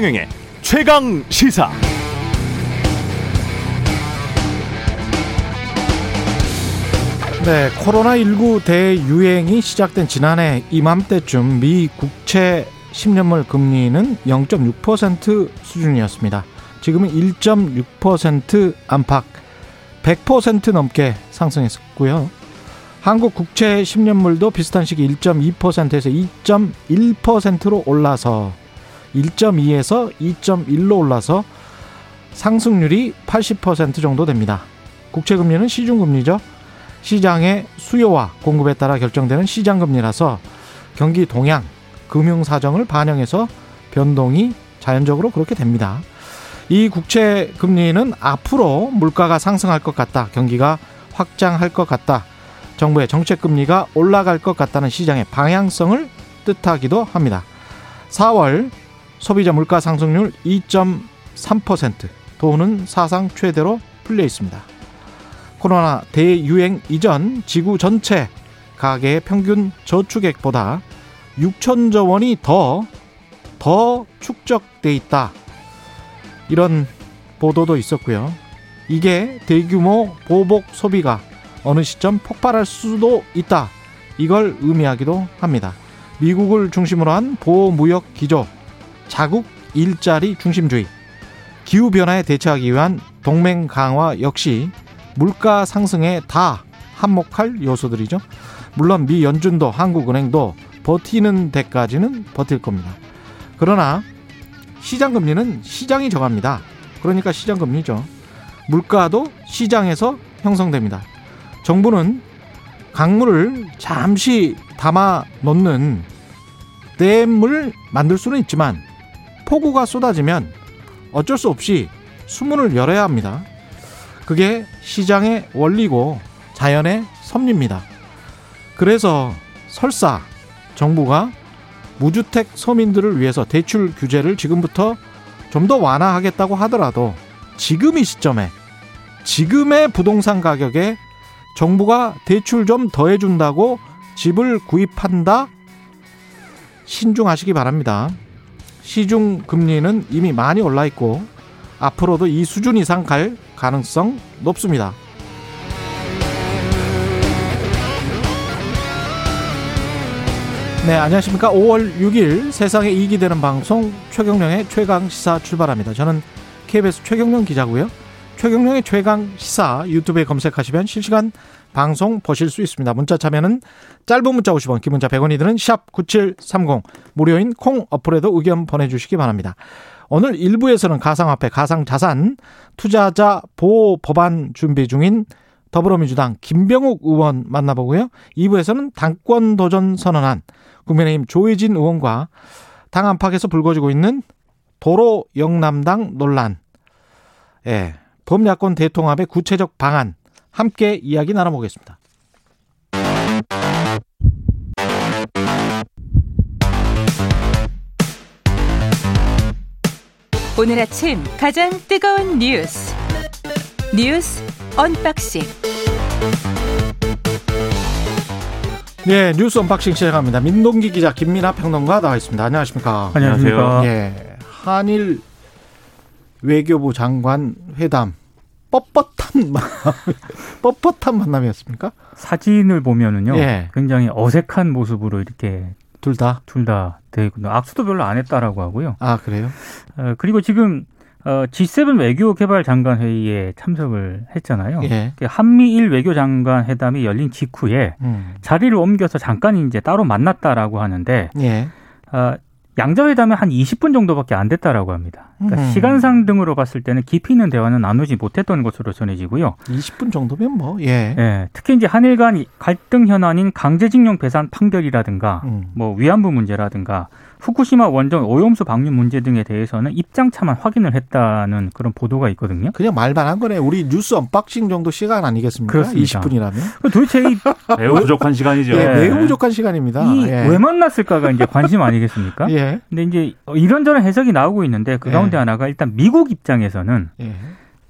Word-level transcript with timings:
최경영의 0.00 0.28
최강 0.62 1.24
시사. 1.28 1.70
네, 7.44 7.68
코로나19 7.68 8.64
대유행이 8.64 9.60
시작된 9.60 10.08
지난해 10.08 10.64
이맘때쯤 10.70 11.60
미 11.60 11.88
국채 11.98 12.66
10년물 12.92 13.46
금리는 13.46 14.16
0.6% 14.26 15.50
수준이었습니다. 15.62 16.44
지금은 16.80 17.10
1.6% 17.10 18.74
안팎 18.86 19.24
100% 20.02 20.72
넘게 20.72 21.14
상승했었고요. 21.30 22.30
한국 23.02 23.34
국채 23.34 23.82
10년물도 23.82 24.50
비슷한 24.50 24.86
시기 24.86 25.06
1.2%에서 25.06 26.08
2.1%로 26.08 27.82
올라서 27.84 28.59
1.2에서 29.14 30.12
2.1로 30.20 30.98
올라서 30.98 31.44
상승률이 32.32 33.14
80% 33.26 34.00
정도 34.00 34.24
됩니다. 34.24 34.62
국채 35.10 35.36
금리는 35.36 35.66
시중 35.68 35.98
금리죠. 35.98 36.40
시장의 37.02 37.66
수요와 37.76 38.32
공급에 38.42 38.74
따라 38.74 38.98
결정되는 38.98 39.46
시장 39.46 39.78
금리라서 39.78 40.38
경기 40.96 41.26
동향, 41.26 41.64
금융 42.08 42.44
사정을 42.44 42.84
반영해서 42.84 43.48
변동이 43.90 44.52
자연적으로 44.80 45.30
그렇게 45.30 45.54
됩니다. 45.54 46.00
이 46.68 46.88
국채 46.88 47.52
금리는 47.58 48.12
앞으로 48.20 48.90
물가가 48.92 49.38
상승할 49.38 49.80
것 49.80 49.96
같다. 49.96 50.28
경기가 50.32 50.78
확장할 51.12 51.70
것 51.70 51.86
같다. 51.86 52.24
정부의 52.76 53.08
정책 53.08 53.40
금리가 53.40 53.86
올라갈 53.94 54.38
것 54.38 54.56
같다는 54.56 54.88
시장의 54.88 55.26
방향성을 55.30 56.08
뜻하기도 56.44 57.04
합니다. 57.04 57.42
4월 58.10 58.70
소비자 59.20 59.52
물가 59.52 59.78
상승률 59.78 60.32
2.3% 60.44 62.08
도는 62.38 62.86
사상 62.86 63.28
최대로 63.28 63.78
풀려 64.02 64.24
있습니다. 64.24 64.60
코로나 65.58 66.02
대유행 66.10 66.80
이전 66.88 67.42
지구 67.44 67.76
전체 67.78 68.28
가계의 68.78 69.20
평균 69.20 69.72
저축액보다 69.84 70.80
6천조 71.38 72.08
원이 72.08 72.38
더, 72.42 72.82
더 73.58 74.06
축적돼 74.20 74.94
있다. 74.96 75.32
이런 76.48 76.86
보도도 77.38 77.76
있었고요. 77.76 78.32
이게 78.88 79.38
대규모 79.46 80.16
보복 80.26 80.64
소비가 80.72 81.20
어느 81.62 81.82
시점 81.82 82.18
폭발할 82.18 82.64
수도 82.64 83.22
있다. 83.34 83.68
이걸 84.16 84.56
의미하기도 84.60 85.28
합니다. 85.40 85.74
미국을 86.18 86.70
중심으로 86.70 87.10
한 87.10 87.36
보호무역 87.36 88.14
기조, 88.14 88.46
자국 89.10 89.44
일자리 89.74 90.36
중심주의, 90.36 90.86
기후변화에 91.66 92.22
대처하기 92.22 92.72
위한 92.72 92.98
동맹 93.22 93.66
강화 93.66 94.18
역시 94.20 94.70
물가 95.16 95.66
상승에 95.66 96.22
다 96.26 96.64
한몫할 96.94 97.62
요소들이죠. 97.62 98.18
물론 98.74 99.04
미 99.06 99.24
연준도 99.24 99.70
한국은행도 99.70 100.54
버티는 100.84 101.50
데까지는 101.50 102.24
버틸 102.32 102.62
겁니다. 102.62 102.90
그러나 103.58 104.02
시장 104.80 105.12
금리는 105.12 105.60
시장이 105.62 106.08
정합니다. 106.08 106.60
그러니까 107.02 107.32
시장 107.32 107.58
금리죠. 107.58 108.02
물가도 108.68 109.26
시장에서 109.46 110.16
형성됩니다. 110.42 111.02
정부는 111.64 112.22
강물을 112.92 113.66
잠시 113.78 114.56
담아 114.78 115.24
놓는 115.42 116.02
댐을 116.96 117.72
만들 117.92 118.16
수는 118.16 118.38
있지만 118.40 118.89
폭우가 119.50 119.84
쏟아지면 119.84 120.52
어쩔 121.10 121.36
수 121.36 121.48
없이 121.48 121.88
수문을 122.26 122.76
열어야 122.76 123.02
합니다. 123.02 123.42
그게 124.24 124.64
시장의 124.80 125.48
원리고 125.54 126.20
자연의 126.54 127.04
섭리입니다. 127.22 127.82
그래서 128.76 129.34
설사 129.66 130.20
정부가 130.76 131.32
무주택 131.98 132.46
서민들을 132.54 133.18
위해서 133.18 133.44
대출 133.44 133.92
규제를 133.92 134.36
지금부터 134.36 134.96
좀 135.50 135.66
더 135.66 135.78
완화하겠다고 135.78 136.54
하더라도 136.54 137.12
지금 137.56 137.98
이 137.98 138.04
시점에 138.04 138.50
지금의 139.24 139.88
부동산 139.88 140.40
가격에 140.40 140.96
정부가 141.56 142.14
대출 142.24 142.66
좀 142.66 142.88
더해준다고 142.88 143.80
집을 144.14 144.60
구입한다? 144.60 145.48
신중하시기 146.84 147.52
바랍니다. 147.52 148.10
시중 148.90 149.42
금리는 149.46 150.06
이미 150.10 150.32
많이 150.32 150.60
올라 150.60 150.84
있고 150.86 151.22
앞으로도 151.78 152.26
이 152.26 152.44
수준 152.44 152.76
이상 152.76 153.04
갈 153.04 153.36
가능성 153.54 154.18
높습니다. 154.40 154.92
네, 160.88 160.96
안녕하십니까. 160.96 161.52
5월 161.52 162.00
6일 162.00 162.50
세상에 162.50 162.90
이익이 162.90 163.18
되는 163.18 163.40
방송 163.40 163.92
최경령의 164.10 164.68
최강 164.68 165.08
시사 165.08 165.38
출발합니다. 165.38 165.94
저는 165.94 166.20
KBS 166.66 167.04
최경령 167.04 167.44
기자고요. 167.44 167.88
최경령의 168.40 168.82
최강 168.84 169.28
시사 169.36 169.84
유튜브에 169.86 170.24
검색하시면 170.24 170.86
실시간 170.86 171.30
방송 171.74 172.20
보실 172.20 172.48
수 172.48 172.62
있습니다. 172.62 172.94
문자 172.94 173.18
참여는 173.18 173.60
짧은 174.06 174.34
문자 174.34 174.54
50원, 174.54 174.80
긴 174.80 174.92
문자 174.92 175.08
100원이 175.08 175.38
드는 175.38 175.58
샵 175.58 175.92
9730 175.92 176.82
무료인 177.12 177.52
콩 177.52 177.84
어플에도 177.90 178.34
의견 178.34 178.64
보내주시기 178.64 179.18
바랍니다. 179.18 179.56
오늘 180.08 180.32
1부에서는 180.32 180.98
가상화폐, 181.00 181.50
가상자산 181.50 182.38
투자자 182.78 183.42
보호 183.56 183.98
법안 183.98 184.52
준비 184.54 184.88
중인 184.88 185.26
더불어민주당 185.70 186.36
김병욱 186.40 187.00
의원 187.02 187.44
만나보고요. 187.46 188.08
2부에서는 188.38 188.94
당권 188.94 189.56
도전 189.56 189.98
선언한 189.98 190.40
국민의힘 190.86 191.26
조혜진 191.26 191.76
의원과 191.76 192.28
당 192.90 193.06
안팎에서 193.06 193.48
불거지고 193.48 193.90
있는 193.90 194.22
도로 194.80 195.26
영남당 195.36 196.12
논란, 196.16 196.56
예, 197.66 197.99
범야권 198.30 198.76
대통합의 198.76 199.26
구체적 199.26 199.76
방안 199.76 200.14
함께 200.52 200.94
이야기 200.94 201.34
나눠보겠습니다. 201.34 201.98
오늘 210.56 210.78
아침 210.78 211.24
가장 211.40 211.70
뜨거운 211.88 212.38
뉴스 212.38 212.94
뉴스 213.96 214.44
unboxing 214.76 215.42
네, 219.06 219.32
뉴스 219.32 219.58
unboxing 219.58 219.94
시작합니다. 219.94 220.38
민동기 220.38 220.92
기자, 220.92 221.12
김민아 221.12 221.52
평론가 221.52 222.00
나와 222.00 222.16
있습니다. 222.16 222.44
안녕하십니까? 222.44 223.10
안녕하십니까? 223.12 223.84
예, 223.86 224.36
한일 224.62 225.20
외교부 226.42 226.92
장관 226.92 227.56
회담 227.76 228.19
뻣뻣한 228.70 229.52
뻣뻣한 230.62 231.14
만남이었습니까? 231.16 231.92
사진을 232.14 232.82
보면은요, 232.82 233.36
예. 233.38 233.68
굉장히 233.74 234.08
어색한 234.12 234.70
모습으로 234.72 235.20
이렇게 235.20 235.74
둘 236.00 236.16
다. 236.16 236.40
둘 236.46 236.64
다 236.64 237.00
되거든요. 237.10 237.50
악수도 237.50 237.84
별로 237.84 238.04
안 238.04 238.16
했다라고 238.18 238.62
하고요. 238.62 238.96
아 239.00 239.16
그래요? 239.18 239.50
어, 239.96 240.14
그리고 240.18 240.40
지금 240.40 240.84
어, 241.24 241.44
G7 241.50 241.98
외교 241.98 242.32
개발 242.34 242.64
장관 242.64 242.98
회의에 243.00 243.52
참석을 243.56 244.26
했잖아요. 244.34 244.80
예. 244.84 245.12
그 245.16 245.26
한미일 245.28 245.90
외교 245.90 246.14
장관 246.14 246.64
회담이 246.64 247.04
열린 247.04 247.30
직후에 247.30 247.96
음. 248.00 248.34
자리를 248.40 248.74
옮겨서 248.74 249.18
잠깐 249.18 249.56
이제 249.66 249.80
따로 249.80 250.04
만났다라고 250.04 250.80
하는데 250.80 251.28
예. 251.40 251.68
어, 252.12 252.34
양자회담은 252.80 253.36
한 253.36 253.50
20분 253.50 253.92
정도밖에 253.92 254.34
안 254.34 254.48
됐다라고 254.48 254.92
합니다. 254.92 255.28
그러니까 255.38 255.62
음. 255.62 255.70
시간상 255.70 256.24
등으로 256.24 256.54
봤을 256.54 256.82
때는 256.82 257.02
깊이 257.02 257.34
있는 257.34 257.50
대화는 257.50 257.82
나누지 257.82 258.16
못했던 258.16 258.62
것으로 258.62 258.92
전해지고요. 258.92 259.56
20분 259.64 260.10
정도면 260.10 260.52
뭐 260.56 260.80
예. 260.80 261.14
예, 261.18 261.48
특히 261.52 261.74
이제 261.74 261.86
한일 261.86 262.16
간 262.16 262.42
갈등 262.58 263.06
현안인 263.06 263.52
강제징용 263.52 264.18
배상 264.18 264.48
판결이라든가 264.50 265.42
음. 265.44 265.64
뭐 265.74 265.94
위안부 265.94 266.32
문제라든가 266.32 267.08
후쿠시마 267.40 267.88
원전 267.88 268.24
오염수 268.24 268.64
방류 268.64 268.90
문제 268.90 269.20
등에 269.20 269.42
대해서는 269.42 269.92
입장차만 269.92 270.56
확인을 270.60 270.94
했다는 270.94 271.70
그런 271.74 271.92
보도가 271.92 272.28
있거든요. 272.30 272.70
그냥 272.72 272.94
말만 272.94 273.26
한 273.26 273.38
거네. 273.38 273.58
우리 273.58 273.88
뉴스 273.88 274.14
unboxing 274.14 274.68
정도 274.68 274.90
시간 274.90 275.24
아니겠습니까? 275.24 275.72
그렇습니다. 275.72 276.20
20분이라면. 276.20 276.92
도대체 276.92 277.20
이, 277.30 277.36
매우 277.78 277.94
부족한 277.94 278.32
시간이죠. 278.32 278.72
예, 278.74 278.80
예. 278.80 279.08
매우 279.08 279.18
부족한 279.20 279.50
시간입니다. 279.50 280.02
이 280.04 280.24
예. 280.24 280.46
왜 280.48 280.58
만났을까가 280.58 281.30
이제 281.30 281.46
관심 281.46 281.82
아니겠습니까? 281.82 282.50
예. 282.50 282.80
근데 282.88 283.02
이제 283.04 283.34
이런저런 283.54 284.02
해석이 284.02 284.32
나오고 284.32 284.64
있는데 284.64 284.96
그 284.96 285.10
가운데 285.10 285.36
예. 285.36 285.38
하나가 285.38 285.68
일단 285.68 285.92
미국 285.94 286.30
입장에서는 286.30 287.10
예. 287.20 287.34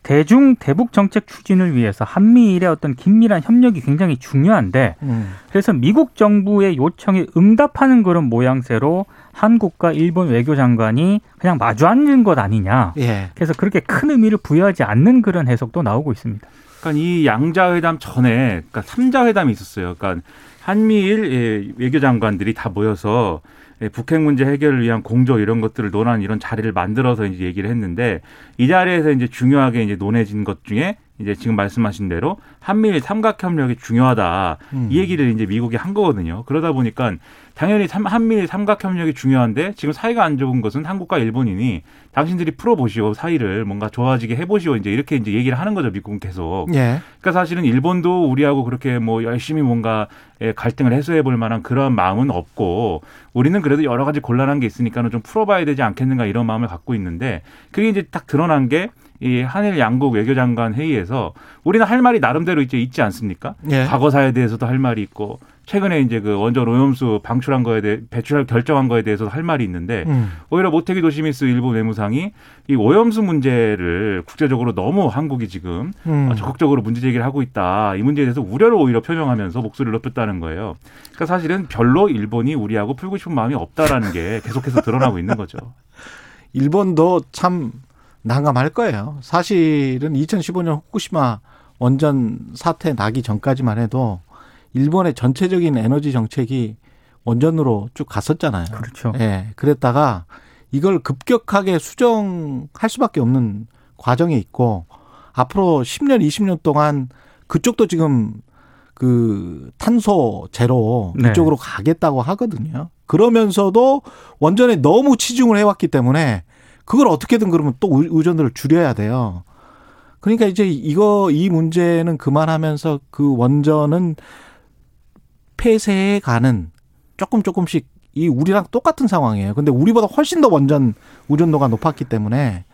대중 0.03 0.57
대북 0.57 0.93
정책 0.93 1.27
추진을 1.27 1.77
위해서 1.77 2.05
한미일의 2.05 2.69
어떤 2.69 2.95
긴밀한 2.95 3.43
협력이 3.45 3.81
굉장히 3.81 4.17
중요한데 4.17 4.97
음. 5.03 5.35
그래서 5.51 5.73
미국 5.73 6.17
정부의 6.17 6.77
요청에 6.79 7.27
응답하는 7.37 8.03
그런 8.03 8.25
모양새로 8.25 9.05
한국과 9.33 9.93
일본 9.93 10.29
외교장관이 10.29 11.21
그냥 11.39 11.59
마주 11.59 11.87
앉는 11.87 12.25
것 12.25 12.39
아니냐. 12.39 12.95
예. 12.99 13.31
그래서 13.35 13.53
그렇게 13.57 13.81
큰 13.81 14.11
의미를 14.11 14.39
부여하지 14.43 14.83
않는 14.83 15.23
그런 15.23 15.49
해석도 15.49 15.83
나오고 15.83 16.13
있습니다. 16.13 16.47
그러니까 16.81 17.03
이 17.03 17.27
양자회담 17.27 17.99
전에 17.99 18.47
그러니까 18.49 18.83
삼자회담이 18.83 19.53
있었어요. 19.53 19.95
그러니까 19.99 20.23
한미일 20.63 21.33
예, 21.33 21.73
외교장관들이 21.77 22.55
다 22.55 22.69
모여서 22.69 23.41
예, 23.83 23.89
북핵 23.89 24.21
문제 24.21 24.45
해결을 24.45 24.83
위한 24.83 25.03
공조 25.03 25.39
이런 25.39 25.61
것들을 25.61 25.91
논하는 25.91 26.21
이런 26.23 26.39
자리를 26.39 26.71
만들어서 26.73 27.27
이제 27.27 27.45
얘기를 27.45 27.71
했는데 27.71 28.21
이 28.59 28.69
자리에서 28.69 29.11
이제 29.11 29.27
중요하게 29.27 29.83
이제 29.85 29.97
논해진 29.97 30.45
것 30.45 30.65
중에 30.65 30.97
이제 31.19 31.35
지금 31.35 31.55
말씀하신 31.57 32.09
대로 32.09 32.39
한미일 32.61 33.01
삼각 33.01 33.43
협력이 33.43 33.77
중요하다. 33.77 34.59
음. 34.73 34.89
이 34.91 34.99
얘기를 34.99 35.31
이제 35.31 35.47
미국이 35.47 35.77
한 35.77 35.93
거거든요. 35.95 36.45
그러다 36.45 36.73
보니까 36.73 37.15
당연히 37.61 37.87
삼- 37.89 38.07
한미일 38.07 38.47
삼각 38.47 38.83
협력이 38.83 39.13
중요한데 39.13 39.75
지금 39.77 39.93
사이가 39.93 40.25
안 40.25 40.39
좋은 40.39 40.63
것은 40.63 40.87
한국과 40.87 41.19
일본이니 41.19 41.83
당신들이 42.11 42.53
풀어보시오 42.53 43.13
사이를 43.13 43.67
뭔가 43.67 43.91
좋아지게 43.91 44.35
해보시오 44.37 44.77
이제 44.77 44.91
이렇게 44.91 45.17
이제 45.17 45.35
얘기를 45.35 45.59
하는 45.61 45.75
거죠 45.75 45.91
미국은 45.91 46.21
계속. 46.21 46.69
예. 46.73 47.01
그러니까 47.21 47.33
사실은 47.33 47.67
일본도 47.67 48.31
우리하고 48.31 48.65
그렇게 48.65 48.99
뭐 48.99 49.23
열심히 49.25 49.61
뭔가 49.61 50.09
예, 50.41 50.53
갈등을 50.53 50.95
해소해 50.95 51.21
볼 51.21 51.37
만한 51.37 51.63
그런 51.63 51.95
마음은 51.95 52.31
없고 52.31 53.03
우리는 53.35 53.61
그래도 53.61 53.85
여러 53.85 54.07
가지 54.07 54.21
곤란한 54.21 54.59
게 54.61 54.65
있으니까는 54.67 55.11
좀 55.11 55.21
풀어봐야 55.21 55.67
되지 55.67 55.83
않겠는가 55.83 56.25
이런 56.25 56.47
마음을 56.47 56.67
갖고 56.67 56.95
있는데 56.95 57.43
그게 57.73 57.91
이제 57.91 58.01
딱 58.11 58.27
드러난 58.27 58.71
게 58.71 58.89
이 59.23 59.43
한일 59.43 59.79
양국 59.79 60.15
외교장관 60.15 60.73
회의에서 60.73 61.35
우리는 61.63 61.85
할 61.85 62.01
말이 62.01 62.21
나름대로 62.21 62.63
이제 62.63 62.79
있지 62.81 63.03
않습니까? 63.03 63.55
예. 63.71 63.85
과거사에 63.85 64.33
대해서도 64.33 64.65
할 64.67 64.79
말이 64.79 65.03
있고 65.03 65.39
최근에 65.71 66.01
이제 66.01 66.19
그 66.19 66.37
원전 66.37 66.67
오염수 66.67 67.21
방출한 67.23 67.63
거에 67.63 67.81
대해 67.81 68.01
배출할 68.11 68.45
결정한 68.45 68.89
거에 68.89 69.03
대해서도 69.03 69.31
할 69.31 69.45
말이 69.45 69.63
있는데 69.63 70.03
음. 70.09 70.33
오히려 70.51 70.69
모테기 70.69 71.01
도시미스 71.01 71.45
일본 71.45 71.77
외무상이 71.77 72.33
이 72.67 72.75
오염수 72.75 73.23
문제를 73.23 74.25
국제적으로 74.27 74.75
너무 74.75 75.07
한국이 75.07 75.49
지금 75.49 75.93
음. 76.07 76.29
아, 76.29 76.35
적극적으로 76.35 76.83
문제 76.83 77.01
제기를 77.01 77.25
하고 77.25 77.41
있다. 77.41 77.95
이 77.95 78.03
문제에 78.03 78.25
대해서 78.25 78.41
우려를 78.41 78.75
오히려 78.75 79.01
표명하면서 79.01 79.61
목소리를 79.61 79.93
높였다는 79.93 80.41
거예요. 80.41 80.75
그러니까 81.03 81.27
사실은 81.27 81.69
별로 81.69 82.09
일본이 82.09 82.53
우리하고 82.55 82.97
풀고 82.97 83.19
싶은 83.19 83.33
마음이 83.33 83.55
없다라는 83.55 84.11
게 84.11 84.41
계속해서 84.43 84.81
드러나고 84.81 85.21
있는 85.21 85.37
거죠. 85.37 85.57
일본도 86.53 87.21
참 87.31 87.71
난감할 88.23 88.71
거예요. 88.71 89.19
사실은 89.21 90.15
2015년 90.15 90.79
후쿠시마 90.79 91.39
원전 91.79 92.41
사태 92.55 92.93
나기 92.93 93.23
전까지만 93.23 93.79
해도 93.79 94.19
일본의 94.73 95.15
전체적인 95.15 95.77
에너지 95.77 96.13
정책이 96.13 96.77
원전으로 97.25 97.89
쭉 97.95 98.05
갔었잖아요. 98.09 98.67
그렇죠. 98.73 99.13
예. 99.21 99.49
그랬다가 99.57 100.25
이걸 100.73 101.01
급격하게 101.01 101.79
수정할 101.79 102.89
수밖에 102.89 103.21
없는 103.21 103.67
과정에 103.97 104.37
있고 104.37 104.87
앞으로 105.33 105.83
10년, 105.83 106.21
20년 106.27 106.63
동안 106.63 107.09
그쪽도 107.47 107.87
지금 107.89 108.35
그 108.95 109.71
탄소 109.79 110.47
제로 110.53 111.15
네. 111.17 111.31
이쪽으로 111.31 111.57
가겠다고 111.57 112.23
하거든요. 112.23 112.91
그러면서도 113.07 114.03
원전에 114.39 114.77
너무 114.77 115.17
치중을 115.17 115.57
해왔기 115.57 115.89
때문에 115.89 116.45
그걸 116.85 117.09
어떻게든 117.09 117.51
그러면 117.51 117.75
또 117.81 117.89
의- 118.01 118.09
의존도를 118.11 118.53
줄여야 118.55 118.95
돼요. 118.95 119.43
그러니까 120.21 120.47
이제 120.47 120.67
이거 120.69 121.31
이 121.31 121.49
문제는 121.49 122.19
그만하면서 122.19 123.01
그 123.11 123.37
원전은 123.37 124.17
폐쇄해 125.61 126.21
가는 126.21 126.71
조금 127.17 127.43
조금씩 127.43 127.87
이 128.15 128.27
우리랑 128.29 128.65
똑같은 128.71 129.07
상황이에요. 129.07 129.55
근데 129.55 129.71
우리보다 129.71 130.07
훨씬 130.07 130.41
더 130.41 130.49
원전 130.49 130.95
의존도가 131.29 131.69
높았기 131.69 132.05
때문에 132.07 132.65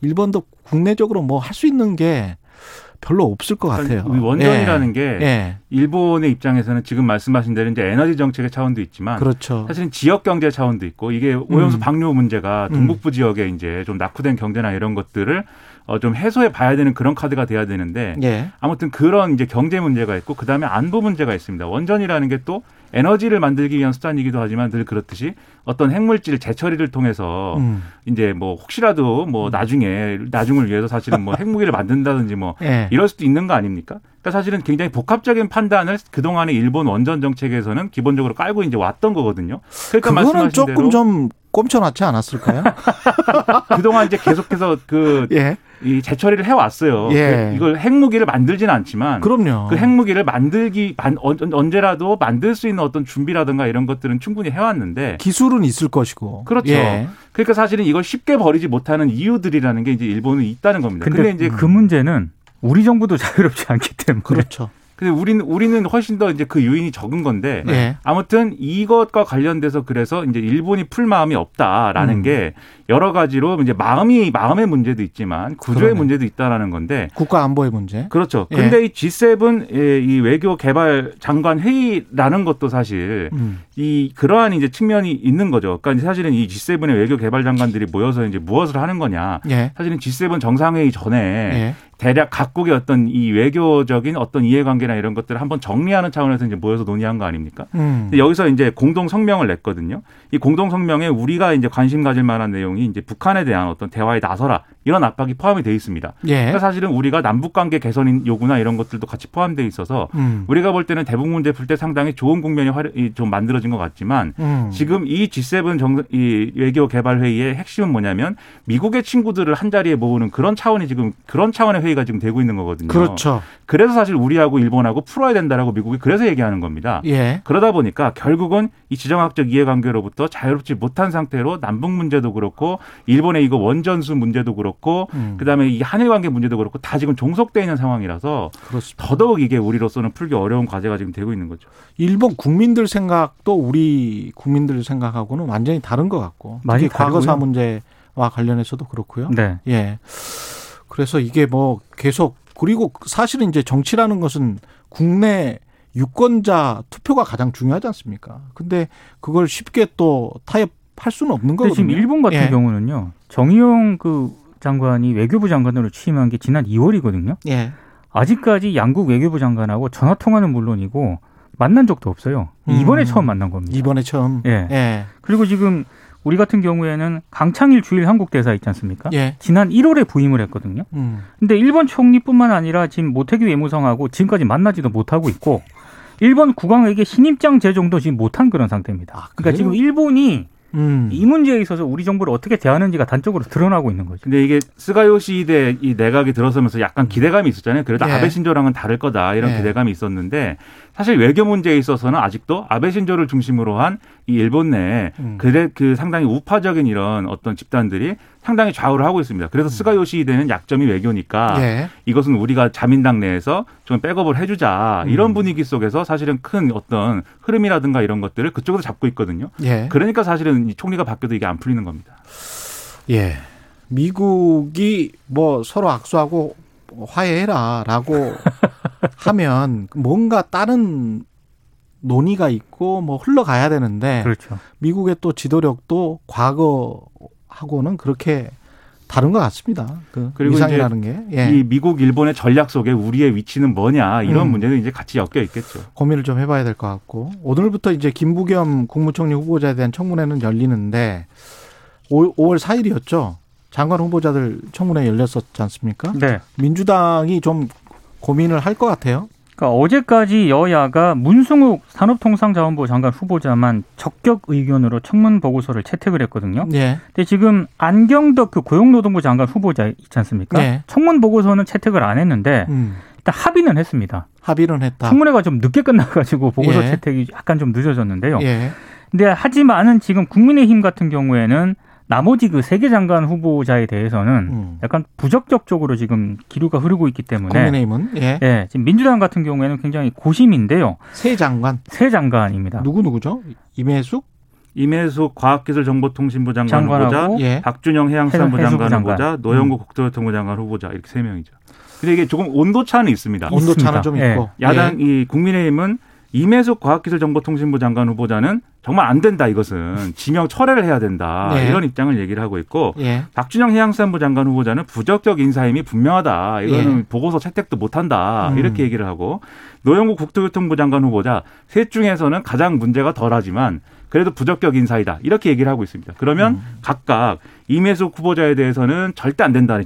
일본도 0.00 0.44
국내적으로 0.62 1.20
뭐 1.22 1.40
할 1.40 1.52
수 1.52 1.66
있는 1.66 1.96
게 1.96 2.36
별로 3.00 3.24
없을 3.26 3.56
것 3.56 3.68
같아요. 3.68 4.02
그러니까 4.04 4.16
이 4.16 4.20
원전이라는 4.20 4.88
예. 4.88 4.92
게 4.92 5.00
예. 5.20 5.56
일본의 5.70 6.30
입장에서는 6.32 6.82
지금 6.84 7.04
말씀하신 7.06 7.54
대로 7.54 7.70
이제 7.70 7.82
에너지 7.82 8.16
정책의 8.16 8.50
차원도 8.50 8.80
있지만 8.80 9.18
그렇죠. 9.18 9.66
사실은 9.68 9.90
지역 9.90 10.22
경제 10.24 10.50
차원도 10.50 10.86
있고 10.86 11.12
이게 11.12 11.34
오염수 11.34 11.76
음. 11.76 11.80
방류 11.80 12.12
문제가 12.14 12.68
음. 12.70 12.74
동북부 12.74 13.12
지역에 13.12 13.48
이제 13.48 13.84
좀 13.86 13.98
낙후된 13.98 14.36
경제나 14.36 14.72
이런 14.72 14.94
것들을 14.94 15.44
어, 15.88 15.98
좀 15.98 16.14
해소해 16.14 16.52
봐야 16.52 16.76
되는 16.76 16.92
그런 16.92 17.14
카드가 17.14 17.46
돼야 17.46 17.64
되는데 17.64 18.14
예. 18.22 18.50
아무튼 18.60 18.90
그런 18.90 19.32
이제 19.32 19.46
경제 19.46 19.80
문제가 19.80 20.16
있고 20.18 20.34
그다음에 20.34 20.66
안보 20.66 21.00
문제가 21.00 21.34
있습니다. 21.34 21.66
원전이라는 21.66 22.28
게 22.28 22.38
또 22.44 22.62
에너지를 22.92 23.40
만들기 23.40 23.78
위한 23.78 23.92
수단이기도 23.92 24.40
하지만 24.40 24.70
늘 24.70 24.84
그렇듯이 24.84 25.34
어떤 25.64 25.90
핵물질 25.90 26.38
재처리를 26.38 26.88
통해서 26.88 27.56
음. 27.58 27.82
이제 28.06 28.32
뭐 28.32 28.54
혹시라도 28.54 29.26
뭐 29.26 29.50
나중에 29.50 30.18
나중을 30.30 30.68
위해서 30.68 30.88
사실은 30.88 31.20
뭐 31.22 31.34
핵무기를 31.38 31.72
만든다든지 31.72 32.36
뭐 32.36 32.54
예. 32.62 32.88
이럴 32.90 33.08
수도 33.08 33.24
있는 33.24 33.46
거 33.46 33.54
아닙니까? 33.54 33.98
그러니까 34.28 34.30
사실은 34.30 34.62
굉장히 34.62 34.90
복합적인 34.90 35.48
판단을 35.48 35.98
그동안의 36.10 36.54
일본 36.54 36.86
원전 36.86 37.20
정책에서는 37.20 37.90
기본적으로 37.90 38.34
깔고 38.34 38.62
이제 38.62 38.76
왔던 38.76 39.14
거거든요. 39.14 39.60
그러니까 39.88 40.10
그거는 40.10 40.14
말씀하신 40.14 40.50
조금 40.50 40.74
대로 40.74 40.90
좀 40.90 41.28
꼼쳐놨지 41.50 42.04
않았을까요? 42.04 42.62
그동안 43.74 44.06
이제 44.06 44.18
계속해서 44.18 44.78
그 44.86 45.26
예. 45.32 45.56
이 45.82 46.02
재처리를 46.02 46.44
해왔어요. 46.44 47.10
예. 47.12 47.50
그 47.50 47.56
이걸 47.56 47.78
핵무기를 47.78 48.26
만들지는 48.26 48.72
않지만 48.74 49.20
그럼요. 49.20 49.68
그 49.68 49.76
핵무기를 49.76 50.24
만들기 50.24 50.96
언제라도 51.52 52.16
만들 52.16 52.54
수 52.54 52.68
있는 52.68 52.82
어떤 52.82 53.04
준비라든가 53.04 53.66
이런 53.66 53.86
것들은 53.86 54.20
충분히 54.20 54.50
해왔는데 54.50 55.16
기술은 55.20 55.64
있을 55.64 55.88
것이고. 55.88 56.44
그렇죠. 56.44 56.72
예. 56.72 57.08
그러니까 57.32 57.54
사실은 57.54 57.84
이걸 57.84 58.02
쉽게 58.02 58.36
버리지 58.36 58.68
못하는 58.68 59.08
이유들이라는 59.08 59.84
게 59.84 59.92
이제 59.92 60.04
일본은 60.04 60.44
있다는 60.44 60.82
겁니다. 60.82 61.04
근데, 61.04 61.22
근데, 61.22 61.46
이제 61.46 61.48
그 61.48 61.64
문제는 61.64 62.32
우리 62.60 62.84
정부도 62.84 63.16
자유롭지 63.18 63.66
않기 63.68 63.94
때문에 63.96 64.22
그렇죠. 64.22 64.70
근데 64.98 65.12
우리는 65.12 65.40
우리는 65.44 65.86
훨씬 65.86 66.18
더 66.18 66.28
이제 66.28 66.42
그 66.44 66.66
요인이 66.66 66.90
적은 66.90 67.22
건데 67.22 67.62
예. 67.68 67.96
아무튼 68.02 68.56
이것과 68.58 69.22
관련돼서 69.22 69.84
그래서 69.84 70.24
이제 70.24 70.40
일본이 70.40 70.82
풀 70.82 71.06
마음이 71.06 71.36
없다라는 71.36 72.14
음. 72.14 72.22
게 72.22 72.54
여러 72.88 73.12
가지로 73.12 73.62
이제 73.62 73.72
마음이 73.72 74.32
마음의 74.32 74.66
문제도 74.66 75.00
있지만 75.04 75.54
구조의 75.56 75.90
그러네. 75.90 75.98
문제도 75.98 76.24
있다라는 76.24 76.70
건데 76.70 77.08
국가 77.14 77.44
안보의 77.44 77.70
문제. 77.70 78.06
그렇죠. 78.08 78.48
예. 78.50 78.56
근데 78.56 78.86
이 78.86 78.88
G7 78.88 79.68
의이 79.70 80.18
외교 80.18 80.56
개발 80.56 81.12
장관 81.20 81.60
회의라는 81.60 82.44
것도 82.44 82.68
사실 82.68 83.30
음. 83.34 83.60
이 83.76 84.10
그러한 84.16 84.52
이제 84.52 84.68
측면이 84.68 85.12
있는 85.12 85.52
거죠. 85.52 85.78
그러니까 85.80 86.04
사실은 86.04 86.32
이 86.32 86.48
G7의 86.48 86.92
외교 86.96 87.16
개발 87.16 87.44
장관들이 87.44 87.86
모여서 87.92 88.26
이제 88.26 88.38
무엇을 88.38 88.78
하는 88.78 88.98
거냐. 88.98 89.42
예. 89.48 89.70
사실은 89.76 89.98
G7 89.98 90.40
정상회의 90.40 90.90
전에 90.90 91.16
예. 91.16 91.74
대략 91.98 92.30
각국의 92.30 92.72
어떤 92.72 93.08
이 93.08 93.30
외교적인 93.32 94.16
어떤 94.16 94.44
이해관계나 94.44 94.94
이런 94.94 95.14
것들을 95.14 95.40
한번 95.40 95.60
정리하는 95.60 96.12
차원에서 96.12 96.46
이제 96.46 96.54
모여서 96.54 96.84
논의한 96.84 97.18
거 97.18 97.24
아닙니까? 97.24 97.66
음. 97.74 98.08
여기서 98.16 98.48
이제 98.48 98.70
공동 98.74 99.08
성명을 99.08 99.48
냈거든요. 99.48 100.02
이 100.30 100.38
공동 100.38 100.70
성명에 100.70 101.08
우리가 101.08 101.54
이제 101.54 101.66
관심 101.68 102.02
가질 102.04 102.22
만한 102.22 102.52
내용이 102.52 102.84
이제 102.86 103.00
북한에 103.00 103.44
대한 103.44 103.68
어떤 103.68 103.90
대화에 103.90 104.20
나서라 104.20 104.62
이런 104.84 105.02
압박이 105.04 105.34
포함이 105.34 105.62
돼 105.64 105.74
있습니다. 105.74 106.12
예. 106.28 106.34
그러니까 106.36 106.58
사실은 106.60 106.90
우리가 106.90 107.20
남북 107.20 107.52
관계 107.52 107.78
개선 107.78 108.26
요구나 108.26 108.58
이런 108.58 108.76
것들도 108.76 109.06
같이 109.06 109.26
포함돼 109.26 109.66
있어서 109.66 110.08
음. 110.14 110.44
우리가 110.46 110.72
볼 110.72 110.84
때는 110.84 111.04
대북 111.04 111.28
문제 111.28 111.52
풀 111.52 111.66
때 111.66 111.76
상당히 111.76 112.14
좋은 112.14 112.40
국면이 112.40 112.70
활- 112.70 112.92
이좀 112.96 113.28
만들어진 113.28 113.68
것 113.70 113.76
같지만 113.76 114.32
음. 114.38 114.70
지금 114.72 115.06
이 115.06 115.28
G7 115.28 115.78
정, 115.78 116.02
이 116.10 116.52
외교 116.54 116.88
개발 116.88 117.20
회의의 117.20 117.56
핵심은 117.56 117.90
뭐냐면 117.90 118.36
미국의 118.64 119.02
친구들을 119.02 119.52
한 119.52 119.70
자리에 119.70 119.96
모으는 119.96 120.30
그런 120.30 120.56
차원이 120.56 120.88
지금 120.88 121.12
그런 121.26 121.52
차원의 121.52 121.82
회의가 121.88 122.04
지금 122.04 122.20
되고 122.20 122.40
있는 122.40 122.56
거거든요. 122.56 122.88
그렇죠. 122.88 123.42
그래서 123.66 123.92
사실 123.92 124.14
우리하고 124.14 124.58
일본하고 124.58 125.02
풀어야 125.02 125.32
된다라고 125.32 125.72
미국이 125.72 125.98
그래서 125.98 126.26
얘기하는 126.26 126.60
겁니다. 126.60 127.02
예. 127.04 127.40
그러다 127.44 127.72
보니까 127.72 128.12
결국은 128.14 128.70
이 128.88 128.96
지정학적 128.96 129.50
이해관계로부터 129.50 130.28
자유롭지 130.28 130.74
못한 130.74 131.10
상태로 131.10 131.60
남북 131.60 131.90
문제도 131.90 132.32
그렇고 132.32 132.78
일본의 133.06 133.44
이거 133.44 133.56
원전수 133.56 134.14
문제도 134.14 134.54
그렇고 134.54 135.08
음. 135.14 135.36
그다음에 135.38 135.68
이 135.68 135.82
한일 135.82 136.08
관계 136.08 136.28
문제도 136.28 136.56
그렇고 136.56 136.78
다 136.78 136.98
지금 136.98 137.16
종속돼 137.16 137.60
있는 137.60 137.76
상황이라서 137.76 138.50
그렇습니다. 138.68 139.06
더더욱 139.06 139.40
이게 139.40 139.56
우리로서는 139.56 140.12
풀기 140.12 140.34
어려운 140.34 140.66
과제가 140.66 140.96
지금 140.98 141.12
되고 141.12 141.32
있는 141.32 141.48
거죠. 141.48 141.68
일본 141.96 142.36
국민들 142.36 142.86
생각도 142.86 143.54
우리 143.54 144.32
국민들 144.34 144.82
생각하고는 144.84 145.46
완전히 145.46 145.80
다른 145.80 146.08
것 146.08 146.18
같고 146.18 146.60
특히 146.68 146.88
과거사. 146.88 147.36
문제와 147.36 148.30
관련해서도 148.32 148.86
그렇고요. 148.86 149.28
네. 149.30 149.58
예. 149.68 149.98
그래서 150.98 151.20
이게 151.20 151.46
뭐 151.46 151.78
계속 151.96 152.34
그리고 152.58 152.92
사실은 153.06 153.48
이제 153.48 153.62
정치라는 153.62 154.18
것은 154.18 154.58
국내 154.88 155.60
유권자 155.94 156.82
투표가 156.90 157.22
가장 157.22 157.52
중요하지 157.52 157.86
않습니까? 157.86 158.40
근데 158.52 158.88
그걸 159.20 159.46
쉽게 159.46 159.86
또 159.96 160.32
타협할 160.44 161.12
수는 161.12 161.32
없는 161.34 161.54
거거든요. 161.54 161.74
지금 161.76 161.90
일본 161.90 162.20
같은 162.20 162.36
예. 162.42 162.50
경우는요. 162.50 163.12
정의용 163.28 163.98
그 163.98 164.32
장관이 164.58 165.12
외교부 165.12 165.48
장관으로 165.48 165.90
취임한 165.90 166.30
게 166.30 166.36
지난 166.36 166.64
2월이거든요. 166.64 167.36
예. 167.46 167.70
아직까지 168.10 168.74
양국 168.74 169.08
외교부 169.08 169.38
장관하고 169.38 169.90
전화 169.90 170.14
통화는 170.14 170.50
물론이고 170.50 171.20
만난 171.58 171.86
적도 171.86 172.10
없어요. 172.10 172.48
음. 172.68 172.74
이번에 172.80 173.04
처음 173.04 173.26
만난 173.26 173.50
겁니다. 173.50 173.78
이번에 173.78 174.02
처음. 174.02 174.42
예. 174.46 174.66
예. 174.72 175.04
그리고 175.20 175.46
지금 175.46 175.84
우리 176.24 176.36
같은 176.36 176.60
경우에는 176.60 177.20
강창일 177.30 177.82
주일 177.82 178.08
한국 178.08 178.30
대사 178.30 178.52
있지 178.52 178.68
않습니까? 178.68 179.10
예. 179.12 179.36
지난 179.38 179.70
1월에 179.70 180.06
부임을 180.06 180.40
했거든요. 180.42 180.84
음. 180.94 181.22
근데 181.38 181.56
일본 181.56 181.86
총리뿐만 181.86 182.50
아니라 182.52 182.86
지금 182.88 183.12
모태기 183.12 183.46
외무성하고 183.46 184.08
지금까지 184.08 184.44
만나지도 184.44 184.88
못하고 184.88 185.28
있고 185.28 185.62
일본 186.20 186.54
국왕에게 186.54 187.04
신임장 187.04 187.60
제정도 187.60 188.00
지금 188.00 188.16
못한 188.16 188.50
그런 188.50 188.68
상태입니다. 188.68 189.16
아, 189.16 189.28
그러니까? 189.34 189.56
지금 189.56 189.74
일본이 189.74 190.48
음. 190.74 191.08
이 191.10 191.24
문제에 191.24 191.60
있어서 191.60 191.84
우리 191.86 192.04
정부를 192.04 192.32
어떻게 192.32 192.56
대하는지가 192.56 193.06
단적으로 193.06 193.44
드러나고 193.44 193.90
있는 193.90 194.06
거죠. 194.06 194.20
근데 194.22 194.44
이게 194.44 194.58
스가 194.76 195.15
요시히데 195.15 195.78
이 195.80 195.94
내각이 195.96 196.32
들어서면서 196.32 196.80
약간 196.80 197.08
기대감이 197.08 197.48
있었잖아요. 197.48 197.84
그래도 197.84 198.06
예. 198.06 198.12
아베 198.12 198.28
신조랑은 198.28 198.74
다를 198.74 198.98
거다 198.98 199.34
이런 199.34 199.52
예. 199.52 199.56
기대감이 199.56 199.90
있었는데 199.90 200.58
사실 200.98 201.16
외교 201.18 201.46
문제에 201.46 201.78
있어서는 201.78 202.18
아직도 202.18 202.66
아베 202.68 202.90
신조를 202.90 203.26
중심으로 203.26 203.80
한 203.80 203.98
이 204.28 204.34
일본 204.34 204.68
내에 204.68 205.12
음. 205.20 205.36
그래 205.38 205.70
그 205.72 205.96
상당히 205.96 206.26
우파적인 206.26 206.86
이런 206.86 207.26
어떤 207.26 207.56
집단들이 207.56 208.16
상당히 208.42 208.74
좌우를 208.74 209.06
하고 209.06 209.20
있습니다. 209.20 209.48
그래서 209.48 209.70
스가 209.70 209.96
요시히데는 209.96 210.50
약점이 210.50 210.84
외교니까 210.84 211.56
음. 211.56 211.62
예. 211.62 211.88
이것은 212.04 212.34
우리가 212.34 212.70
자민당 212.70 213.20
내에서 213.20 213.64
좀 213.86 214.00
백업을 214.00 214.36
해주자 214.36 215.04
음. 215.06 215.10
이런 215.10 215.32
분위기 215.32 215.64
속에서 215.64 216.04
사실은 216.04 216.40
큰 216.42 216.70
어떤 216.74 217.22
흐름이라든가 217.40 218.02
이런 218.02 218.20
것들을 218.20 218.50
그쪽에서 218.50 218.82
잡고 218.82 219.06
있거든요. 219.08 219.48
예. 219.62 219.86
그러니까 219.88 220.22
사실은 220.22 220.68
이 220.68 220.74
총리가 220.74 221.04
바뀌어도 221.04 221.34
이게 221.34 221.46
안 221.46 221.56
풀리는 221.56 221.82
겁니다. 221.82 222.18
예. 223.08 223.38
미국이 223.88 225.12
뭐 225.26 225.62
서로 225.62 225.88
악수하고 225.88 226.54
화해해라라고 227.06 228.34
하면 229.16 229.88
뭔가 229.94 230.42
다른 230.42 231.24
논의가 232.00 232.48
있고 232.48 233.00
뭐 233.00 233.16
흘러가야 233.16 233.68
되는데 233.68 234.22
그렇죠. 234.22 234.58
미국의 234.78 235.16
또 235.20 235.32
지도력도 235.32 236.20
과거하고는 236.26 237.96
그렇게 237.96 238.50
다른 239.08 239.32
것 239.32 239.38
같습니다. 239.40 240.00
그 240.12 240.30
그리고 240.34 240.54
위상이라는 240.54 241.00
게 241.00 241.18
예. 241.32 241.50
이 241.50 241.64
미국 241.64 242.00
일본의 242.02 242.34
전략 242.34 242.70
속에 242.70 242.92
우리의 242.92 243.34
위치는 243.34 243.74
뭐냐 243.74 244.22
이런 244.24 244.46
음. 244.48 244.50
문제는 244.52 244.78
이제 244.78 244.90
같이 244.90 245.16
엮여 245.18 245.42
있겠죠. 245.44 245.80
고민을 245.94 246.24
좀 246.24 246.38
해봐야 246.38 246.62
될 246.62 246.74
것 246.74 246.88
같고 246.88 247.32
오늘부터 247.42 247.92
이제 247.92 248.10
김부겸 248.10 248.86
국무총리 248.86 249.32
후보자에 249.34 249.74
대한 249.74 249.92
청문회는 249.92 250.42
열리는데 250.42 251.26
5, 252.10 252.34
5월 252.34 252.58
4일이었죠. 252.58 253.36
장관 253.70 254.00
후보자들 254.00 254.60
청문회 254.72 255.06
열렸었지 255.06 255.60
않습니까? 255.62 256.12
네. 256.18 256.40
민주당이 256.56 257.40
좀 257.40 257.68
고민을 258.20 258.58
할 258.60 258.74
것 258.74 258.86
같아요. 258.86 259.28
그러니까 259.56 259.76
어제까지 259.76 260.50
여야가 260.50 261.16
문승욱 261.16 261.82
산업통상자원부 261.88 262.86
장관 262.86 263.10
후보자만 263.12 263.82
적격 263.96 264.42
의견으로 264.46 265.00
청문 265.00 265.40
보고서를 265.40 265.82
채택을 265.82 266.22
했거든요. 266.22 266.66
예. 266.74 266.98
근데 267.06 267.24
지금 267.24 267.66
안경덕 267.76 268.52
그 268.52 268.60
고용노동부 268.60 269.20
장관 269.20 269.48
후보자 269.48 269.88
있지 269.88 270.16
않습니까? 270.18 270.58
네. 270.58 270.82
청문 270.86 271.20
보고서는 271.20 271.64
채택을 271.64 272.04
안 272.04 272.18
했는데 272.18 272.66
음. 272.68 272.96
일단 273.16 273.34
합의는 273.34 273.78
했습니다. 273.78 274.28
합의는 274.40 274.82
했다. 274.82 275.08
청문회가 275.08 275.42
좀 275.42 275.58
늦게 275.58 275.82
끝나가지고 275.82 276.52
보고서 276.52 276.84
예. 276.84 276.90
채택이 276.90 277.26
약간 277.34 277.58
좀 277.58 277.72
늦어졌는데요. 277.72 278.38
예. 278.42 278.70
근데 279.10 279.24
하지만은 279.26 279.98
지금 279.98 280.26
국민의힘 280.26 280.80
같은 280.82 281.08
경우에는 281.10 281.74
나머지 282.08 282.48
그세개 282.48 282.88
장관 282.88 283.24
후보자에 283.26 283.86
대해서는 283.86 284.32
음. 284.50 284.78
약간 284.82 285.04
부적격적으로 285.16 285.94
지금 285.94 286.38
기류가 286.48 286.78
흐르고 286.78 287.06
있기 287.08 287.22
때문에 287.22 287.50
국민의힘은 287.50 288.10
예. 288.16 288.38
예, 288.42 288.66
지금 288.70 288.84
민주당 288.84 289.18
같은 289.18 289.44
경우에는 289.44 289.80
굉장히 289.82 290.10
고심인데요. 290.14 290.96
새 291.12 291.36
장관 291.36 291.80
세 291.84 292.08
장관입니다. 292.10 292.82
누구 292.82 293.02
누구죠? 293.02 293.42
임혜숙, 293.76 294.24
임혜숙 294.74 295.34
과학기술정보통신부 295.34 296.54
장관 296.54 296.84
후보자, 296.84 296.98
장관하고 296.98 297.40
예. 297.40 297.60
박준영 297.60 298.10
해양수산부 298.10 298.58
장관. 298.58 298.92
후보자, 299.00 299.36
노영국 299.40 299.80
국토교통부 299.80 300.32
장관 300.32 300.58
후보자 300.58 300.88
이렇게 300.88 301.08
세 301.08 301.20
명이죠. 301.20 301.52
근데 302.00 302.14
이게 302.14 302.26
조금 302.26 302.46
온도 302.48 302.84
차는 302.84 303.12
있습니다. 303.12 303.48
온도 303.50 303.74
차는 303.74 303.98
있습니다. 303.98 304.00
좀 304.02 304.18
예. 304.18 304.30
있고 304.30 304.50
야당 304.62 304.98
이 305.00 305.26
국민의힘은 305.26 305.98
임혜숙 306.32 306.80
과학기술정보통신부 306.80 307.78
장관 307.78 308.08
후보자는 308.08 308.60
정말 308.82 309.06
안 309.06 309.20
된다 309.20 309.48
이것은 309.48 310.12
지명 310.14 310.46
철회를 310.48 310.84
해야 310.84 310.98
된다 310.98 311.50
네. 311.54 311.68
이런 311.68 311.84
입장을 311.84 312.18
얘기를 312.18 312.42
하고 312.42 312.58
있고 312.58 312.94
예. 312.98 313.04
예. 313.04 313.24
박준영 313.34 313.70
해양수산부 313.70 314.18
장관 314.18 314.46
후보자는 314.46 314.84
부적격 314.84 315.40
인사임이 315.40 315.82
분명하다. 315.82 316.62
이거는 316.62 316.98
예. 316.98 317.02
보고서 317.08 317.38
채택도 317.38 317.76
못한다. 317.76 318.50
음. 318.50 318.58
이렇게 318.58 318.82
얘기를 318.82 319.06
하고 319.06 319.40
노영국 319.82 320.18
국토교통부 320.18 320.76
장관 320.76 321.04
후보자 321.04 321.42
셋 321.66 321.90
중에서는 321.90 322.42
가장 322.42 322.78
문제가 322.78 323.12
덜하지만 323.14 323.80
그래도 324.08 324.30
부적격 324.30 324.76
인사이다. 324.76 325.18
이렇게 325.22 325.50
얘기를 325.50 325.70
하고 325.70 325.82
있습니다. 325.82 326.14
그러면 326.18 326.54
음. 326.54 326.78
각각 326.82 327.38
임혜숙 327.68 328.18
후보자에 328.18 328.54
대해서는 328.54 329.12
절대 329.14 329.44
안 329.44 329.52
된다는 329.52 329.84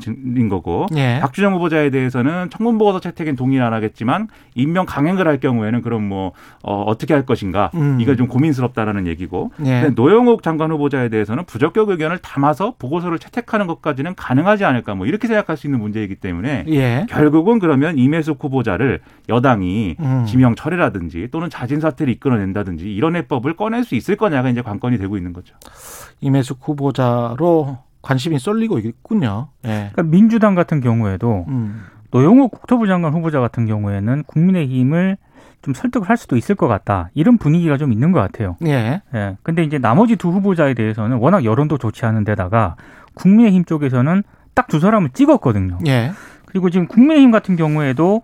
거고 0.49 0.87
예. 0.95 1.19
박준영 1.21 1.55
후보자에 1.55 1.91
대해서는 1.91 2.49
청문 2.51 2.79
보고서 2.79 3.01
채택엔 3.01 3.37
동의는 3.37 3.65
안 3.65 3.73
하겠지만 3.73 4.29
임명 4.55 4.87
강행을 4.87 5.27
할 5.27 5.41
경우에는 5.41 5.83
그럼 5.83 6.05
뭐 6.05 6.33
어, 6.63 6.83
어떻게 6.83 7.13
할 7.13 7.27
것인가 7.27 7.71
음. 7.75 7.99
이거 8.01 8.15
좀 8.15 8.29
고민스럽다라는 8.29 9.07
얘기고 9.09 9.53
예. 9.67 9.91
노영욱 9.95 10.43
장관 10.43 10.71
후보자에 10.71 11.09
대해서는 11.09 11.45
부적격 11.45 11.91
의견을 11.91 12.19
담아서 12.19 12.75
보고서를 12.79 13.19
채택하는 13.19 13.67
것까지는 13.67 14.15
가능하지 14.15 14.65
않을까 14.65 14.95
뭐 14.95 15.07
이렇게 15.07 15.27
생각할 15.27 15.57
수 15.57 15.67
있는 15.67 15.81
문제이기 15.81 16.17
때문에 16.17 16.65
예. 16.69 17.07
결국은 17.09 17.59
그러면 17.59 17.99
임혜숙 17.99 18.43
후보자를 18.43 19.01
여당이 19.29 19.97
음. 19.99 20.25
지명 20.27 20.55
철회라든지 20.55 21.29
또는 21.33 21.51
자진 21.51 21.81
사퇴를 21.81 22.13
이끌어낸다든지 22.15 22.93
이런 22.93 23.17
해법을 23.17 23.57
꺼낼 23.57 23.85
수 23.85 23.97
있을 23.97 24.17
거냐가 24.17 24.49
이제 24.51 24.63
관건이 24.63 24.99
되고 24.99 25.17
있는 25.17 25.33
거죠. 25.33 25.55
임혜숙 26.21 26.61
후보자로 26.63 27.72
관심이 28.03 28.39
쏠리고 28.39 28.79
있군요. 28.79 29.49
예. 29.65 29.91
그러니까 29.93 30.03
민주당 30.03 30.55
같은 30.55 30.81
경우에도 30.81 31.45
음. 31.49 31.83
노영욱 32.11 32.51
국토부 32.51 32.87
장관 32.87 33.15
후보자 33.15 33.41
같은 33.41 33.67
경우에는 33.67 34.25
국민의힘을 34.25 35.17
좀 35.63 35.75
설득을 35.75 36.09
할 36.09 36.17
수도 36.17 36.37
있을 36.37 36.57
것 36.57 36.67
같다. 36.69 37.09
이런 37.15 37.39
분위기가 37.39 37.77
좀 37.79 37.93
있는 37.93 38.11
것 38.13 38.19
같아요. 38.21 38.57
예. 38.67 39.01
예. 39.15 39.37
근데 39.43 39.63
이제 39.63 39.79
나머지 39.79 40.17
두 40.17 40.31
후보자에 40.31 40.75
대해서는 40.75 41.19
워낙 41.19 41.45
여론도 41.45 41.79
좋지 41.79 42.05
않은 42.05 42.25
데다가 42.25 42.77
국민의힘 43.15 43.65
쪽에서는 43.65 44.23
딱 44.55 44.67
두 44.69 44.81
사람을 44.81 45.11
찍었거든요. 45.11 45.79
예. 45.87 46.13
그리고 46.47 46.69
지금 46.69 46.87
국민의힘 46.87 47.31
같은 47.31 47.57
경우에도 47.57 48.23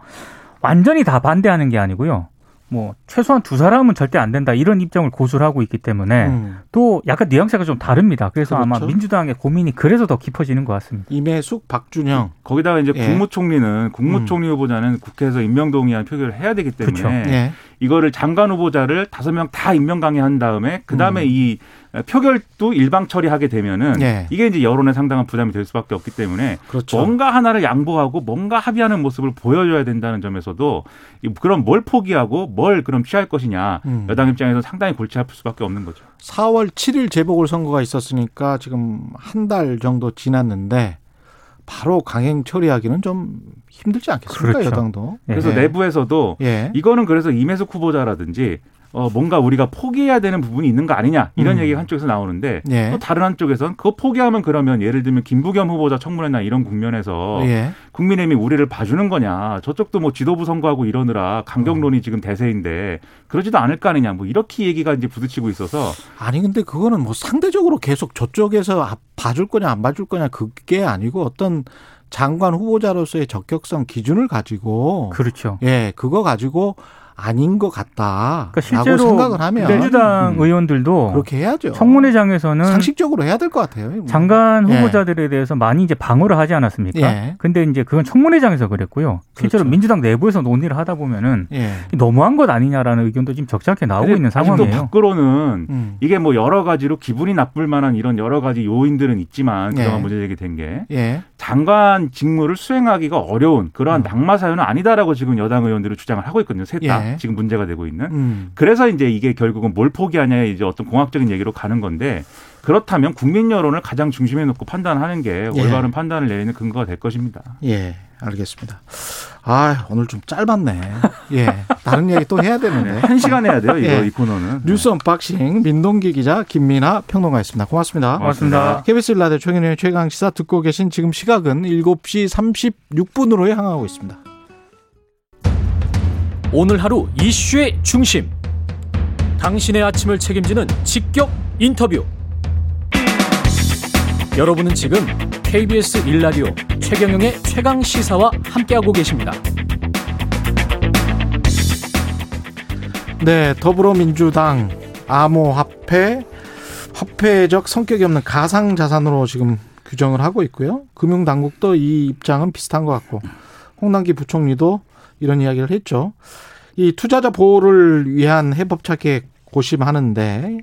완전히 0.60 1.04
다 1.04 1.20
반대하는 1.20 1.68
게 1.70 1.78
아니고요. 1.78 2.28
뭐 2.70 2.94
최소한 3.06 3.42
두 3.42 3.56
사람은 3.56 3.94
절대 3.94 4.18
안 4.18 4.30
된다 4.30 4.52
이런 4.52 4.80
입장을 4.80 5.08
고수를 5.10 5.44
하고 5.46 5.62
있기 5.62 5.78
때문에 5.78 6.26
음. 6.26 6.58
또 6.70 7.02
약간 7.06 7.28
뉘앙스가 7.28 7.64
좀 7.64 7.78
다릅니다. 7.78 8.30
그래서 8.32 8.56
아마 8.56 8.76
그렇죠. 8.76 8.86
민주당의 8.86 9.34
고민이 9.34 9.72
그래서 9.74 10.06
더 10.06 10.18
깊어지는 10.18 10.64
것 10.64 10.72
같습니다. 10.74 11.06
임혜숙, 11.10 11.66
박준영. 11.68 12.32
거기다가 12.44 12.80
이제 12.80 12.92
예. 12.94 13.06
국무총리는 13.06 13.92
국무총리 13.92 14.48
후보자는 14.48 15.00
국회에서 15.00 15.40
임명 15.40 15.70
동의안 15.70 16.04
표결을 16.04 16.34
해야 16.34 16.54
되기 16.54 16.70
때문에 16.70 17.00
그렇죠. 17.00 17.30
예. 17.30 17.52
이거를 17.80 18.12
장관 18.12 18.50
후보자를 18.50 19.06
다섯 19.06 19.32
명 19.32 19.48
다 19.50 19.72
임명 19.72 20.00
강행한 20.00 20.38
다음에 20.38 20.82
그 20.84 20.96
다음에 20.96 21.22
음. 21.22 21.26
이 21.28 21.58
표결도 22.06 22.74
일방 22.74 23.06
처리하게 23.06 23.48
되면은 23.48 24.00
예. 24.02 24.26
이게 24.30 24.46
이제 24.46 24.62
여론에 24.62 24.92
상당한 24.92 25.26
부담이 25.26 25.52
될 25.52 25.64
수밖에 25.64 25.94
없기 25.94 26.10
때문에 26.10 26.58
그렇죠. 26.68 26.96
뭔가 26.98 27.34
하나를 27.34 27.62
양보하고 27.62 28.20
뭔가 28.20 28.58
합의하는 28.58 29.00
모습을 29.00 29.32
보여줘야 29.34 29.84
된다는 29.84 30.20
점에서도 30.20 30.84
이- 31.22 31.28
그럼 31.40 31.64
뭘 31.64 31.80
포기하고 31.80 32.46
뭘 32.46 32.84
그럼 32.84 33.04
취할 33.04 33.26
것이냐 33.26 33.80
음. 33.86 34.06
여당 34.10 34.28
입장에서 34.28 34.60
상당히 34.60 34.94
골치 34.94 35.18
아플 35.18 35.34
수밖에 35.34 35.64
없는 35.64 35.84
거죠. 35.84 36.04
4월 36.20 36.68
7일 36.70 37.10
재보궐 37.10 37.48
선거가 37.48 37.80
있었으니까 37.82 38.58
지금 38.58 39.00
한 39.14 39.48
달 39.48 39.78
정도 39.78 40.10
지났는데 40.10 40.98
바로 41.64 42.00
강행 42.00 42.44
처리하기는 42.44 43.00
좀 43.02 43.40
힘들지 43.70 44.10
않겠습니까? 44.10 44.52
그렇죠. 44.52 44.66
여당도. 44.66 45.18
그래서 45.26 45.50
예. 45.50 45.54
내부에서도 45.54 46.36
예. 46.42 46.70
이거는 46.74 47.04
그래서 47.06 47.30
임혜숙 47.30 47.74
후보자라든지 47.74 48.58
어 48.92 49.10
뭔가 49.12 49.38
우리가 49.38 49.66
포기해야 49.66 50.18
되는 50.20 50.40
부분이 50.40 50.66
있는 50.66 50.86
거 50.86 50.94
아니냐 50.94 51.30
이런 51.36 51.58
음. 51.58 51.62
얘기가 51.62 51.78
한쪽에서 51.78 52.06
나오는데 52.06 52.62
예. 52.70 52.90
또 52.90 52.98
다른 52.98 53.22
한쪽에서는 53.22 53.76
그거 53.76 53.94
포기하면 53.94 54.40
그러면 54.42 54.80
예를 54.80 55.02
들면 55.02 55.24
김부겸 55.24 55.68
후보자 55.68 55.98
청문회나 55.98 56.40
이런 56.40 56.64
국면에서 56.64 57.40
예. 57.42 57.72
국민의힘이 57.92 58.34
우리를 58.34 58.64
봐주는 58.66 59.08
거냐 59.10 59.60
저쪽도 59.62 60.00
뭐 60.00 60.12
지도부 60.12 60.46
선거하고 60.46 60.86
이러느라 60.86 61.40
음. 61.40 61.42
강경론이 61.44 62.00
지금 62.00 62.20
대세인데 62.20 63.00
그러지도 63.26 63.58
않을 63.58 63.76
거 63.76 63.90
아니냐 63.90 64.14
뭐 64.14 64.24
이렇게 64.24 64.64
얘기가 64.64 64.94
이제 64.94 65.06
부딪히고 65.06 65.50
있어서 65.50 65.92
아니 66.18 66.40
근데 66.40 66.62
그거는 66.62 67.00
뭐 67.00 67.12
상대적으로 67.12 67.76
계속 67.78 68.14
저쪽에서 68.14 68.82
아- 68.82 68.96
봐줄 69.16 69.48
거냐 69.48 69.68
안 69.70 69.82
봐줄 69.82 70.06
거냐 70.06 70.28
그게 70.28 70.82
아니고 70.82 71.22
어떤 71.22 71.64
장관 72.10 72.54
후보자로서의 72.54 73.26
적격성 73.26 73.84
기준을 73.86 74.28
가지고 74.28 75.10
그렇죠. 75.10 75.58
예, 75.62 75.92
그거 75.94 76.22
가지고 76.22 76.76
아닌 77.20 77.58
것 77.58 77.68
같다라고 77.70 78.50
그러니까 78.52 78.60
실제로 78.60 78.98
생각을 78.98 79.40
하면 79.40 79.66
민주당 79.66 80.34
음, 80.34 80.40
의원들도 80.40 81.10
그렇게 81.12 81.38
해야죠. 81.38 81.72
청문회장에서는 81.72 82.64
상식적으로 82.64 83.24
해야 83.24 83.36
될 83.36 83.48
것 83.48 83.60
같아요. 83.60 84.04
장관 84.06 84.68
예. 84.70 84.76
후보자들에 84.76 85.28
대해서 85.28 85.56
많이 85.56 85.82
이제 85.82 85.94
방어를 85.96 86.38
하지 86.38 86.54
않았습니까? 86.54 87.00
예. 87.00 87.34
근데 87.38 87.64
이제 87.64 87.82
그건 87.82 88.04
청문회장에서 88.04 88.68
그랬고요. 88.68 89.20
실제로 89.36 89.62
그렇죠. 89.64 89.70
민주당 89.70 90.00
내부에서 90.00 90.42
논의를 90.42 90.76
하다 90.76 90.94
보면은 90.94 91.48
예. 91.52 91.70
너무한 91.96 92.36
것 92.36 92.48
아니냐라는 92.50 93.06
의견도 93.06 93.32
지금 93.32 93.48
적잖게 93.48 93.86
나오고 93.86 94.12
있는 94.12 94.30
상황이에요. 94.30 94.70
밖으로는 94.70 95.66
음. 95.70 95.96
이게 96.00 96.18
뭐 96.18 96.34
여러 96.36 96.62
가지로 96.62 96.98
기분이 96.98 97.34
나쁠 97.34 97.66
만한 97.66 97.96
이런 97.96 98.16
여러 98.18 98.40
가지 98.40 98.64
요인들은 98.64 99.18
있지만 99.18 99.72
예. 99.76 99.82
그동안 99.82 100.02
문제 100.02 100.16
제기된 100.20 100.54
게 100.56 100.84
예. 100.92 101.22
장관 101.36 102.10
직무를 102.12 102.56
수행하기가 102.56 103.18
어려운 103.18 103.70
그러한 103.72 104.02
낙마 104.02 104.36
사유는 104.36 104.62
아니다라고 104.62 105.14
지금 105.14 105.38
여당 105.38 105.64
의원들이 105.64 105.96
주장을 105.96 106.24
하고 106.26 106.40
있거든요. 106.42 106.64
셋 106.64 106.80
다 106.86 107.07
예. 107.12 107.16
지금 107.18 107.34
문제가 107.34 107.66
되고 107.66 107.86
있는. 107.86 108.06
음. 108.06 108.50
그래서 108.54 108.88
이제 108.88 109.10
이게 109.10 109.32
결국은 109.32 109.74
뭘 109.74 109.90
포기하냐의 109.90 110.52
이제 110.52 110.64
어떤 110.64 110.86
공학적인 110.86 111.30
얘기로 111.30 111.52
가는 111.52 111.80
건데 111.80 112.24
그렇다면 112.62 113.14
국민 113.14 113.50
여론을 113.50 113.80
가장 113.80 114.10
중심에 114.10 114.44
놓고 114.44 114.64
판단하는 114.64 115.22
게 115.22 115.50
예. 115.54 115.60
올바른 115.60 115.90
판단을 115.90 116.28
내리는 116.28 116.52
근거가 116.52 116.86
될 116.86 116.96
것입니다. 116.96 117.42
예, 117.64 117.96
알겠습니다. 118.20 118.82
아, 119.44 119.86
오늘 119.88 120.06
좀 120.06 120.20
짧았네. 120.26 120.80
예. 121.32 121.46
다른 121.82 122.10
이야기 122.10 122.26
또 122.26 122.42
해야 122.42 122.58
되는데. 122.58 122.98
한 122.98 123.18
시간 123.18 123.46
해야 123.46 123.60
돼요, 123.60 123.78
이거 123.78 123.88
예. 123.88 124.06
이 124.06 124.10
코너는. 124.10 124.62
뉴스 124.66 124.88
unboxing 124.88 125.62
민동기 125.62 126.12
기자 126.12 126.42
김민아 126.42 127.02
평론가였습니다. 127.06 127.64
고맙습니다. 127.64 128.18
고맙습니다. 128.18 128.82
KBS 128.82 129.12
1라디오 129.12 129.38
최경영의 129.38 129.78
최강 129.78 130.10
시사 130.10 130.30
듣고 130.30 130.60
계신 130.60 130.90
지금 130.90 131.12
시각은 131.12 131.62
7시 131.62 132.28
36분으로 132.28 133.48
향하고 133.48 133.86
있습니다. 133.86 134.27
오늘 136.50 136.82
하루 136.82 137.06
이슈의 137.20 137.78
중심. 137.82 138.30
당신의 139.38 139.82
아침을 139.82 140.18
책임지는 140.18 140.66
직격 140.82 141.30
인터뷰. 141.58 142.06
여러분은 144.38 144.74
지금 144.74 145.06
KBS 145.42 146.08
일라디오 146.08 146.46
최경영의 146.80 147.42
최강 147.42 147.82
시사와 147.82 148.30
함께하고 148.44 148.92
계십니다. 148.92 149.32
네, 153.22 153.52
더불어민주당 153.60 154.70
암호화폐 155.06 156.24
화폐적 156.94 157.68
성격이 157.68 158.04
없는 158.04 158.22
가상 158.24 158.74
자산으로 158.74 159.26
지금 159.26 159.58
규정을 159.84 160.22
하고 160.22 160.42
있고요. 160.44 160.84
금융당국도 160.94 161.74
이 161.74 162.06
입장은 162.06 162.52
비슷한 162.52 162.86
것 162.86 162.92
같고 162.92 163.20
홍남기 163.82 164.14
부총리도 164.14 164.87
이런 165.20 165.40
이야기를 165.40 165.70
했죠. 165.70 166.12
이 166.76 166.92
투자자 166.92 167.30
보호를 167.30 168.14
위한 168.14 168.54
해법차 168.54 168.96
계획 168.96 169.28
고심하는데 169.46 170.58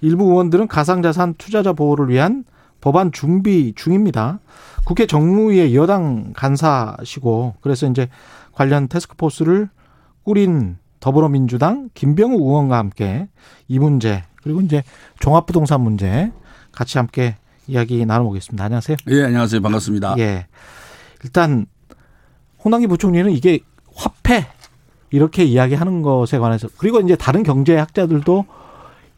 일부 0.00 0.24
의원들은 0.24 0.66
가상자산 0.68 1.34
투자자 1.38 1.72
보호를 1.72 2.08
위한 2.08 2.44
법안 2.80 3.12
준비 3.12 3.72
중입니다. 3.76 4.40
국회 4.84 5.06
정무위의 5.06 5.76
여당 5.76 6.32
간사시고 6.34 7.54
그래서 7.60 7.88
이제 7.88 8.08
관련 8.52 8.88
테스크포스를 8.88 9.68
꾸린 10.24 10.78
더불어민주당 10.98 11.88
김병우 11.94 12.34
의원과 12.34 12.76
함께 12.76 13.28
이 13.68 13.78
문제 13.78 14.24
그리고 14.42 14.60
이제 14.60 14.82
종합부동산 15.20 15.80
문제 15.80 16.32
같이 16.72 16.98
함께 16.98 17.36
이야기 17.68 18.04
나눠보겠습니다. 18.04 18.64
안녕하세요. 18.64 18.96
예, 19.08 19.24
안녕하세요. 19.24 19.62
반갑습니다. 19.62 20.16
예. 20.18 20.46
일단 21.22 21.66
홍남기 22.64 22.86
부총리는 22.88 23.30
이게 23.30 23.60
화폐 23.94 24.46
이렇게 25.10 25.44
이야기하는 25.44 26.02
것에 26.02 26.38
관해서 26.38 26.68
그리고 26.78 27.00
이제 27.00 27.16
다른 27.16 27.42
경제학자들도 27.42 28.46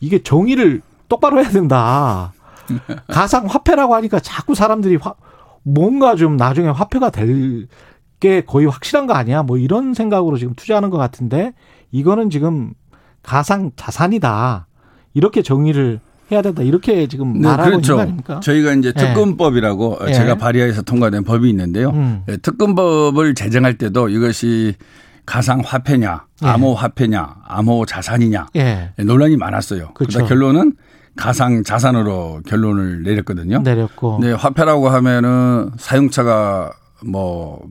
이게 0.00 0.23
정의를 0.23 0.83
똑바로 1.09 1.40
해야 1.40 1.49
된다. 1.49 2.33
가상 3.09 3.47
화폐라고 3.47 3.95
하니까 3.95 4.21
자꾸 4.21 4.54
사람들이 4.54 4.97
화, 4.97 5.14
뭔가 5.62 6.16
좀 6.16 6.37
나중에 6.37 6.69
화폐가 6.69 7.11
될 7.11 7.69
게 8.25 8.40
거의 8.40 8.66
확실한 8.66 9.07
거 9.07 9.12
아니야? 9.12 9.43
뭐 9.43 9.59
이런 9.59 9.93
생각으로 9.93 10.38
지금 10.38 10.54
투자하는 10.54 10.88
것 10.88 10.97
같은데 10.97 11.52
이거는 11.93 12.31
지금 12.31 12.73
가상 13.23 13.71
자산이다. 13.76 14.66
이렇게 15.12 15.42
정의를 15.42 16.01
해야 16.31 16.43
된다. 16.43 16.63
이렇게 16.63 17.07
지금 17.07 17.35
네, 17.35 17.49
말하고 17.49 17.71
그렇죠. 17.71 17.93
있는 17.93 17.97
거 17.97 18.03
아닙니까? 18.03 18.41
저희가 18.41 18.73
이제 18.75 18.89
예. 18.89 18.93
특검법이라고 18.93 19.99
예. 20.09 20.13
제가 20.13 20.37
발의해서 20.37 20.83
통과된 20.83 21.25
법이 21.25 21.49
있는데요. 21.51 21.91
음. 21.91 22.23
예, 22.29 22.37
특검법을 22.37 23.35
제정할 23.35 23.77
때도 23.77 24.09
이것이 24.09 24.75
가상 25.27 25.61
화폐냐, 25.65 26.25
예. 26.43 26.47
암호 26.47 26.75
화폐냐, 26.75 27.37
암호 27.47 27.87
자산이냐 27.87 28.47
예. 28.57 28.91
예, 28.99 29.03
논란이 29.03 29.37
많았어요. 29.37 29.91
그렇죠. 29.95 30.19
그러다 30.19 30.29
결론은 30.29 30.75
가상 31.17 31.63
자산으로 31.63 32.41
결론을 32.47 33.03
내렸거든요. 33.03 33.61
내렸고. 33.61 34.19
네, 34.21 34.33
화폐라고 34.33 34.89
하면은 34.89 35.71
사용차가 35.79 36.73
뭐 37.07 37.63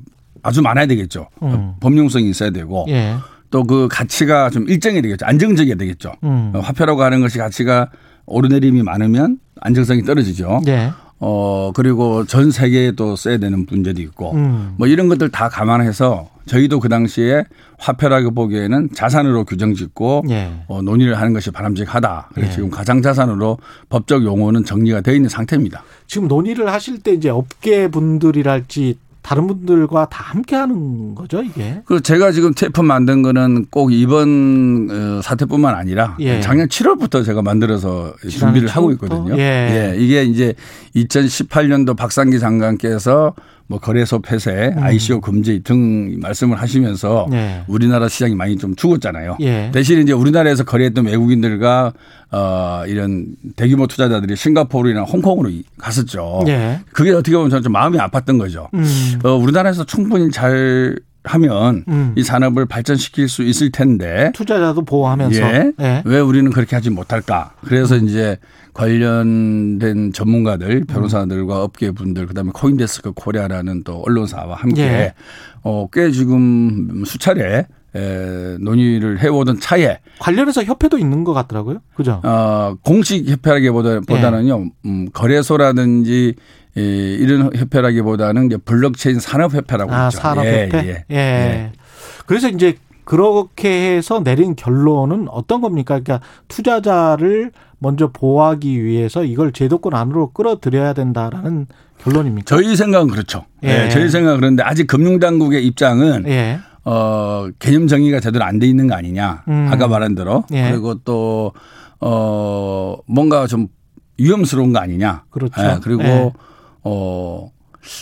아주 0.44 0.62
많아야 0.62 0.86
되겠죠. 0.86 1.28
음. 1.42 1.74
범용성이 1.80 2.30
있어야 2.30 2.52
되고 2.52 2.86
예. 2.90 3.16
또그 3.50 3.88
가치가 3.90 4.50
좀 4.50 4.68
일정이 4.68 5.02
되겠죠. 5.02 5.26
안정적이어야 5.26 5.78
되겠죠. 5.78 6.12
음. 6.24 6.52
어, 6.56 6.60
화폐라고 6.60 7.04
하는 7.04 7.22
것이 7.22 7.38
가치가 7.38 7.90
오르내림이 8.26 8.84
많으면 8.84 9.40
안정성이 9.62 10.04
떨어지죠. 10.04 10.62
예. 10.68 10.92
어 11.20 11.72
그리고 11.74 12.26
전 12.26 12.52
세계에 12.52 12.92
또 12.92 13.16
써야 13.16 13.38
되는 13.38 13.66
문제도 13.70 14.02
있고 14.02 14.34
음. 14.34 14.76
뭐 14.78 14.88
이런 14.88 15.08
것들 15.08 15.30
다 15.30 15.48
감안해서 15.48 16.28
저희도 16.46 16.82
그 16.82 16.90
당시에 16.90 17.46
화폐라고 17.78 18.32
보기에는 18.32 18.90
자산으로 18.94 19.46
규정짓고 19.46 20.26
예. 20.30 20.52
어, 20.68 20.82
논의를 20.82 21.18
하는 21.18 21.34
것이 21.34 21.52
바람직하다. 21.52 22.30
그래서 22.34 22.50
예. 22.50 22.54
지금 22.54 22.70
가상자산으로 22.70 23.58
법적 23.90 24.24
용어는 24.24 24.66
정리가 24.66 25.02
되어 25.02 25.14
있는 25.14 25.30
상태입니다. 25.30 25.84
지금 26.08 26.28
논의를 26.28 26.72
하실 26.72 27.00
때 27.00 27.14
이제 27.14 27.30
업계 27.30 27.88
분들이랄지 27.88 28.98
다른 29.24 29.48
분들과 29.48 30.10
다 30.10 30.24
함께 30.28 30.56
하는 30.56 31.16
거죠, 31.16 31.42
이게. 31.42 31.82
그 31.86 32.02
제가 32.02 32.32
지금 32.32 32.54
제품 32.54 32.86
만든 32.86 33.22
거는 33.24 33.68
꼭 33.72 33.92
이번 33.94 34.90
어, 34.92 35.22
사태뿐만 35.24 35.74
아니라 35.74 36.18
예. 36.20 36.42
작년 36.42 36.68
7월부터 36.68 37.26
제가 37.26 37.42
만들어서 37.42 38.14
준비를 38.30 38.68
하고 38.68 38.90
7월부터? 38.90 38.94
있거든요. 38.94 39.38
예. 39.40 39.96
이게 39.98 40.24
이제 40.24 40.54
2018년도 40.96 41.96
박상기 41.96 42.40
장관께서 42.40 43.34
뭐 43.74 43.80
거래소 43.80 44.20
폐쇄, 44.20 44.72
음. 44.78 44.84
ICO 44.84 45.20
금지 45.20 45.62
등 45.64 46.20
말씀을 46.20 46.62
하시면서 46.62 47.28
예. 47.34 47.64
우리나라 47.68 48.08
시장이 48.08 48.36
많이 48.36 48.56
좀 48.56 48.76
죽었잖아요. 48.76 49.38
예. 49.42 49.72
대신 49.74 50.00
이제 50.00 50.14
우리나라에서 50.14 50.64
거래했던 50.64 51.08
외국인들과 51.08 51.92
어 52.32 52.84
이런 52.86 53.26
대규모 53.56 53.88
투자자들이 53.88 54.36
싱가포르나 54.36 55.02
홍콩으로 55.04 55.50
이- 55.50 55.64
갔었죠. 55.80 56.44
예. 56.48 56.82
그게 56.92 57.12
어떻게 57.14 57.36
보면 57.36 57.50
저는 57.50 57.64
좀 57.64 57.72
마음이 57.74 57.98
아팠던 57.98 58.38
거죠. 58.38 58.70
음. 58.76 59.20
어, 59.24 59.32
우리나라에서 59.34 59.86
충분히 59.86 60.30
잘 60.30 60.96
하면 61.24 61.86
음. 61.88 62.14
이 62.18 62.24
산업을 62.24 62.66
발전시킬 62.66 63.30
수 63.30 63.44
있을 63.44 63.72
텐데 63.72 64.32
투자자도 64.36 64.84
보호하면서. 64.84 65.42
예. 65.42 65.72
예. 65.80 66.02
왜 66.06 66.20
우리는 66.20 66.52
그렇게 66.52 66.76
하지 66.76 66.90
못할까? 66.90 67.54
그래서 67.64 67.96
이제 67.96 68.38
관련된 68.74 70.14
전문가들, 70.14 70.86
변호사들과 70.86 71.64
업계 71.64 71.92
분들, 71.92 72.28
그다음에 72.28 72.52
코인데스크 72.54 73.12
코리아라는 73.14 73.84
또 73.84 74.02
언론사와 74.06 74.56
함께 74.56 74.82
예. 74.84 75.14
어, 75.62 75.88
꽤 75.92 76.12
지금 76.12 77.04
수차례 77.06 77.68
에, 77.96 78.58
논의를 78.60 79.22
해오던 79.22 79.60
차에 79.60 80.00
관련해서 80.20 80.64
협회도 80.64 80.98
있는 80.98 81.24
것 81.24 81.34
같더라고요. 81.34 81.80
그죠? 81.96 82.22
어, 82.24 82.76
공식 82.84 83.28
협회라기보다는요, 83.30 84.72
음, 84.86 85.10
거래소라든지 85.14 86.34
이, 86.76 87.18
이런 87.20 87.50
협회라기보다는 87.56 88.48
이제 88.48 88.58
블록체인 88.58 89.20
산업협회라고 89.20 89.94
아, 89.94 90.08
있죠. 90.08 90.20
산업협회? 90.20 90.70
예, 90.74 91.06
예. 91.12 91.16
예. 91.16 91.72
그래서 92.26 92.50
이제 92.50 92.76
그렇게 93.06 93.96
해서 93.98 94.24
내린 94.24 94.56
결론은 94.56 95.28
어떤 95.30 95.62
겁니까? 95.62 96.00
그러니까 96.00 96.26
투자자를 96.48 97.52
먼저 97.80 98.10
보호하기 98.12 98.84
위해서 98.84 99.24
이걸 99.26 99.52
제도권 99.52 99.94
안으로 99.94 100.32
끌어들여야 100.32 100.94
된다라는 100.94 101.68
결론입니까? 102.00 102.46
저희 102.46 102.76
생각은 102.76 103.10
그렇죠. 103.10 103.46
예. 103.64 103.86
예. 103.86 103.90
저희 103.90 104.10
생각은 104.10 104.40
그런데 104.40 104.64
아직 104.64 104.88
금융당국의 104.88 105.66
입장은 105.68 106.26
예. 106.28 106.60
어, 106.86 107.48
개념 107.60 107.88
정의가 107.88 108.20
제대로 108.20 108.44
안 108.46 108.60
돼 108.60 108.68
있는 108.68 108.88
거 108.88 108.96
아니냐. 108.96 109.44
음. 109.48 109.68
아까 109.72 109.88
말한 109.88 110.16
대로. 110.16 110.44
예. 110.52 110.70
그리고 110.72 110.96
또, 110.96 111.52
어, 112.02 112.98
뭔가 113.06 113.48
좀 113.48 113.68
위험스러운 114.18 114.74
거 114.74 114.80
아니냐. 114.80 115.24
그렇죠. 115.30 115.54
예, 115.62 115.78
그리고, 115.82 116.04
예. 116.04 116.32
어, 116.84 117.52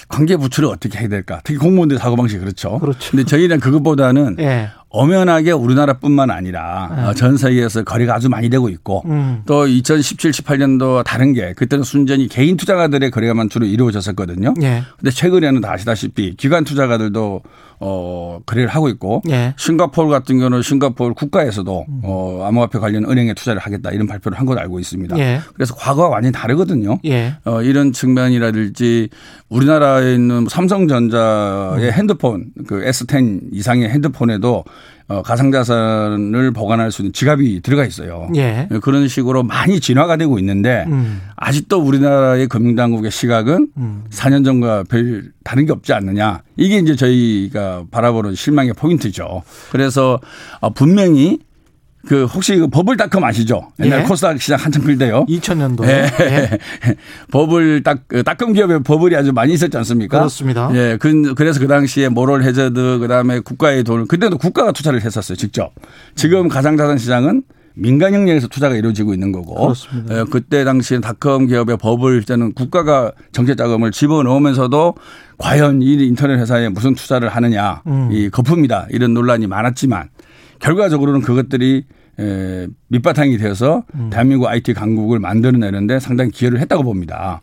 관계 0.07 0.37
부처를 0.37 0.69
어떻게 0.69 0.99
해야 0.99 1.07
될까. 1.07 1.41
특히 1.43 1.57
공무원들 1.57 1.97
사고방식이 1.97 2.39
그렇죠. 2.39 2.79
그렇죠. 2.79 3.11
근데 3.11 3.23
저희는 3.25 3.59
그것보다는 3.59 4.37
예. 4.39 4.69
엄연하게 4.91 5.51
우리나라뿐만 5.51 6.31
아니라 6.31 6.91
네. 6.95 7.03
어, 7.03 7.13
전 7.13 7.37
세계에서 7.37 7.83
거래가 7.83 8.15
아주 8.15 8.27
많이 8.29 8.49
되고 8.49 8.67
있고 8.69 9.03
음. 9.05 9.41
또 9.45 9.65
2017, 9.65 10.31
18년도 10.31 11.03
다른 11.05 11.33
게 11.33 11.53
그때는 11.53 11.83
순전히 11.83 12.27
개인 12.27 12.57
투자가들의 12.57 13.09
거래가만 13.09 13.49
주로 13.49 13.65
이루어졌었거든요. 13.65 14.53
예. 14.61 14.83
근데 14.97 15.11
최근에는 15.11 15.61
다 15.61 15.71
아시다시피 15.71 16.35
기관 16.35 16.65
투자가들도 16.65 17.41
어 17.83 18.39
거래를 18.45 18.69
하고 18.69 18.89
있고 18.89 19.23
예. 19.29 19.55
싱가포르 19.57 20.09
같은 20.09 20.37
경우는 20.37 20.61
싱가포르 20.61 21.15
국가에서도 21.15 21.85
어 22.03 22.43
암호화폐 22.45 22.77
관련 22.77 23.05
은행에 23.05 23.33
투자를 23.33 23.59
하겠다 23.59 23.89
이런 23.89 24.05
발표를 24.05 24.37
한 24.37 24.45
걸로 24.45 24.59
알고 24.59 24.79
있습니다. 24.79 25.17
예. 25.17 25.39
그래서 25.55 25.73
과거와 25.73 26.09
완전히 26.09 26.31
다르거든요. 26.31 26.99
예. 27.05 27.35
어, 27.43 27.63
이런 27.63 27.91
측면이라든지 27.91 29.09
우리나라에 29.49 30.13
있는 30.13 30.45
삼성전자의 30.47 31.85
음. 31.85 31.91
핸드폰 31.91 32.45
그 32.67 32.81
S10 32.81 33.49
이상의 33.51 33.89
핸드폰에도 33.89 34.63
어, 35.11 35.21
가상자산을 35.23 36.51
보관할 36.51 36.89
수 36.91 37.01
있는 37.01 37.11
지갑이 37.11 37.61
들어가 37.61 37.85
있어요. 37.85 38.29
예. 38.35 38.69
그런 38.81 39.09
식으로 39.09 39.43
많이 39.43 39.81
진화가 39.81 40.15
되고 40.15 40.39
있는데 40.39 40.85
음. 40.87 41.21
아직도 41.35 41.79
우리나라의 41.81 42.47
금융당국의 42.47 43.11
시각은 43.11 43.67
음. 43.75 44.03
4년 44.09 44.45
전과 44.45 44.85
별 44.89 45.31
다른 45.43 45.65
게 45.65 45.73
없지 45.73 45.91
않느냐. 45.91 46.43
이게 46.55 46.77
이제 46.77 46.95
저희가 46.95 47.83
바라보는 47.91 48.35
실망의 48.35 48.73
포인트죠. 48.73 49.43
그래서 49.71 50.19
어, 50.61 50.69
분명히 50.69 51.39
그 52.07 52.25
혹시 52.25 52.55
그 52.55 52.67
버블닷컴 52.67 53.23
아시죠? 53.23 53.71
옛날 53.79 54.01
예. 54.01 54.03
코스닥 54.03 54.41
시장 54.41 54.59
한참 54.59 54.83
클 54.83 54.97
때요. 54.97 55.25
2000년도. 55.27 55.85
예. 55.85 56.09
예. 56.19 56.49
버블 57.31 57.83
딱 57.83 58.01
닷컴 58.25 58.53
기업에 58.53 58.79
버블이 58.79 59.15
아주 59.15 59.31
많이 59.33 59.53
있었지 59.53 59.75
않습니까? 59.77 60.17
그렇습니다. 60.17 60.69
예. 60.73 60.97
그, 60.99 61.33
그래서 61.35 61.59
그 61.59 61.67
당시에 61.67 62.09
모럴 62.09 62.43
해저드 62.43 62.99
그다음에 62.99 63.39
국가의 63.39 63.83
돈을 63.83 64.05
그때도 64.05 64.37
국가가 64.37 64.71
투자를 64.71 65.03
했었어요. 65.03 65.35
직접. 65.35 65.73
지금 66.15 66.47
가상자산 66.47 66.97
시장은 66.97 67.43
민간 67.73 68.13
영역에서 68.13 68.47
투자가 68.47 68.75
이루어지고 68.75 69.13
있는 69.13 69.31
거고. 69.31 69.55
그렇습니다. 69.55 70.19
예, 70.19 70.23
그때 70.29 70.63
당시에 70.63 70.99
닷컴 70.99 71.47
기업의 71.47 71.77
버블 71.77 72.23
때는 72.23 72.53
국가가 72.53 73.11
정책 73.31 73.57
자금을 73.57 73.91
집어넣으면서도 73.91 74.95
과연 75.37 75.81
이 75.81 75.93
인터넷 75.93 76.37
회사에 76.37 76.69
무슨 76.69 76.95
투자를 76.95 77.29
하느냐. 77.29 77.81
음. 77.87 78.09
이 78.11 78.29
거품이다. 78.29 78.87
이런 78.89 79.13
논란이 79.13 79.47
많았지만 79.47 80.09
결과적으로는 80.61 81.21
그것들이 81.21 81.85
에, 82.19 82.67
밑바탕이 82.89 83.37
되어서 83.37 83.83
대한민국 84.09 84.47
IT 84.47 84.73
강국을 84.73 85.19
만들어내는데 85.19 85.99
상당히 85.99 86.29
기여를 86.31 86.59
했다고 86.59 86.83
봅니다. 86.83 87.41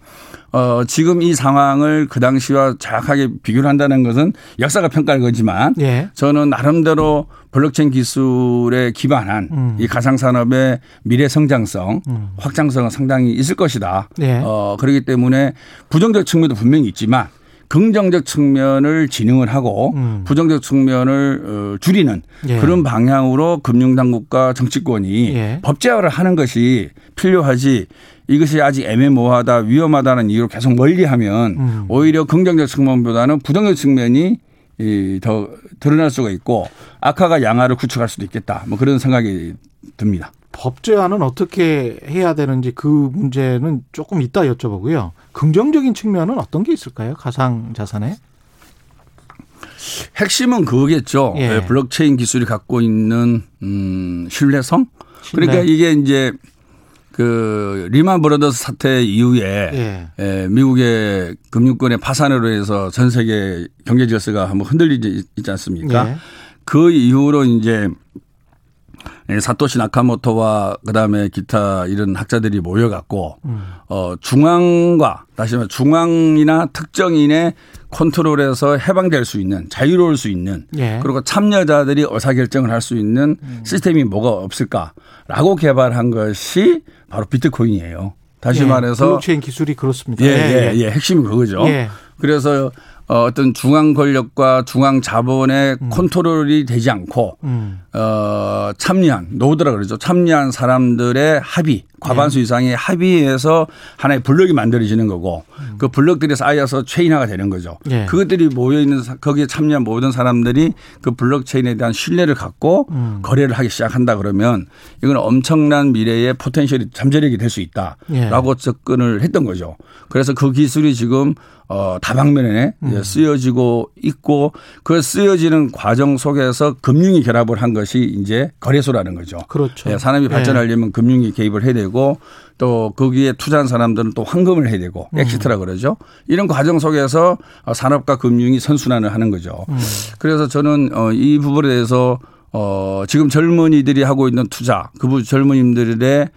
어, 0.50 0.83
지금 0.87 1.20
이 1.20 1.35
상황을 1.35 2.07
그 2.09 2.20
당시와 2.20 2.76
정확하게 2.78 3.28
비교를 3.42 3.68
한다는 3.68 4.02
것은 4.02 4.33
역사가 4.59 4.88
평가할 4.88 5.20
거지만 5.20 5.74
예. 5.81 6.09
저는 6.14 6.48
나름대로 6.48 7.26
블록체인 7.50 7.90
기술에 7.90 8.92
기반한 8.92 9.48
음. 9.52 9.76
이 9.78 9.87
가상산업의 9.87 10.81
미래 11.02 11.28
성장성, 11.28 12.02
음. 12.09 12.28
확장성은 12.38 12.88
상당히 12.90 13.33
있을 13.33 13.57
것이다. 13.57 14.09
예. 14.20 14.40
어, 14.42 14.76
그렇기 14.81 15.02
때문에 15.02 15.52
부정적 15.90 16.24
측면도 16.24 16.54
분명히 16.54 16.88
있지만 16.88 17.28
긍정적 17.68 18.24
측면을 18.24 19.09
진흥을 19.09 19.48
하고 19.48 19.92
음. 19.94 20.22
부정적 20.24 20.62
측면을 20.62 21.42
어, 21.44 21.76
줄이는 21.81 22.22
예. 22.48 22.59
그런 22.59 22.83
방향으로 22.83 23.61
금융당국과 23.62 24.54
정치권이 24.54 25.35
예. 25.35 25.59
법제화를 25.62 26.09
하는 26.09 26.35
것이 26.35 26.90
필요하지 27.14 27.87
이것이 28.28 28.61
아직 28.61 28.85
애매모호하다 28.85 29.57
위험하다는 29.59 30.31
이유로 30.31 30.48
계속 30.48 30.74
멀리하면 30.74 31.57
음. 31.59 31.85
오히려 31.88 32.24
긍정적 32.24 32.68
측면보다는 32.68 33.40
부정적 33.40 33.76
측면이 33.76 34.38
이, 34.81 35.18
더 35.20 35.48
드러날 35.81 36.11
수가 36.11 36.31
있고 36.31 36.68
악화가 37.00 37.42
양화를 37.42 37.76
구축할 37.76 38.09
수도 38.09 38.24
있겠다. 38.24 38.62
뭐 38.66 38.78
그런 38.78 38.98
생각이 38.98 39.54
듭니다. 39.96 40.31
법제화는 40.59 41.23
어떻게 41.23 41.99
해야 42.09 42.35
되는지 42.35 42.73
그 42.75 42.87
문제는 42.88 43.85
조금 43.92 44.21
이따 44.21 44.42
여쭤보고요. 44.42 45.12
긍정적인 45.33 45.94
측면은 45.94 46.38
어떤 46.38 46.64
게 46.64 46.73
있을까요? 46.73 47.14
가상 47.14 47.73
자산에? 47.75 48.16
핵심은 50.16 50.64
그거겠죠. 50.64 51.35
예. 51.37 51.57
예, 51.57 51.66
블록체인 51.66 52.16
기술이 52.16 52.44
갖고 52.44 52.81
있는 52.81 53.44
음, 53.62 54.27
신뢰성. 54.31 54.87
신뢰. 55.23 55.47
그러니까 55.47 55.73
이게 55.73 55.92
이제 55.92 56.33
그 57.12 57.88
리만 57.92 58.21
브러더스 58.21 58.61
사태 58.61 59.01
이후에 59.03 59.71
예. 59.73 60.09
예, 60.18 60.49
미국의 60.49 61.37
금융권의 61.51 61.99
파산으로 61.99 62.51
해서 62.51 62.90
전 62.90 63.11
세계 63.11 63.68
경제 63.85 64.09
질서가 64.09 64.51
한번 64.51 64.66
흔들리지 64.66 65.25
있지 65.37 65.51
않습니까? 65.53 66.11
예. 66.11 66.16
그 66.64 66.90
이후로 66.90 67.44
이제 67.44 67.88
예, 67.88 67.88
사토시 69.40 69.76
나카모토와 69.78 70.78
그다음에 70.86 71.28
기타 71.28 71.86
이런 71.86 72.16
학자들이 72.16 72.60
모여갖고 72.60 73.36
음. 73.44 73.62
어 73.88 74.14
중앙과 74.20 75.24
다시 75.36 75.56
말해 75.56 75.68
중앙이나 75.68 76.66
특정인의 76.72 77.52
컨트롤에서 77.90 78.78
해방될 78.78 79.24
수 79.24 79.40
있는 79.40 79.68
자유로울 79.68 80.16
수 80.16 80.28
있는 80.28 80.66
예. 80.78 80.98
그리고 81.02 81.22
참여자들이 81.22 82.06
의사결정을 82.10 82.70
할 82.70 82.80
수 82.80 82.96
있는 82.96 83.36
시스템이 83.64 84.04
뭐가 84.04 84.28
없을까라고 84.30 85.56
개발한 85.56 86.10
것이 86.10 86.82
바로 87.10 87.26
비트코인이에요. 87.26 88.14
다시 88.40 88.62
예. 88.62 88.66
말해서 88.66 89.04
블록체인 89.06 89.40
기술이 89.40 89.74
그렇습니다. 89.74 90.24
예, 90.24 90.28
예, 90.28 90.76
예, 90.76 90.90
핵심이 90.90 91.22
그거죠. 91.22 91.66
예. 91.66 91.88
그래서 92.20 92.70
어, 93.09 93.25
어떤 93.25 93.55
중앙 93.55 93.94
권력과 93.94 94.64
중앙 94.66 95.01
자본의 95.01 95.79
컨트롤이 95.90 96.66
되지 96.66 96.90
않고 96.90 97.38
음. 97.42 97.81
어, 97.94 98.71
참여한 98.77 99.29
노드라 99.33 99.73
그러죠. 99.73 99.97
참여한 99.97 100.51
사람들의 100.51 101.40
합의, 101.42 101.85
과반수 102.01 102.38
이상의 102.38 102.77
합의에서 102.77 103.66
하나의 103.97 104.21
블록이 104.23 104.53
만들어지는 104.53 105.07
거고 105.09 105.44
그 105.79 105.88
블록들이 105.88 106.37
쌓여서 106.37 106.85
체인화가 106.85 107.27
되는 107.27 107.51
거죠. 107.51 107.79
예. 107.90 108.05
그것들이 108.07 108.49
모여 108.49 108.81
있는 108.81 109.03
거기에 109.21 109.47
참여한 109.47 109.83
모든 109.85 110.12
사람들이 110.12 110.75
그 111.01 111.12
블록 111.12 111.47
체인에 111.47 111.77
대한 111.77 111.92
신뢰를 111.92 112.35
갖고 112.35 112.87
음. 112.90 113.21
거래를 113.23 113.57
하기 113.59 113.68
시작한다 113.68 114.16
그러면 114.16 114.66
이건 115.03 115.16
엄청난 115.16 115.92
미래의 115.92 116.35
포텐셜이 116.35 116.90
잠재력이 116.92 117.38
될수 117.38 117.61
예. 117.61 117.64
있다라고 117.64 118.55
접근을 118.57 119.23
했던 119.23 119.44
거죠. 119.44 119.77
그래서 120.09 120.35
그 120.35 120.53
기술이 120.53 120.94
지금 120.94 121.35
어, 121.68 121.98
다방면에 122.00 122.74
음. 122.83 123.02
쓰여지고 123.02 123.90
있고 124.02 124.52
그 124.83 125.02
쓰여지는 125.02 125.70
과정 125.70 126.16
속에서 126.16 126.74
금융이 126.81 127.22
결합을 127.22 127.61
한 127.61 127.74
것이 127.74 128.00
이제 128.00 128.50
거래소라는 128.61 129.14
거죠. 129.14 129.38
그렇죠. 129.48 129.90
예, 129.90 129.98
산업이 129.98 130.24
예. 130.24 130.28
발전하려면 130.28 130.92
금융이 130.92 131.33
개입을 131.33 131.64
해야 131.64 131.74
되고 131.74 132.18
또 132.57 132.92
거기에 132.96 133.35
투자한 133.35 133.66
사람들은 133.66 134.14
또 134.14 134.24
환금을 134.24 134.68
해야 134.68 134.78
되고 134.78 135.09
음. 135.12 135.18
exit라 135.18 135.59
그러죠. 135.59 135.98
이런 136.26 136.48
과정 136.48 136.78
속에서 136.78 137.37
산업과 137.72 138.16
금융이 138.16 138.61
선순환을 138.61 139.12
하는 139.12 139.31
거죠. 139.31 139.64
음. 139.68 139.78
그래서 140.18 140.48
저는 140.48 140.90
어, 140.94 141.12
이 141.12 141.38
부분에 141.38 141.68
대해서 141.68 142.18
어, 142.50 143.04
지금 143.07 143.28
젊은이들이 143.28 144.02
하고 144.02 144.26
있는 144.26 144.46
투자, 144.48 144.90
그 144.98 145.22
젊은이들의 145.22 146.28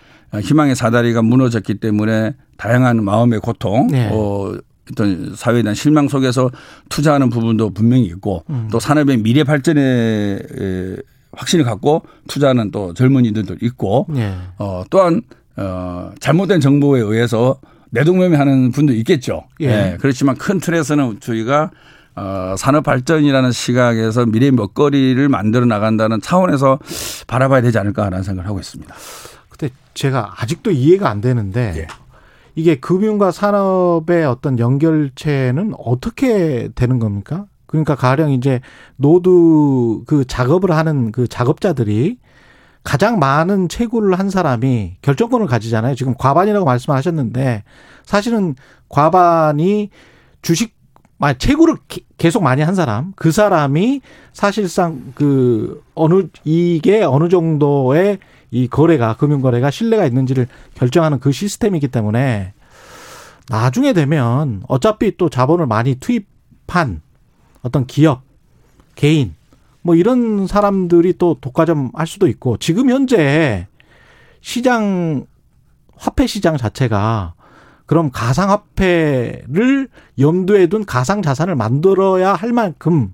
희망의 0.42 0.76
사다리가 0.76 1.22
무너졌기 1.22 1.76
때문에 1.76 2.36
다양한 2.58 3.04
마음의 3.04 3.40
고통, 3.40 3.88
네. 3.88 4.10
어, 4.12 4.54
어떤 4.92 5.36
사회에 5.36 5.62
대한 5.62 5.76
실망 5.76 6.08
속에서 6.08 6.50
투자하는 6.90 7.30
부분도 7.30 7.72
분명히 7.72 8.06
있고 8.06 8.44
음. 8.50 8.68
또 8.72 8.80
산업의 8.80 9.18
미래 9.18 9.44
발전에 9.44 9.82
에, 9.82 10.96
확신을 11.34 11.66
갖고 11.66 12.04
투자하는 12.28 12.72
또 12.72 12.94
젊은이들도 12.94 13.58
있고 13.62 14.08
예. 14.16 14.34
어, 14.58 14.84
또한 14.90 15.22
어, 15.56 16.12
잘못된 16.20 16.60
정보에 16.60 17.02
의해서 17.02 17.60
내동매매 17.92 18.38
하는 18.38 18.72
분도 18.72 18.94
있겠죠. 18.94 19.44
예. 19.62 19.66
예, 19.66 19.98
그렇지만 20.00 20.36
큰 20.36 20.60
틀에서는 20.60 21.20
저희가 21.20 21.72
어, 22.16 22.56
산업 22.58 22.84
발전이라는 22.84 23.52
시각에서 23.52 24.26
미래 24.26 24.52
먹거리를 24.52 25.30
만들어 25.30 25.66
나간다는 25.66 26.20
차원에서 26.22 26.80
바라봐야 27.28 27.62
되지 27.62 27.78
않을까라는 27.78 28.24
생각을 28.24 28.48
하고 28.48 28.60
있습니다. 28.60 28.94
근데 29.50 29.74
제가 29.94 30.34
아직도 30.38 30.72
이해가 30.72 31.10
안 31.10 31.22
되는데 31.22 31.74
예. 31.78 31.88
이게 32.56 32.76
금융과 32.80 33.32
산업의 33.32 34.26
어떤 34.26 34.60
연결체는 34.60 35.74
어떻게 35.78 36.70
되는 36.76 37.00
겁니까? 37.00 37.46
그러니까 37.66 37.96
가령 37.96 38.32
이제 38.32 38.60
노드 38.98 39.30
그 40.06 40.26
작업을 40.28 40.72
하는 40.72 41.12
그 41.12 41.28
작업자들이 41.28 42.18
가장 42.84 43.20
많은 43.20 43.70
채굴을 43.70 44.18
한 44.20 44.30
사람이 44.30 44.98
결정권을 45.02 45.48
가지잖아요. 45.48 45.96
지금 45.96 46.16
과반이라고 46.18 46.66
말씀하셨는데 46.66 47.64
사실은 48.04 48.56
과반이 48.90 49.90
주식 50.42 50.76
아, 51.24 51.34
채굴을 51.34 51.76
기- 51.88 52.04
계속 52.18 52.42
많이 52.42 52.64
한 52.64 52.74
사람, 52.74 53.14
그 53.16 53.32
사람이 53.32 54.02
사실상 54.34 55.12
그 55.14 55.84
어느 55.94 56.24
이게 56.44 57.04
어느 57.04 57.30
정도의 57.30 58.18
이 58.52 58.68
거래가 58.68 59.16
금융 59.16 59.42
거래가 59.42 59.72
신뢰가 59.72 60.06
있는지를 60.06 60.48
결정하는 60.76 61.20
그 61.20 61.32
시스템이기 61.32 61.88
때문에 61.88 62.54
나중에 63.50 63.94
되면 63.94 64.62
어차피 64.68 65.18
또 65.18 65.30
자본을 65.30 65.66
많이 65.66 65.96
투입한 65.96 67.02
어떤 67.64 67.88
기업, 67.88 68.24
개인 68.96 69.36
뭐 69.82 69.96
이런 69.96 70.48
사람들이 70.48 71.18
또 71.18 71.38
독과점 71.40 71.92
할 71.94 72.06
수도 72.08 72.28
있고 72.28 72.58
지금 72.58 72.90
현재 72.90 73.68
시장 74.42 75.26
화폐 75.96 76.28
시장 76.28 76.58
자체가 76.58 77.34
그럼 77.86 78.10
가상화폐를 78.12 79.90
염두에 80.20 80.68
둔 80.68 80.86
가상 80.86 81.22
자산을 81.22 81.56
만들어야 81.56 82.34
할 82.34 82.54
만큼 82.54 83.14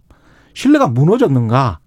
신뢰가 0.54 0.88
무너졌는가? 0.88 1.80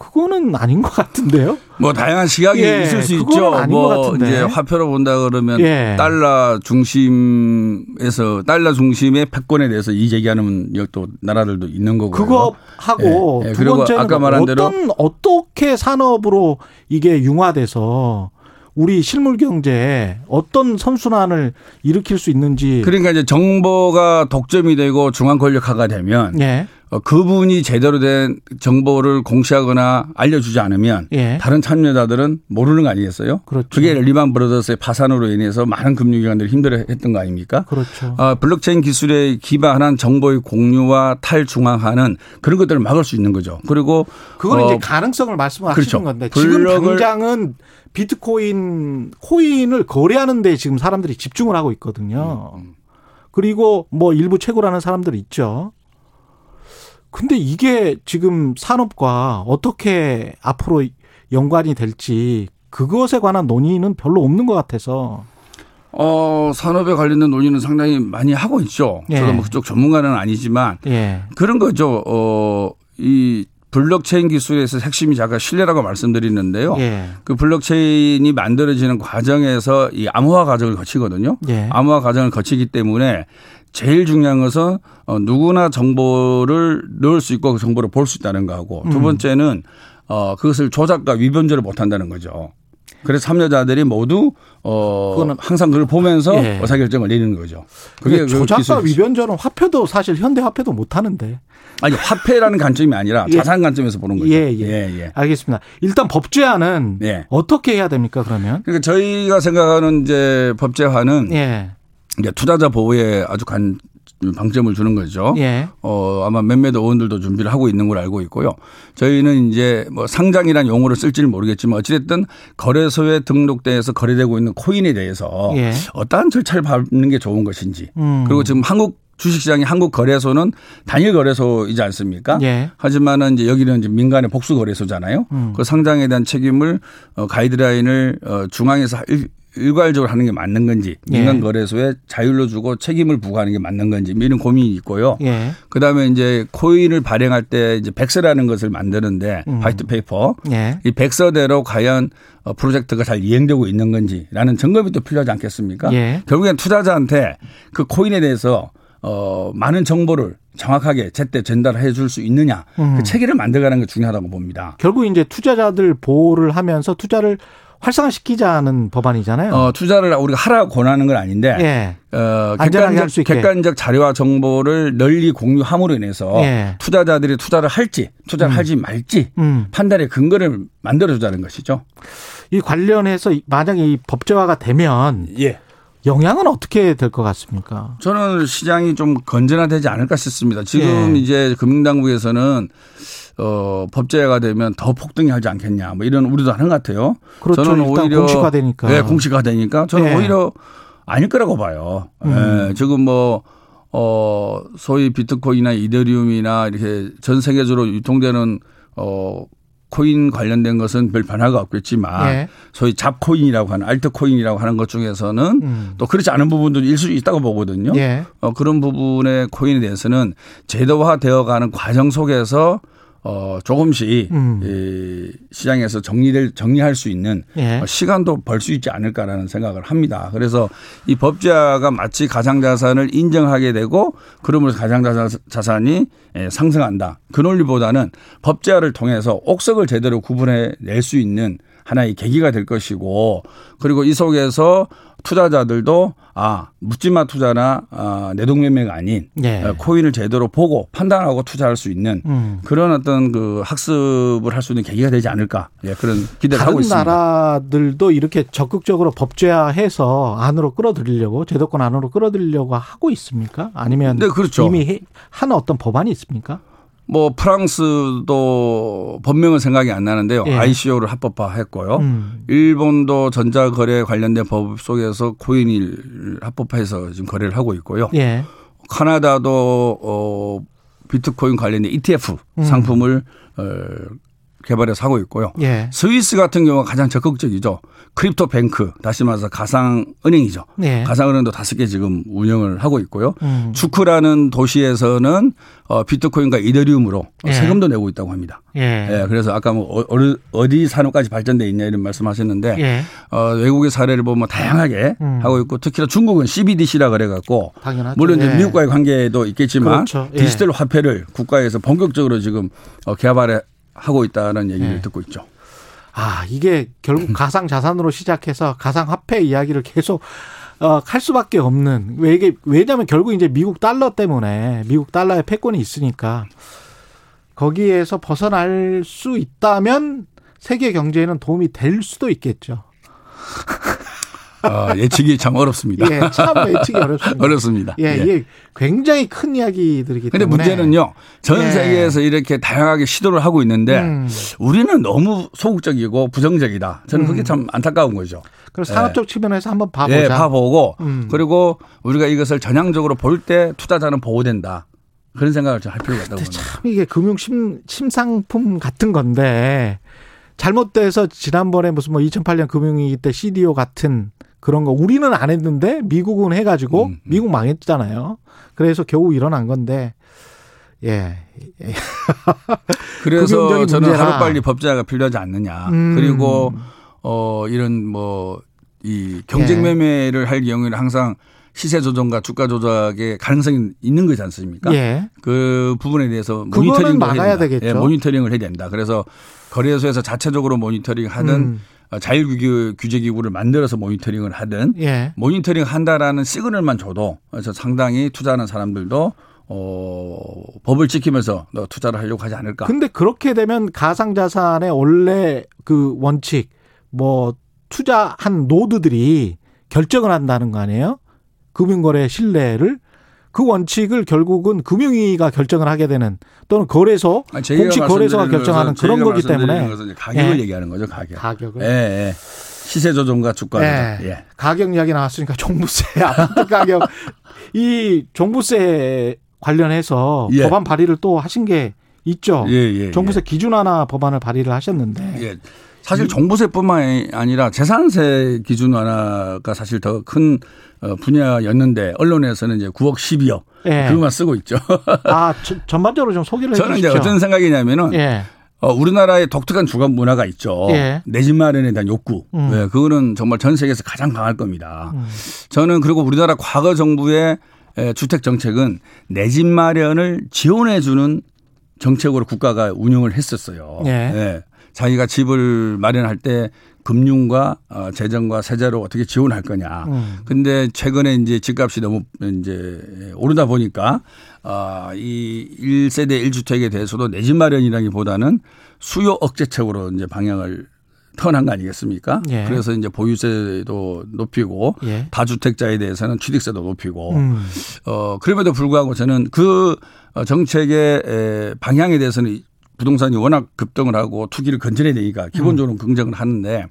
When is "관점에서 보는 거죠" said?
103.62-104.30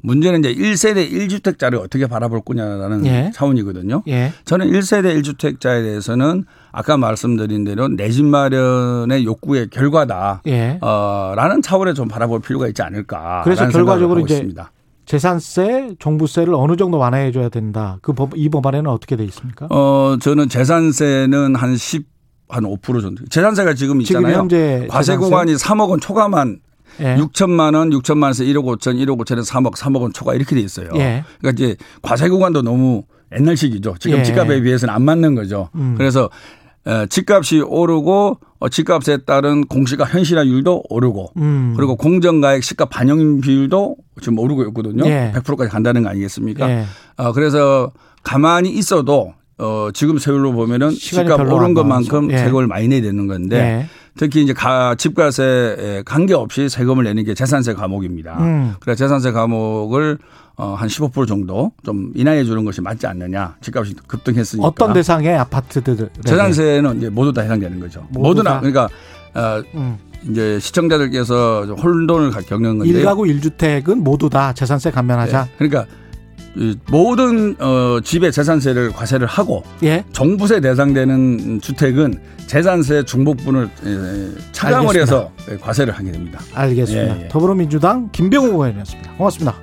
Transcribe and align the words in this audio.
문제는 0.00 0.40
이제 0.40 0.52
1세대 0.52 1.08
1주택자를 1.10 1.78
어떻게 1.80 2.08
바라볼 2.08 2.40
거냐라는 2.44 3.06
예. 3.06 3.30
차원이거든요. 3.32 4.02
예. 4.08 4.32
저는 4.44 4.66
1세대 4.72 5.16
1주택자에 5.22 5.82
대해서는 5.84 6.44
아까 6.72 6.96
말씀드린 6.96 7.62
대로 7.64 7.86
내 7.88 8.10
집 8.10 8.24
마련의 8.24 9.24
욕구의 9.24 9.68
결과다. 9.70 10.42
예. 10.48 10.78
어, 10.82 11.32
라는 11.36 11.62
차원에 11.62 11.94
좀 11.94 12.08
바라볼 12.08 12.40
필요가 12.40 12.66
있지 12.66 12.82
않을까. 12.82 13.42
그래서 13.44 13.68
결과적으로 13.68 14.20
이제 14.20 14.34
있습니다. 14.34 14.72
재산세, 15.06 15.94
종부세를 16.00 16.54
어느 16.54 16.76
정도 16.76 16.98
완화해 16.98 17.30
줘야 17.32 17.48
된다. 17.48 17.98
그 18.02 18.12
법, 18.12 18.30
이 18.36 18.48
법안에는 18.48 18.90
어떻게 18.90 19.14
돼 19.16 19.24
있습니까? 19.26 19.66
어, 19.70 20.16
저는 20.20 20.48
재산세는 20.48 21.54
한 21.54 21.76
10, 21.76 22.04
한 22.48 22.64
5% 22.64 23.00
정도. 23.02 23.24
재산세가 23.26 23.74
지금 23.74 24.00
지금 24.00 24.20
있잖아요. 24.22 24.40
현재 24.40 24.86
과세 24.90 25.16
구간이 25.16 25.54
3억 25.54 25.88
원 25.88 26.00
초과만 26.00 26.60
예. 27.00 27.16
6천만 27.16 27.74
원, 27.74 27.90
6천만 27.90 28.24
원에서 28.24 28.44
1억 28.44 28.64
5천, 28.64 28.96
1억 29.02 29.18
5천에서 29.18 29.48
3억, 29.48 29.74
3억 29.74 30.02
원 30.02 30.12
초과 30.12 30.34
이렇게 30.34 30.54
돼 30.54 30.60
있어요. 30.60 30.88
예. 30.96 31.24
그러니까 31.40 31.62
이제 31.62 31.76
과세 32.02 32.28
구간도 32.28 32.62
너무 32.62 33.04
옛날식이죠. 33.34 33.94
지금 33.98 34.18
예. 34.18 34.22
집값에 34.22 34.60
비해서는 34.60 34.92
안 34.92 35.02
맞는 35.02 35.34
거죠. 35.34 35.70
음. 35.74 35.94
그래서 35.96 36.28
에, 36.86 37.06
집값이 37.06 37.60
오르고 37.60 38.38
어, 38.58 38.68
집값에 38.68 39.18
따른 39.24 39.66
공시가 39.66 40.04
현실화율도 40.04 40.84
오르고 40.88 41.32
음. 41.36 41.72
그리고 41.76 41.96
공정가액 41.96 42.62
시가 42.62 42.86
반영 42.86 43.40
비율도 43.40 43.96
지금 44.20 44.38
오르고 44.38 44.64
있거든요. 44.66 45.06
예. 45.06 45.32
100%까지 45.34 45.70
간다는 45.70 46.02
거 46.02 46.10
아니겠습니까? 46.10 46.68
예. 46.68 46.84
어, 47.16 47.32
그래서 47.32 47.90
가만히 48.22 48.70
있어도 48.70 49.32
어, 49.62 49.90
지금 49.92 50.18
세율로 50.18 50.52
보면은 50.52 50.90
집값 50.90 51.40
오른 51.40 51.66
안 51.66 51.74
것만큼. 51.74 52.32
예. 52.32 52.38
세금을 52.38 52.66
많이 52.66 52.88
내야 52.88 53.00
되는 53.00 53.28
건데 53.28 53.56
예. 53.56 53.86
특히 54.16 54.42
이제 54.42 54.52
가, 54.52 54.94
집값에 54.96 56.02
관계없이 56.04 56.68
세금을 56.68 57.04
내는 57.04 57.24
게 57.24 57.32
재산세 57.34 57.74
과목입니다. 57.74 58.38
음. 58.40 58.74
그래서 58.80 58.98
재산세 58.98 59.30
과목을 59.30 60.18
어, 60.56 60.74
한 60.74 60.88
15% 60.88 61.26
정도 61.26 61.72
좀 61.84 62.12
인하해 62.14 62.44
주는 62.44 62.64
것이 62.64 62.80
맞지 62.80 63.06
않느냐. 63.06 63.56
집값이 63.62 63.94
급등했으니까. 64.06 64.66
어떤 64.66 64.92
대상의 64.92 65.38
아파트들 65.38 66.10
재산세는 66.24 66.98
이제 66.98 67.08
모두 67.08 67.32
다 67.32 67.42
해당되는 67.42 67.80
거죠. 67.80 68.06
모두 68.10 68.42
다 68.42 68.54
다? 68.54 68.60
그러니까 68.60 68.88
어, 69.34 69.62
음. 69.74 69.96
이제 70.28 70.58
시청자들께서 70.60 71.66
좀 71.66 71.78
혼돈을 71.78 72.32
겪는 72.32 72.78
건데. 72.78 72.92
일가구 72.92 73.26
일주택은 73.26 74.02
모두 74.04 74.28
다 74.28 74.52
재산세 74.52 74.90
감면하자. 74.90 75.48
그러니까 75.56 75.86
이 75.86 76.01
모든 76.90 77.56
어, 77.58 78.00
집의 78.02 78.32
재산세를 78.32 78.92
과세를 78.92 79.26
하고 79.26 79.62
예. 79.82 80.04
종부세 80.12 80.60
대상되는 80.60 81.60
주택은 81.60 82.18
재산세 82.46 83.04
중복분을 83.04 83.70
예, 83.86 84.52
차감을 84.52 84.96
해서 85.00 85.32
과세를 85.60 85.94
하게 85.94 86.12
됩니다. 86.12 86.40
알겠습니다. 86.54 87.18
예, 87.18 87.24
예. 87.24 87.28
더불어민주당 87.28 88.10
김병호 88.12 88.48
의원이었습니다. 88.48 89.12
고맙습니다. 89.16 89.56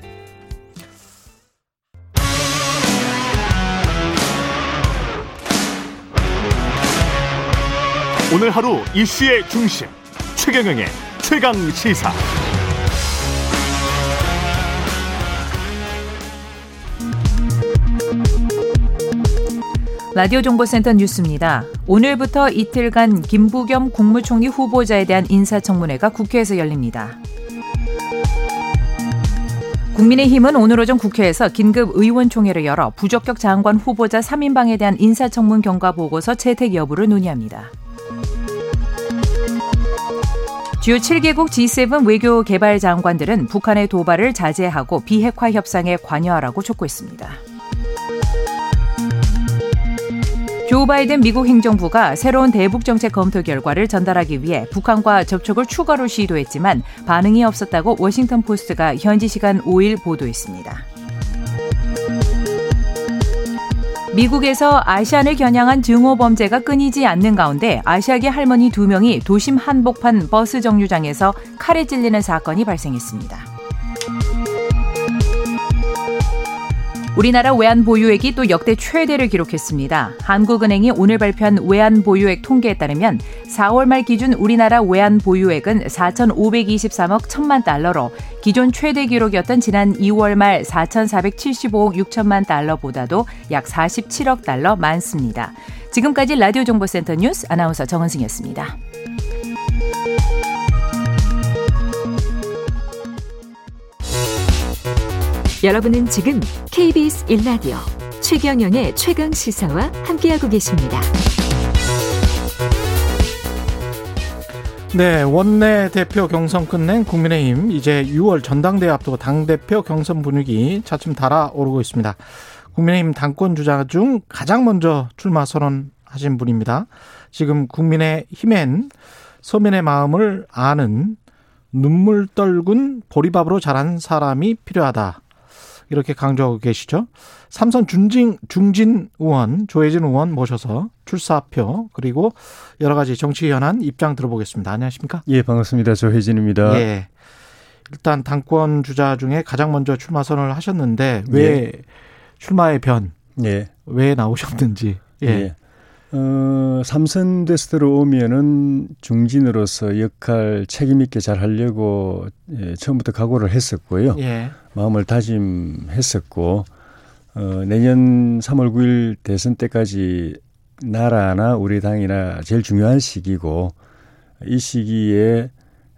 오늘 8.32 8.52
하루 8.52 8.80
이슈의 8.94 9.48
중심 9.50 9.88
최경영의 10.36 10.86
최강 11.22 11.54
시사. 11.72 12.12
라디오 20.16 20.42
정보센터 20.42 20.94
뉴스입니다. 20.94 21.66
오늘부터 21.86 22.50
이틀간 22.50 23.22
김부겸 23.22 23.92
국무총리 23.92 24.48
후보자에 24.48 25.06
대한 25.06 25.26
인사청문회가 25.30 26.10
국회에서 26.10 26.58
열립니다. 26.58 27.20
국민의힘은 29.94 30.56
오늘 30.56 30.80
오전 30.80 30.98
국회에서 30.98 31.50
긴급 31.50 31.92
의원총회를 31.94 32.66
열어 32.66 32.92
부적격 32.96 33.40
장관 33.40 33.76
후보자 33.76 34.20
3인방에 34.20 34.80
대한 34.80 34.96
인사청문 35.00 35.62
경과 35.62 35.92
보고서 35.92 36.34
채택 36.34 36.74
여부를 36.74 37.08
논의합니다. 37.10 37.66
주요 40.82 40.96
7개국 40.98 41.50
G7 41.50 42.08
외교 42.08 42.42
개발 42.42 42.80
장관들은 42.80 43.46
북한의 43.46 43.88
도발을 43.88 44.34
자제하고 44.34 45.02
비핵화 45.02 45.52
협상에 45.52 45.98
관여하라고 45.98 46.64
촉구했습니다. 46.64 47.49
조 50.70 50.86
바이든 50.86 51.22
미국 51.22 51.48
행정부가 51.48 52.16
새로운 52.16 52.52
대북 52.52 52.86
정책 52.86 53.12
검토 53.12 53.42
결과를 53.42 53.88
전달하기 53.88 54.44
위해 54.44 54.68
북한과 54.72 55.24
접촉을 55.24 55.66
추가로 55.66 56.06
시도했지만 56.06 56.84
반응이 57.08 57.44
없었다고 57.44 57.96
워싱턴 57.98 58.44
포스트가 58.44 58.96
현지 58.96 59.28
시간 59.28 59.60
5일 59.64 60.04
보도했습니다. 60.04 60.86
미국에서 64.14 64.80
아시안을 64.86 65.38
겨냥한 65.38 65.82
증오 65.82 66.16
범죄가 66.16 66.60
끊이지 66.60 67.04
않는 67.08 67.34
가운데 67.34 67.82
아시아계 67.84 68.28
할머니 68.28 68.70
두 68.70 68.86
명이 68.86 69.22
도심 69.22 69.58
한복판 69.58 70.30
버스 70.30 70.62
정류장에서 70.62 71.34
칼에 71.58 71.86
찔리는 71.86 72.22
사건이 72.22 72.64
발생했습니다. 72.66 73.59
우리나라 77.20 77.54
외환 77.54 77.84
보유액이 77.84 78.34
또 78.36 78.50
역대 78.50 78.76
최대를 78.76 79.28
기록했습니다. 79.28 80.14
한국은행이 80.22 80.92
오늘 80.92 81.18
발표한 81.18 81.58
외환 81.66 82.02
보유액 82.02 82.44
통계에 82.44 82.76
따르면 82.78 83.20
4월 83.46 83.88
말 83.88 84.04
기준 84.04 84.32
우리나라 84.32 84.82
외환 84.82 85.18
보유액은 85.18 85.82
4,523억 85.88 87.24
1천만 87.24 87.66
달러로 87.66 88.12
기존 88.42 88.72
최대 88.72 89.06
기록이었던 89.06 89.60
지난 89.60 89.94
2월 89.96 90.36
말 90.36 90.62
4,475억 90.62 91.98
6천만 92.06 92.48
달러보다도 92.48 93.26
약 93.52 93.66
47억 93.66 94.46
달러 94.46 94.78
많습니다. 94.78 95.52
지금까지 95.92 96.38
라디오 96.38 96.64
정보센터 96.64 97.16
뉴스 97.16 97.46
아나운서 97.50 97.86
정은승이었습니다. 97.86 98.78
여러분은 105.62 106.06
지금 106.06 106.40
KBS 106.72 107.26
1라디오 107.26 107.76
최경영의 108.22 108.96
최강 108.96 109.30
시사와 109.34 109.92
함께하고 110.06 110.48
계십니다. 110.48 111.02
네, 114.96 115.22
원내 115.22 115.90
대표 115.92 116.30
경선 116.30 116.66
끝낸 116.66 117.04
국민의힘 117.04 117.72
이제 117.72 118.06
6월 118.06 118.42
전당대회 118.42 118.90
앞두고 118.90 119.18
당 119.18 119.46
대표 119.46 119.82
경선 119.82 120.22
분위기 120.22 120.82
차츰 120.86 121.14
달아오르고 121.14 121.82
있습니다. 121.82 122.16
국민의힘 122.76 123.14
당권 123.14 123.58
주자 123.58 123.84
중 123.84 124.22
가장 124.30 124.64
먼저 124.64 125.10
출마 125.18 125.44
선언하신 125.44 126.38
분입니다. 126.38 126.88
지금 127.32 127.68
국민의힘엔 127.68 128.92
서민의 129.42 129.82
마음을 129.82 130.48
아는 130.50 131.18
눈물 131.74 132.28
떨군 132.34 133.02
보리밥으로 133.10 133.60
자란 133.60 134.00
사람이 134.00 134.56
필요하다. 134.64 135.22
이렇게 135.90 136.14
강조하고 136.14 136.60
계시죠. 136.60 137.08
삼선 137.50 137.88
중진, 137.88 138.38
중진 138.48 139.10
의원, 139.20 139.68
조혜진 139.68 140.04
의원 140.04 140.32
모셔서 140.32 140.90
출사표, 141.06 141.90
그리고 141.94 142.32
여러 142.80 142.96
가지 142.96 143.18
정치 143.18 143.52
현안 143.52 143.82
입장 143.82 144.16
들어보겠습니다. 144.16 144.72
안녕하십니까? 144.72 145.24
예, 145.28 145.42
반갑습니다. 145.42 145.96
조혜진입니다. 145.96 146.80
예. 146.80 147.08
일단 147.92 148.24
당권 148.24 148.84
주자 148.84 149.18
중에 149.18 149.42
가장 149.44 149.72
먼저 149.72 149.96
출마 149.96 150.22
선언을 150.22 150.56
하셨는데, 150.56 151.24
왜 151.30 151.42
예. 151.42 151.72
출마의 152.38 152.80
변, 152.80 153.12
예. 153.44 153.70
왜 153.86 154.14
나오셨는지. 154.14 154.98
예. 155.24 155.28
예. 155.28 155.56
어, 156.12 156.82
삼선 156.84 157.46
데스 157.46 157.68
들어오면은 157.68 158.88
중진으로서 159.02 160.00
역할 160.00 160.66
책임 160.68 161.02
있게 161.02 161.20
잘 161.20 161.40
하려고 161.40 162.26
예, 162.58 162.74
처음부터 162.76 163.12
각오를 163.12 163.52
했었고요. 163.52 164.16
예. 164.20 164.50
마음을 164.80 165.04
다짐했었고, 165.04 166.64
어, 167.36 167.42
내년 167.68 168.40
3월 168.40 168.72
9일 168.72 169.18
대선 169.24 169.56
때까지 169.56 170.38
나라나 170.82 171.58
우리 171.58 171.82
당이나 171.82 172.40
제일 172.44 172.64
중요한 172.64 173.00
시기고, 173.00 173.70
이 174.46 174.58
시기에 174.58 175.50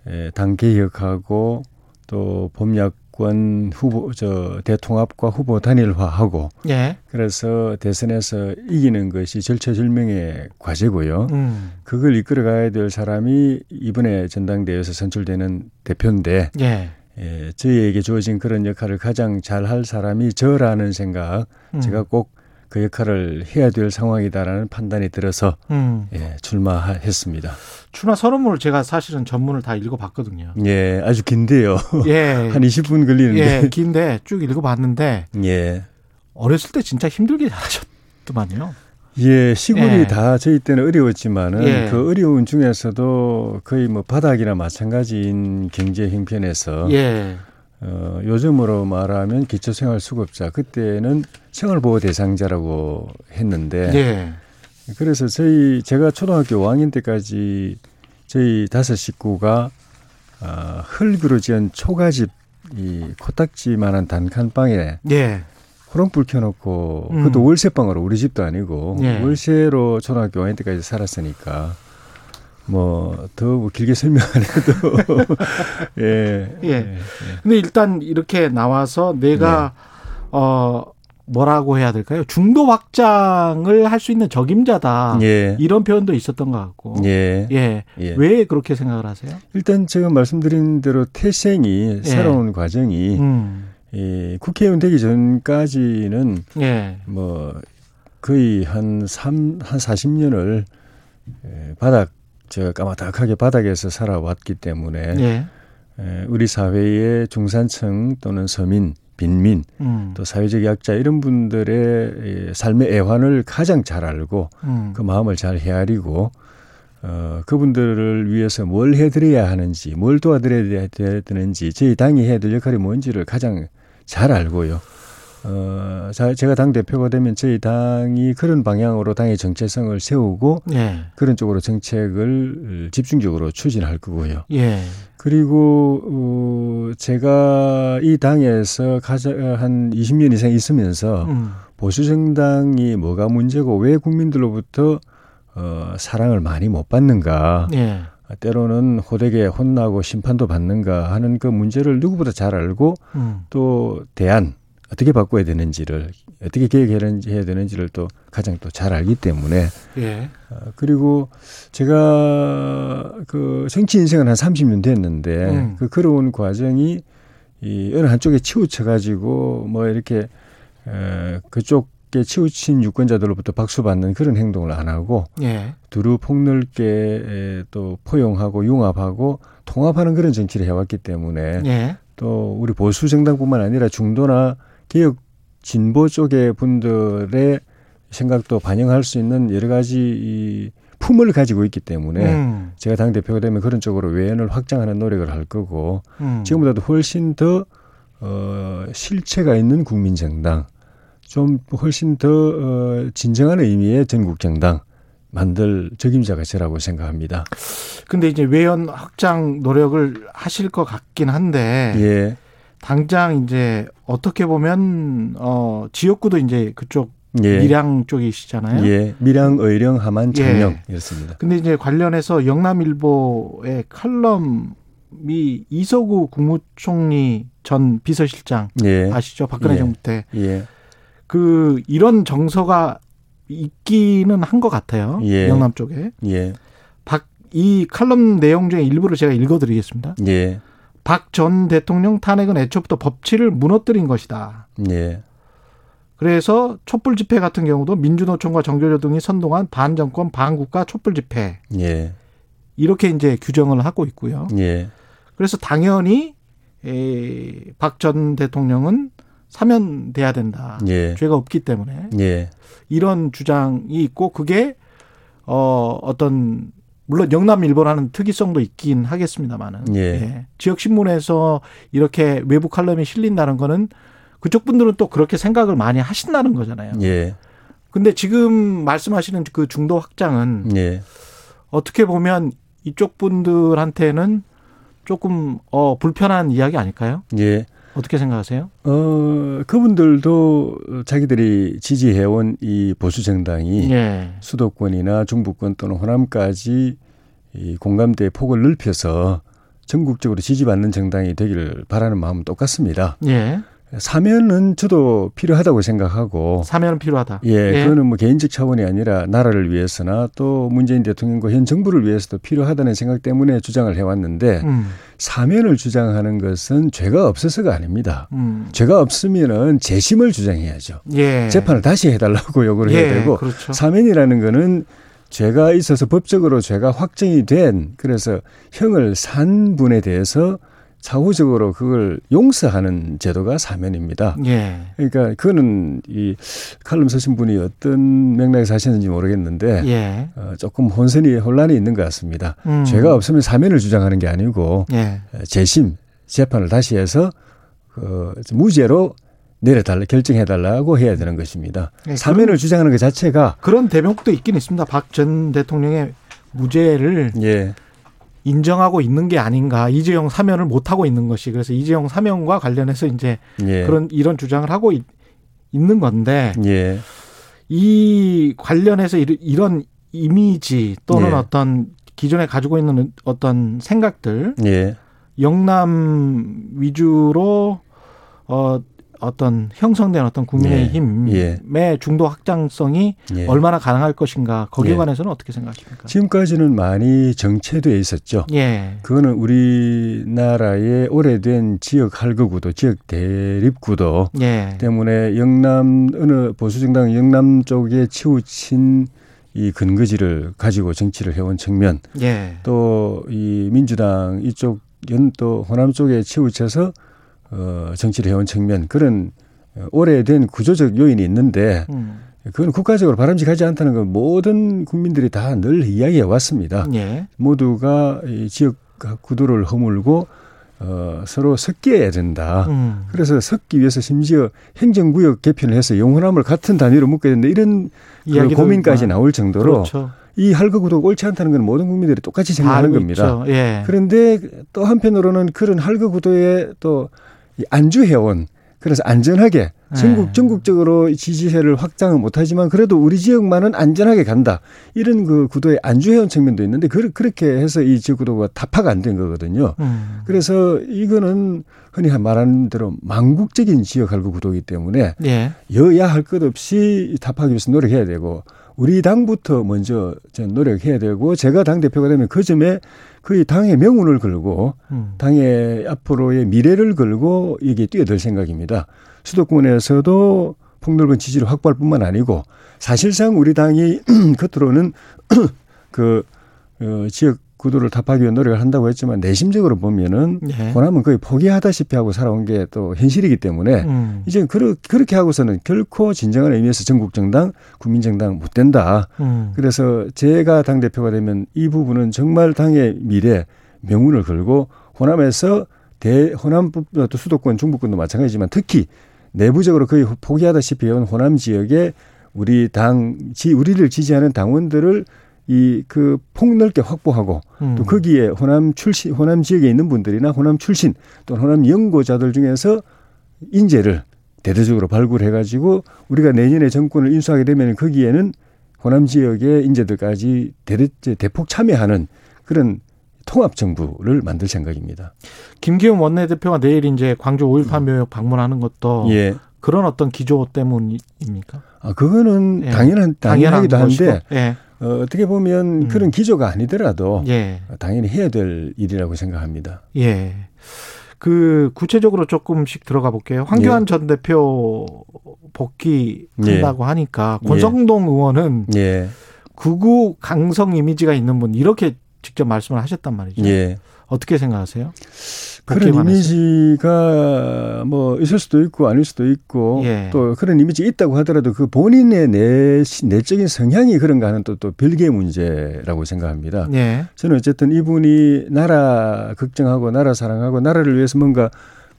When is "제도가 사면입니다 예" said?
333.19-334.81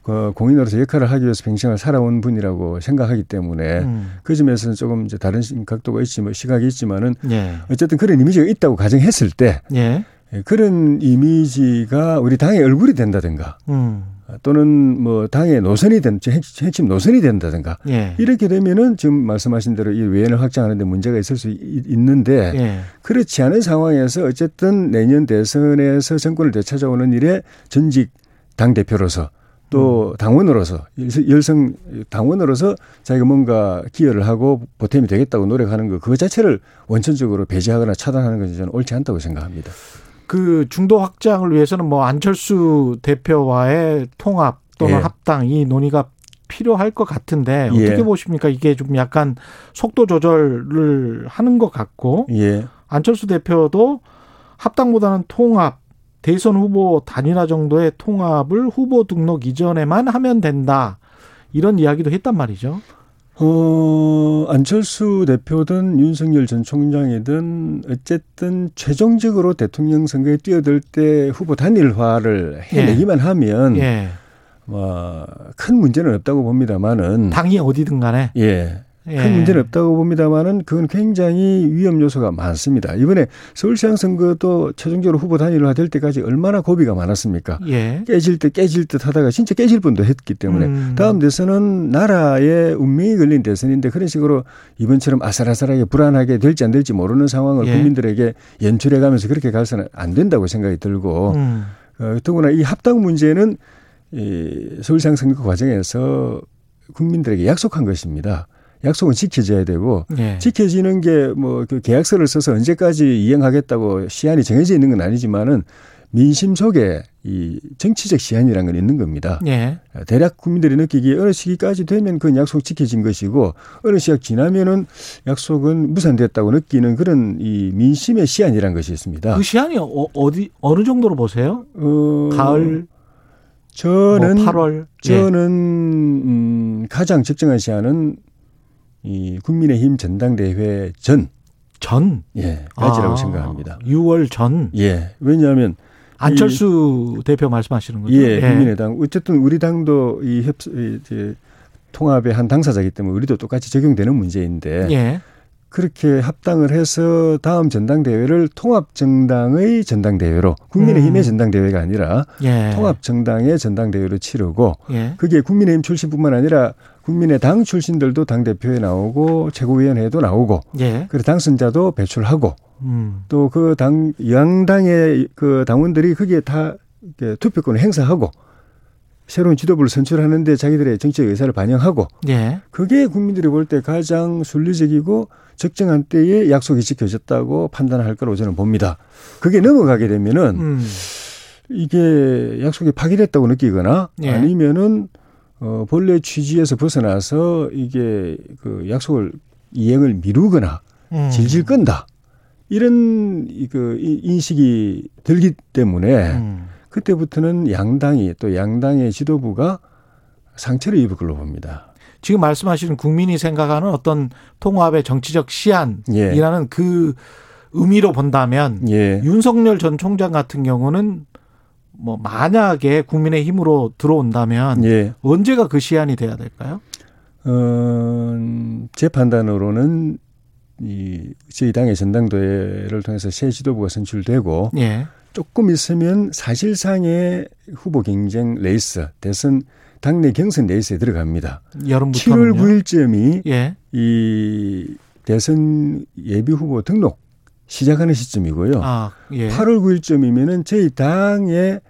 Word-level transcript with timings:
그 0.03 0.33
공인으로서 0.35 0.79
역할을 0.81 1.09
하기 1.09 1.23
위해서 1.23 1.43
평생을 1.45 1.77
살아온 1.77 2.19
분이라고 2.19 2.81
생각하기 2.81 3.23
때문에 3.23 3.79
음. 3.79 4.11
그 4.21 4.35
점에서는 4.35 4.75
조금 4.75 5.05
이제 5.05 5.17
다른 5.17 5.41
각도가 5.65 6.01
있지만 6.01 6.33
시각이 6.33 6.67
있지만은 6.67 7.15
예. 7.31 7.55
어쨌든 7.71 7.97
그런 7.97 8.19
이미지가 8.19 8.45
있다고 8.45 8.75
가정했을 8.75 9.31
때 9.31 9.61
예. 9.73 10.03
예, 10.33 10.41
그런 10.43 10.99
이미지가 11.01 12.19
우리 12.19 12.37
당의 12.37 12.63
얼굴이 12.63 12.93
된다든가 12.93 13.57
음. 13.69 14.03
또는 14.41 14.67
뭐 15.01 15.27
당의 15.27 15.61
노선이 15.61 16.01
된 16.01 16.19
핵심 16.61 16.87
노선이 16.87 17.21
된다든가 17.21 17.77
예. 17.89 18.15
이렇게 18.17 18.47
되면은 18.47 18.97
지금 18.97 19.13
말씀하신 19.15 19.75
대로 19.75 19.91
이 19.91 20.01
외연을 20.01 20.41
확장하는데 20.41 20.83
문제가 20.85 21.19
있을 21.19 21.37
수 21.37 21.49
있- 21.49 21.85
있는데 21.87 22.51
예. 22.55 22.79
그렇지 23.03 23.43
않은 23.43 23.61
상황에서 23.61 24.23
어쨌든 24.25 24.89
내년 24.91 25.25
대선에서 25.27 26.17
정권을 26.17 26.51
되찾아오는 26.51 27.13
일에 27.13 27.41
전직 27.69 28.09
당 28.55 28.73
대표로서 28.73 29.29
또 29.69 30.13
당원으로서 30.19 30.85
열성 31.27 31.73
당원으로서 32.09 32.75
자기가 33.01 33.25
뭔가 33.25 33.83
기여를 33.91 34.27
하고 34.27 34.61
보탬이 34.77 35.07
되겠다고 35.07 35.47
노력하는 35.47 35.87
거 35.89 35.97
그거 35.99 36.15
자체를 36.15 36.59
원천적으로 36.87 37.45
배제하거나 37.45 37.93
차단하는 37.95 38.39
것이 38.39 38.55
저는 38.55 38.71
옳지 38.71 38.93
않다고 38.93 39.17
생각합니다. 39.17 39.71
그 40.33 40.65
중도 40.67 40.97
확장을 40.97 41.51
위해서는 41.51 41.85
뭐 41.85 42.05
안철수 42.05 42.97
대표와의 43.03 44.07
통합 44.17 44.61
또는 44.79 44.95
예. 44.95 44.99
합당 44.99 45.47
이 45.47 45.63
논의가 45.63 46.05
필요할 46.47 46.89
것 46.89 47.03
같은데 47.03 47.69
예. 47.71 47.85
어떻게 47.85 48.03
보십니까? 48.03 48.49
이게 48.49 48.75
좀 48.75 48.95
약간 48.95 49.35
속도 49.73 50.07
조절을 50.07 51.27
하는 51.27 51.59
것 51.59 51.71
같고 51.71 52.25
예. 52.31 52.65
안철수 52.87 53.27
대표도 53.27 53.99
합당보다는 54.57 55.25
통합 55.27 55.77
대선 56.23 56.55
후보 56.55 57.03
단일화 57.05 57.45
정도의 57.45 57.91
통합을 57.99 58.69
후보 58.69 59.03
등록 59.03 59.45
이전에만 59.45 60.07
하면 60.07 60.41
된다. 60.41 60.97
이런 61.51 61.77
이야기도 61.77 62.09
했단 62.09 62.35
말이죠. 62.35 62.81
어, 63.39 64.45
안철수 64.49 65.25
대표든 65.25 65.99
윤석열 65.99 66.45
전 66.45 66.63
총장이든 66.63 67.83
어쨌든 67.89 68.69
최종적으로 68.75 69.53
대통령 69.53 70.05
선거에 70.05 70.37
뛰어들 70.37 70.81
때 70.81 71.29
후보 71.29 71.55
단일화를 71.55 72.61
해내기만 72.63 73.19
하면 73.19 73.77
예. 73.77 74.09
뭐, 74.65 75.25
큰 75.57 75.77
문제는 75.77 76.13
없다고 76.15 76.43
봅니다만은 76.43 77.31
당이 77.31 77.59
어디든 77.59 77.99
간에. 77.99 78.31
예. 78.37 78.83
예. 79.07 79.17
큰 79.17 79.33
문제는 79.33 79.61
없다고 79.61 79.95
봅니다만은 79.97 80.63
그건 80.63 80.87
굉장히 80.87 81.67
위험 81.71 81.99
요소가 81.99 82.31
많습니다. 82.31 82.95
이번에 82.95 83.27
서울시장 83.53 83.97
선거도 83.97 84.71
최종적으로 84.73 85.17
후보 85.17 85.37
단일화 85.37 85.73
될 85.73 85.89
때까지 85.89 86.21
얼마나 86.21 86.61
고비가 86.61 86.93
많았습니까? 86.93 87.59
예. 87.67 88.03
깨질 88.07 88.39
듯 88.39 88.53
깨질 88.53 88.85
듯 88.85 89.05
하다가 89.05 89.31
진짜 89.31 89.53
깨질 89.55 89.81
뻔도 89.81 90.05
했기 90.05 90.33
때문에 90.33 90.65
음. 90.67 90.95
다음 90.97 91.19
대선은 91.19 91.89
나라의 91.89 92.75
운명이 92.75 93.17
걸린 93.17 93.43
대선인데 93.43 93.89
그런 93.89 94.07
식으로 94.07 94.45
이번처럼 94.77 95.21
아슬아슬하게 95.21 95.85
불안하게 95.85 96.37
될지 96.37 96.63
안 96.63 96.71
될지 96.71 96.93
모르는 96.93 97.27
상황을 97.27 97.67
예. 97.67 97.73
국민들에게 97.73 98.33
연출해 98.61 98.99
가면서 98.99 99.27
그렇게 99.27 99.51
가서는 99.51 99.87
안 99.91 100.13
된다고 100.13 100.47
생각이 100.47 100.77
들고 100.77 101.33
음. 101.35 101.65
어, 101.99 102.17
더구나 102.23 102.49
이 102.51 102.61
합당 102.61 103.01
문제는 103.01 103.57
이 104.11 104.79
서울시장 104.81 105.15
선거 105.15 105.43
과정에서 105.43 106.41
국민들에게 106.93 107.45
약속한 107.47 107.85
것입니다. 107.85 108.47
약속은 108.83 109.13
지켜져야 109.13 109.63
되고 109.63 110.05
예. 110.17 110.37
지켜지는 110.39 111.01
게 111.01 111.09
뭐 111.35 111.65
그 111.67 111.79
계약서를 111.81 112.27
써서 112.27 112.51
언제까지 112.53 113.23
이행하겠다고 113.23 114.09
시한이 114.09 114.43
정해져 114.43 114.73
있는 114.73 114.89
건 114.89 115.01
아니지만은 115.01 115.63
민심 116.15 116.53
속에 116.53 117.01
이 117.23 117.59
정치적 117.79 118.19
시한이라는 118.19 118.65
건 118.67 118.75
있는 118.75 118.97
겁니다. 118.97 119.39
예. 119.47 119.79
대략 120.05 120.37
국민들이 120.37 120.75
느끼기에 120.75 121.17
어느 121.17 121.31
시기까지 121.31 121.85
되면 121.85 122.19
그 122.19 122.35
약속 122.35 122.63
지켜진 122.63 123.01
것이고 123.01 123.53
어느 123.83 123.97
시각 123.97 124.21
지나면은 124.21 124.85
약속은 125.25 125.93
무산됐다고 125.95 126.51
느끼는 126.51 126.97
그런 126.97 127.37
이 127.39 127.71
민심의 127.73 128.27
시한이라는 128.27 128.75
것이 128.75 128.93
있습니다. 128.93 129.37
그 129.37 129.41
시한이 129.41 129.77
어, 129.79 129.87
어디 130.13 130.49
어느 130.61 130.83
정도로 130.83 131.15
보세요? 131.15 131.65
어, 131.73 132.29
가을 132.33 132.85
저는 133.71 134.35
뭐 134.35 134.45
8월 134.45 134.85
저는 135.01 135.35
음, 136.25 136.85
가장 136.89 137.23
적정한 137.23 137.57
시한은 137.57 138.17
이 139.03 139.39
국민의힘 139.43 139.97
전당대회 139.97 140.93
전 140.99 141.29
전 141.83 142.23
예, 142.37 142.63
까지라고 142.77 143.13
아, 143.13 143.17
생각합니다. 143.17 143.77
6월 143.85 144.31
전 144.31 144.71
예. 144.77 145.09
왜냐하면 145.19 145.75
안철수 146.17 147.21
대표 147.25 147.49
말씀하시는 147.49 148.01
거죠? 148.01 148.15
예, 148.15 148.39
국민의당 148.39 148.97
어쨌든 149.01 149.35
우리 149.35 149.59
당도 149.59 150.21
이 150.23 150.43
협, 150.43 150.55
이, 150.67 150.99
이제 151.01 151.35
통합의 151.91 152.31
한 152.31 152.47
당사자이기 152.47 152.91
때문에 152.91 153.13
우리도 153.17 153.35
똑같이 153.35 153.69
적용되는 153.69 154.15
문제인데 154.15 154.87
예. 154.91 155.21
그렇게 155.67 156.19
합당을 156.21 156.71
해서 156.71 157.37
다음 157.41 157.69
전당대회를 157.69 158.47
통합정당의 158.55 159.83
전당대회로 159.83 160.55
국민의힘의 160.69 161.21
음. 161.21 161.23
전당대회가 161.23 161.79
아니라 161.81 162.25
예. 162.43 162.71
통합정당의 162.75 163.59
전당대회로 163.59 164.19
치르고 164.19 164.75
예. 164.91 165.15
그게 165.17 165.41
국민의힘 165.41 165.81
출신뿐만 165.81 166.33
아니라 166.33 166.73
국민의당 167.03 167.63
출신들도 167.63 168.25
당 168.25 168.43
대표에 168.43 168.79
나오고 168.79 169.51
최고위원회에도 169.51 170.21
나오고 170.21 170.61
예. 170.79 171.05
그리고 171.09 171.23
당선자도 171.23 171.91
배출하고 171.91 172.55
음. 172.83 173.23
또그 173.29 173.75
당 173.77 174.13
양당의 174.29 175.27
그 175.35 175.65
당원들이 175.67 176.15
거기에 176.15 176.39
다 176.41 176.75
투표권을 177.39 177.79
행사하고 177.79 178.31
새로운 179.27 179.55
지도부를 179.57 179.89
선출하는데 179.89 180.55
자기들의 180.55 180.97
정치적 180.97 181.27
의사를 181.27 181.51
반영하고 181.53 182.07
예. 182.29 182.61
그게 182.71 183.05
국민들이 183.07 183.47
볼 183.47 183.65
때 183.65 183.81
가장 183.81 184.43
순리적이고 184.43 185.27
적정한 185.55 186.03
때에 186.03 186.49
약속이 186.49 186.81
지켜졌다고 186.81 187.69
판단할 187.69 188.15
거라고 188.15 188.35
저는 188.35 188.55
봅니다. 188.55 188.97
그게 189.39 189.59
넘어가게 189.61 190.07
되면은 190.07 190.55
음. 190.59 190.81
이게 191.69 192.61
약속이 192.63 192.91
파기됐다고 192.93 193.47
느끼거나 193.47 194.09
예. 194.23 194.29
아니면은 194.31 195.07
어 195.63 195.85
본래 195.89 196.19
취지에서 196.19 196.75
벗어나서 196.75 197.69
이게 197.71 198.35
그 198.59 198.85
약속을 198.89 199.31
이행을 199.71 200.15
미루거나 200.15 200.81
음. 201.13 201.29
질질 201.31 201.63
끈다. 201.63 202.05
이런 202.67 203.47
이- 203.49 203.67
그 203.67 203.97
이- 203.99 204.19
인식이 204.23 205.07
들기 205.23 205.53
때문에 205.71 206.31
음. 206.33 206.67
그때부터는 206.89 207.71
양당이 207.71 208.33
또 208.39 208.53
양당의 208.55 209.13
지도부가 209.13 209.79
상처를 210.57 210.99
입을 210.99 211.15
걸로 211.15 211.35
봅니다. 211.35 211.93
지금 212.21 212.41
말씀하시는 212.41 212.97
국민이 212.97 213.37
생각하는 213.37 213.87
어떤 213.89 214.29
통합의 214.59 215.03
정치적 215.03 215.49
시한이라는 215.49 216.61
예. 216.63 216.67
그 216.69 217.13
의미로 217.71 218.11
본다면 218.11 218.87
예. 218.89 219.21
윤석열 219.23 219.79
전 219.79 219.97
총장 219.97 220.31
같은 220.33 220.63
경우는 220.63 221.25
뭐 221.97 222.17
만약에 222.17 223.01
국민의 223.03 223.43
힘으로 223.43 223.93
들어온다면 223.97 224.83
예. 224.83 225.13
언제가 225.21 225.67
그 225.67 225.79
시한이 225.79 226.15
돼야 226.15 226.35
될까요? 226.35 226.81
어, 227.45 228.87
제 228.93 229.09
판단으로는 229.09 230.17
이 230.81 231.33
저희 231.53 231.71
당의 231.71 231.95
전당대회를 231.95 233.03
통해서 233.03 233.29
새 233.29 233.51
지도부가 233.51 233.89
선출되고 233.89 234.71
예. 234.77 235.07
조금 235.33 235.69
있으면 235.69 236.31
사실상의 236.33 237.47
후보 237.75 238.01
경쟁 238.01 238.55
레이스 238.55 239.07
대선 239.21 239.63
당내 240.01 240.33
경선 240.33 240.67
레이스에 240.67 240.97
들어갑니다. 240.97 241.61
7월 241.75 241.89
여름부터는요. 241.89 242.53
9일쯤이 242.61 243.47
예. 243.47 243.75
이 243.93 244.95
대선 245.23 246.05
예비 246.25 246.51
후보 246.51 246.81
등록 246.81 247.19
시작하는 247.77 248.13
시점이고요. 248.13 248.81
아, 248.83 249.11
예. 249.31 249.49
8월 249.49 249.79
9일쯤이면은 249.81 250.63
저희 250.63 250.91
당의 250.91 251.81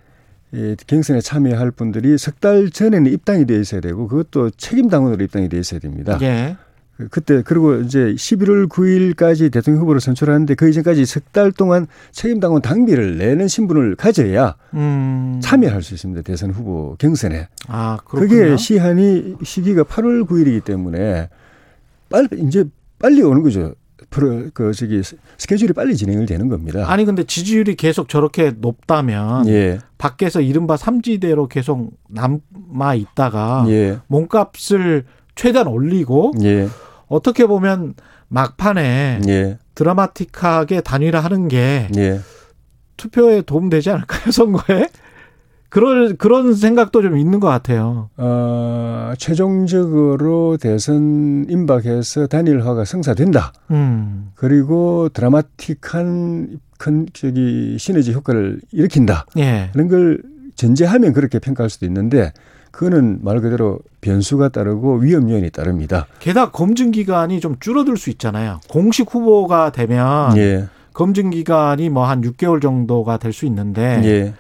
예, 0.55 0.75
경선에 0.87 1.19
참여할 1.19 1.71
분들이 1.71 2.17
석 2.17 2.39
달 2.39 2.69
전에는 2.69 3.11
입당이 3.11 3.45
돼 3.45 3.59
있어야 3.59 3.81
되고 3.81 4.07
그것도 4.07 4.51
책임 4.51 4.87
당원으로 4.87 5.21
입당이 5.25 5.49
돼 5.49 5.59
있어야 5.59 5.79
됩니다. 5.81 6.17
예. 6.21 6.55
그- 6.95 7.07
그때 7.09 7.41
그리고 7.43 7.75
이제 7.81 8.13
11월 8.13 8.69
9일까지 8.69 9.51
대통령 9.51 9.81
후보를 9.81 9.99
선출하는데 9.99 10.55
그 10.55 10.69
이전까지 10.69 11.05
석 11.05 11.23
달 11.33 11.51
동안 11.51 11.87
책임 12.11 12.39
당원 12.39 12.61
당비를 12.61 13.17
내는 13.17 13.47
신분을 13.49 13.95
가져야 13.97 14.55
음. 14.75 15.39
참여할 15.43 15.81
수 15.83 15.95
있습니다. 15.95 16.21
대선 16.21 16.51
후보 16.51 16.95
경선에. 16.97 17.49
아, 17.67 17.97
그렇군요. 18.05 18.29
그게 18.43 18.55
시한이 18.57 19.35
시기가 19.43 19.83
8월 19.83 20.25
9일이기 20.27 20.63
때문에 20.63 21.27
빨리 22.09 22.27
이제 22.47 22.63
빨리 22.99 23.21
오는 23.23 23.41
거죠. 23.43 23.73
프로 24.09 24.49
그 24.53 24.73
저기 24.73 25.01
스케줄이 25.37 25.73
빨리 25.73 25.95
진행을 25.95 26.25
되는 26.25 26.49
겁니다. 26.49 26.85
아니 26.91 27.05
근데 27.05 27.23
지지율이 27.23 27.75
계속 27.75 28.09
저렇게 28.09 28.53
높다면 28.57 29.47
예. 29.47 29.79
밖에서 29.97 30.41
이른바 30.41 30.77
삼지대로 30.77 31.47
계속 31.47 31.91
남아 32.09 32.95
있다가 32.95 33.65
예. 33.69 33.99
몸값을 34.07 35.05
최대한 35.35 35.67
올리고 35.67 36.33
예. 36.43 36.67
어떻게 37.07 37.45
보면 37.45 37.95
막판에 38.27 39.21
예. 39.27 39.57
드라마틱하게 39.75 40.81
단일화하는 40.81 41.47
게 41.47 41.87
예. 41.97 42.19
투표에 42.97 43.41
도움되지 43.41 43.89
않을까요 43.91 44.31
선거에? 44.31 44.87
그런 45.73 46.15
그런 46.17 46.53
생각도 46.53 47.01
좀 47.01 47.17
있는 47.17 47.39
것 47.39 47.47
같아요. 47.47 48.09
어, 48.17 49.13
최종적으로 49.17 50.57
대선 50.57 51.47
임박해서 51.49 52.27
단일화가 52.27 52.85
성사된다. 52.85 53.53
음, 53.71 54.29
그리고 54.35 55.09
드라마틱한 55.09 56.59
큰 56.77 57.07
저기 57.13 57.77
시너지 57.79 58.13
효과를 58.13 58.59
일으킨다. 58.71 59.25
예, 59.37 59.69
그런 59.73 59.87
걸 59.87 60.21
전제하면 60.55 61.11
그렇게 61.11 61.39
평가할 61.39 61.71
수도 61.71 61.87
있는데 61.87 62.33
그거는 62.69 63.19
말 63.23 63.41
그대로 63.41 63.79
변수가 64.01 64.49
따르고 64.49 64.97
위험 64.97 65.27
요인이 65.31 65.49
따릅니다. 65.49 66.05
게다가 66.19 66.51
검증 66.51 66.91
기간이 66.91 67.39
좀 67.39 67.55
줄어들 67.59 67.97
수 67.97 68.11
있잖아요. 68.11 68.59
공식 68.69 69.11
후보가 69.11 69.71
되면 69.71 70.37
예. 70.37 70.67
검증 70.93 71.31
기간이 71.31 71.89
뭐 71.89 72.05
한 72.05 72.21
6개월 72.21 72.61
정도가 72.61 73.17
될 73.17 73.33
수 73.33 73.47
있는데 73.47 74.01
예. 74.03 74.33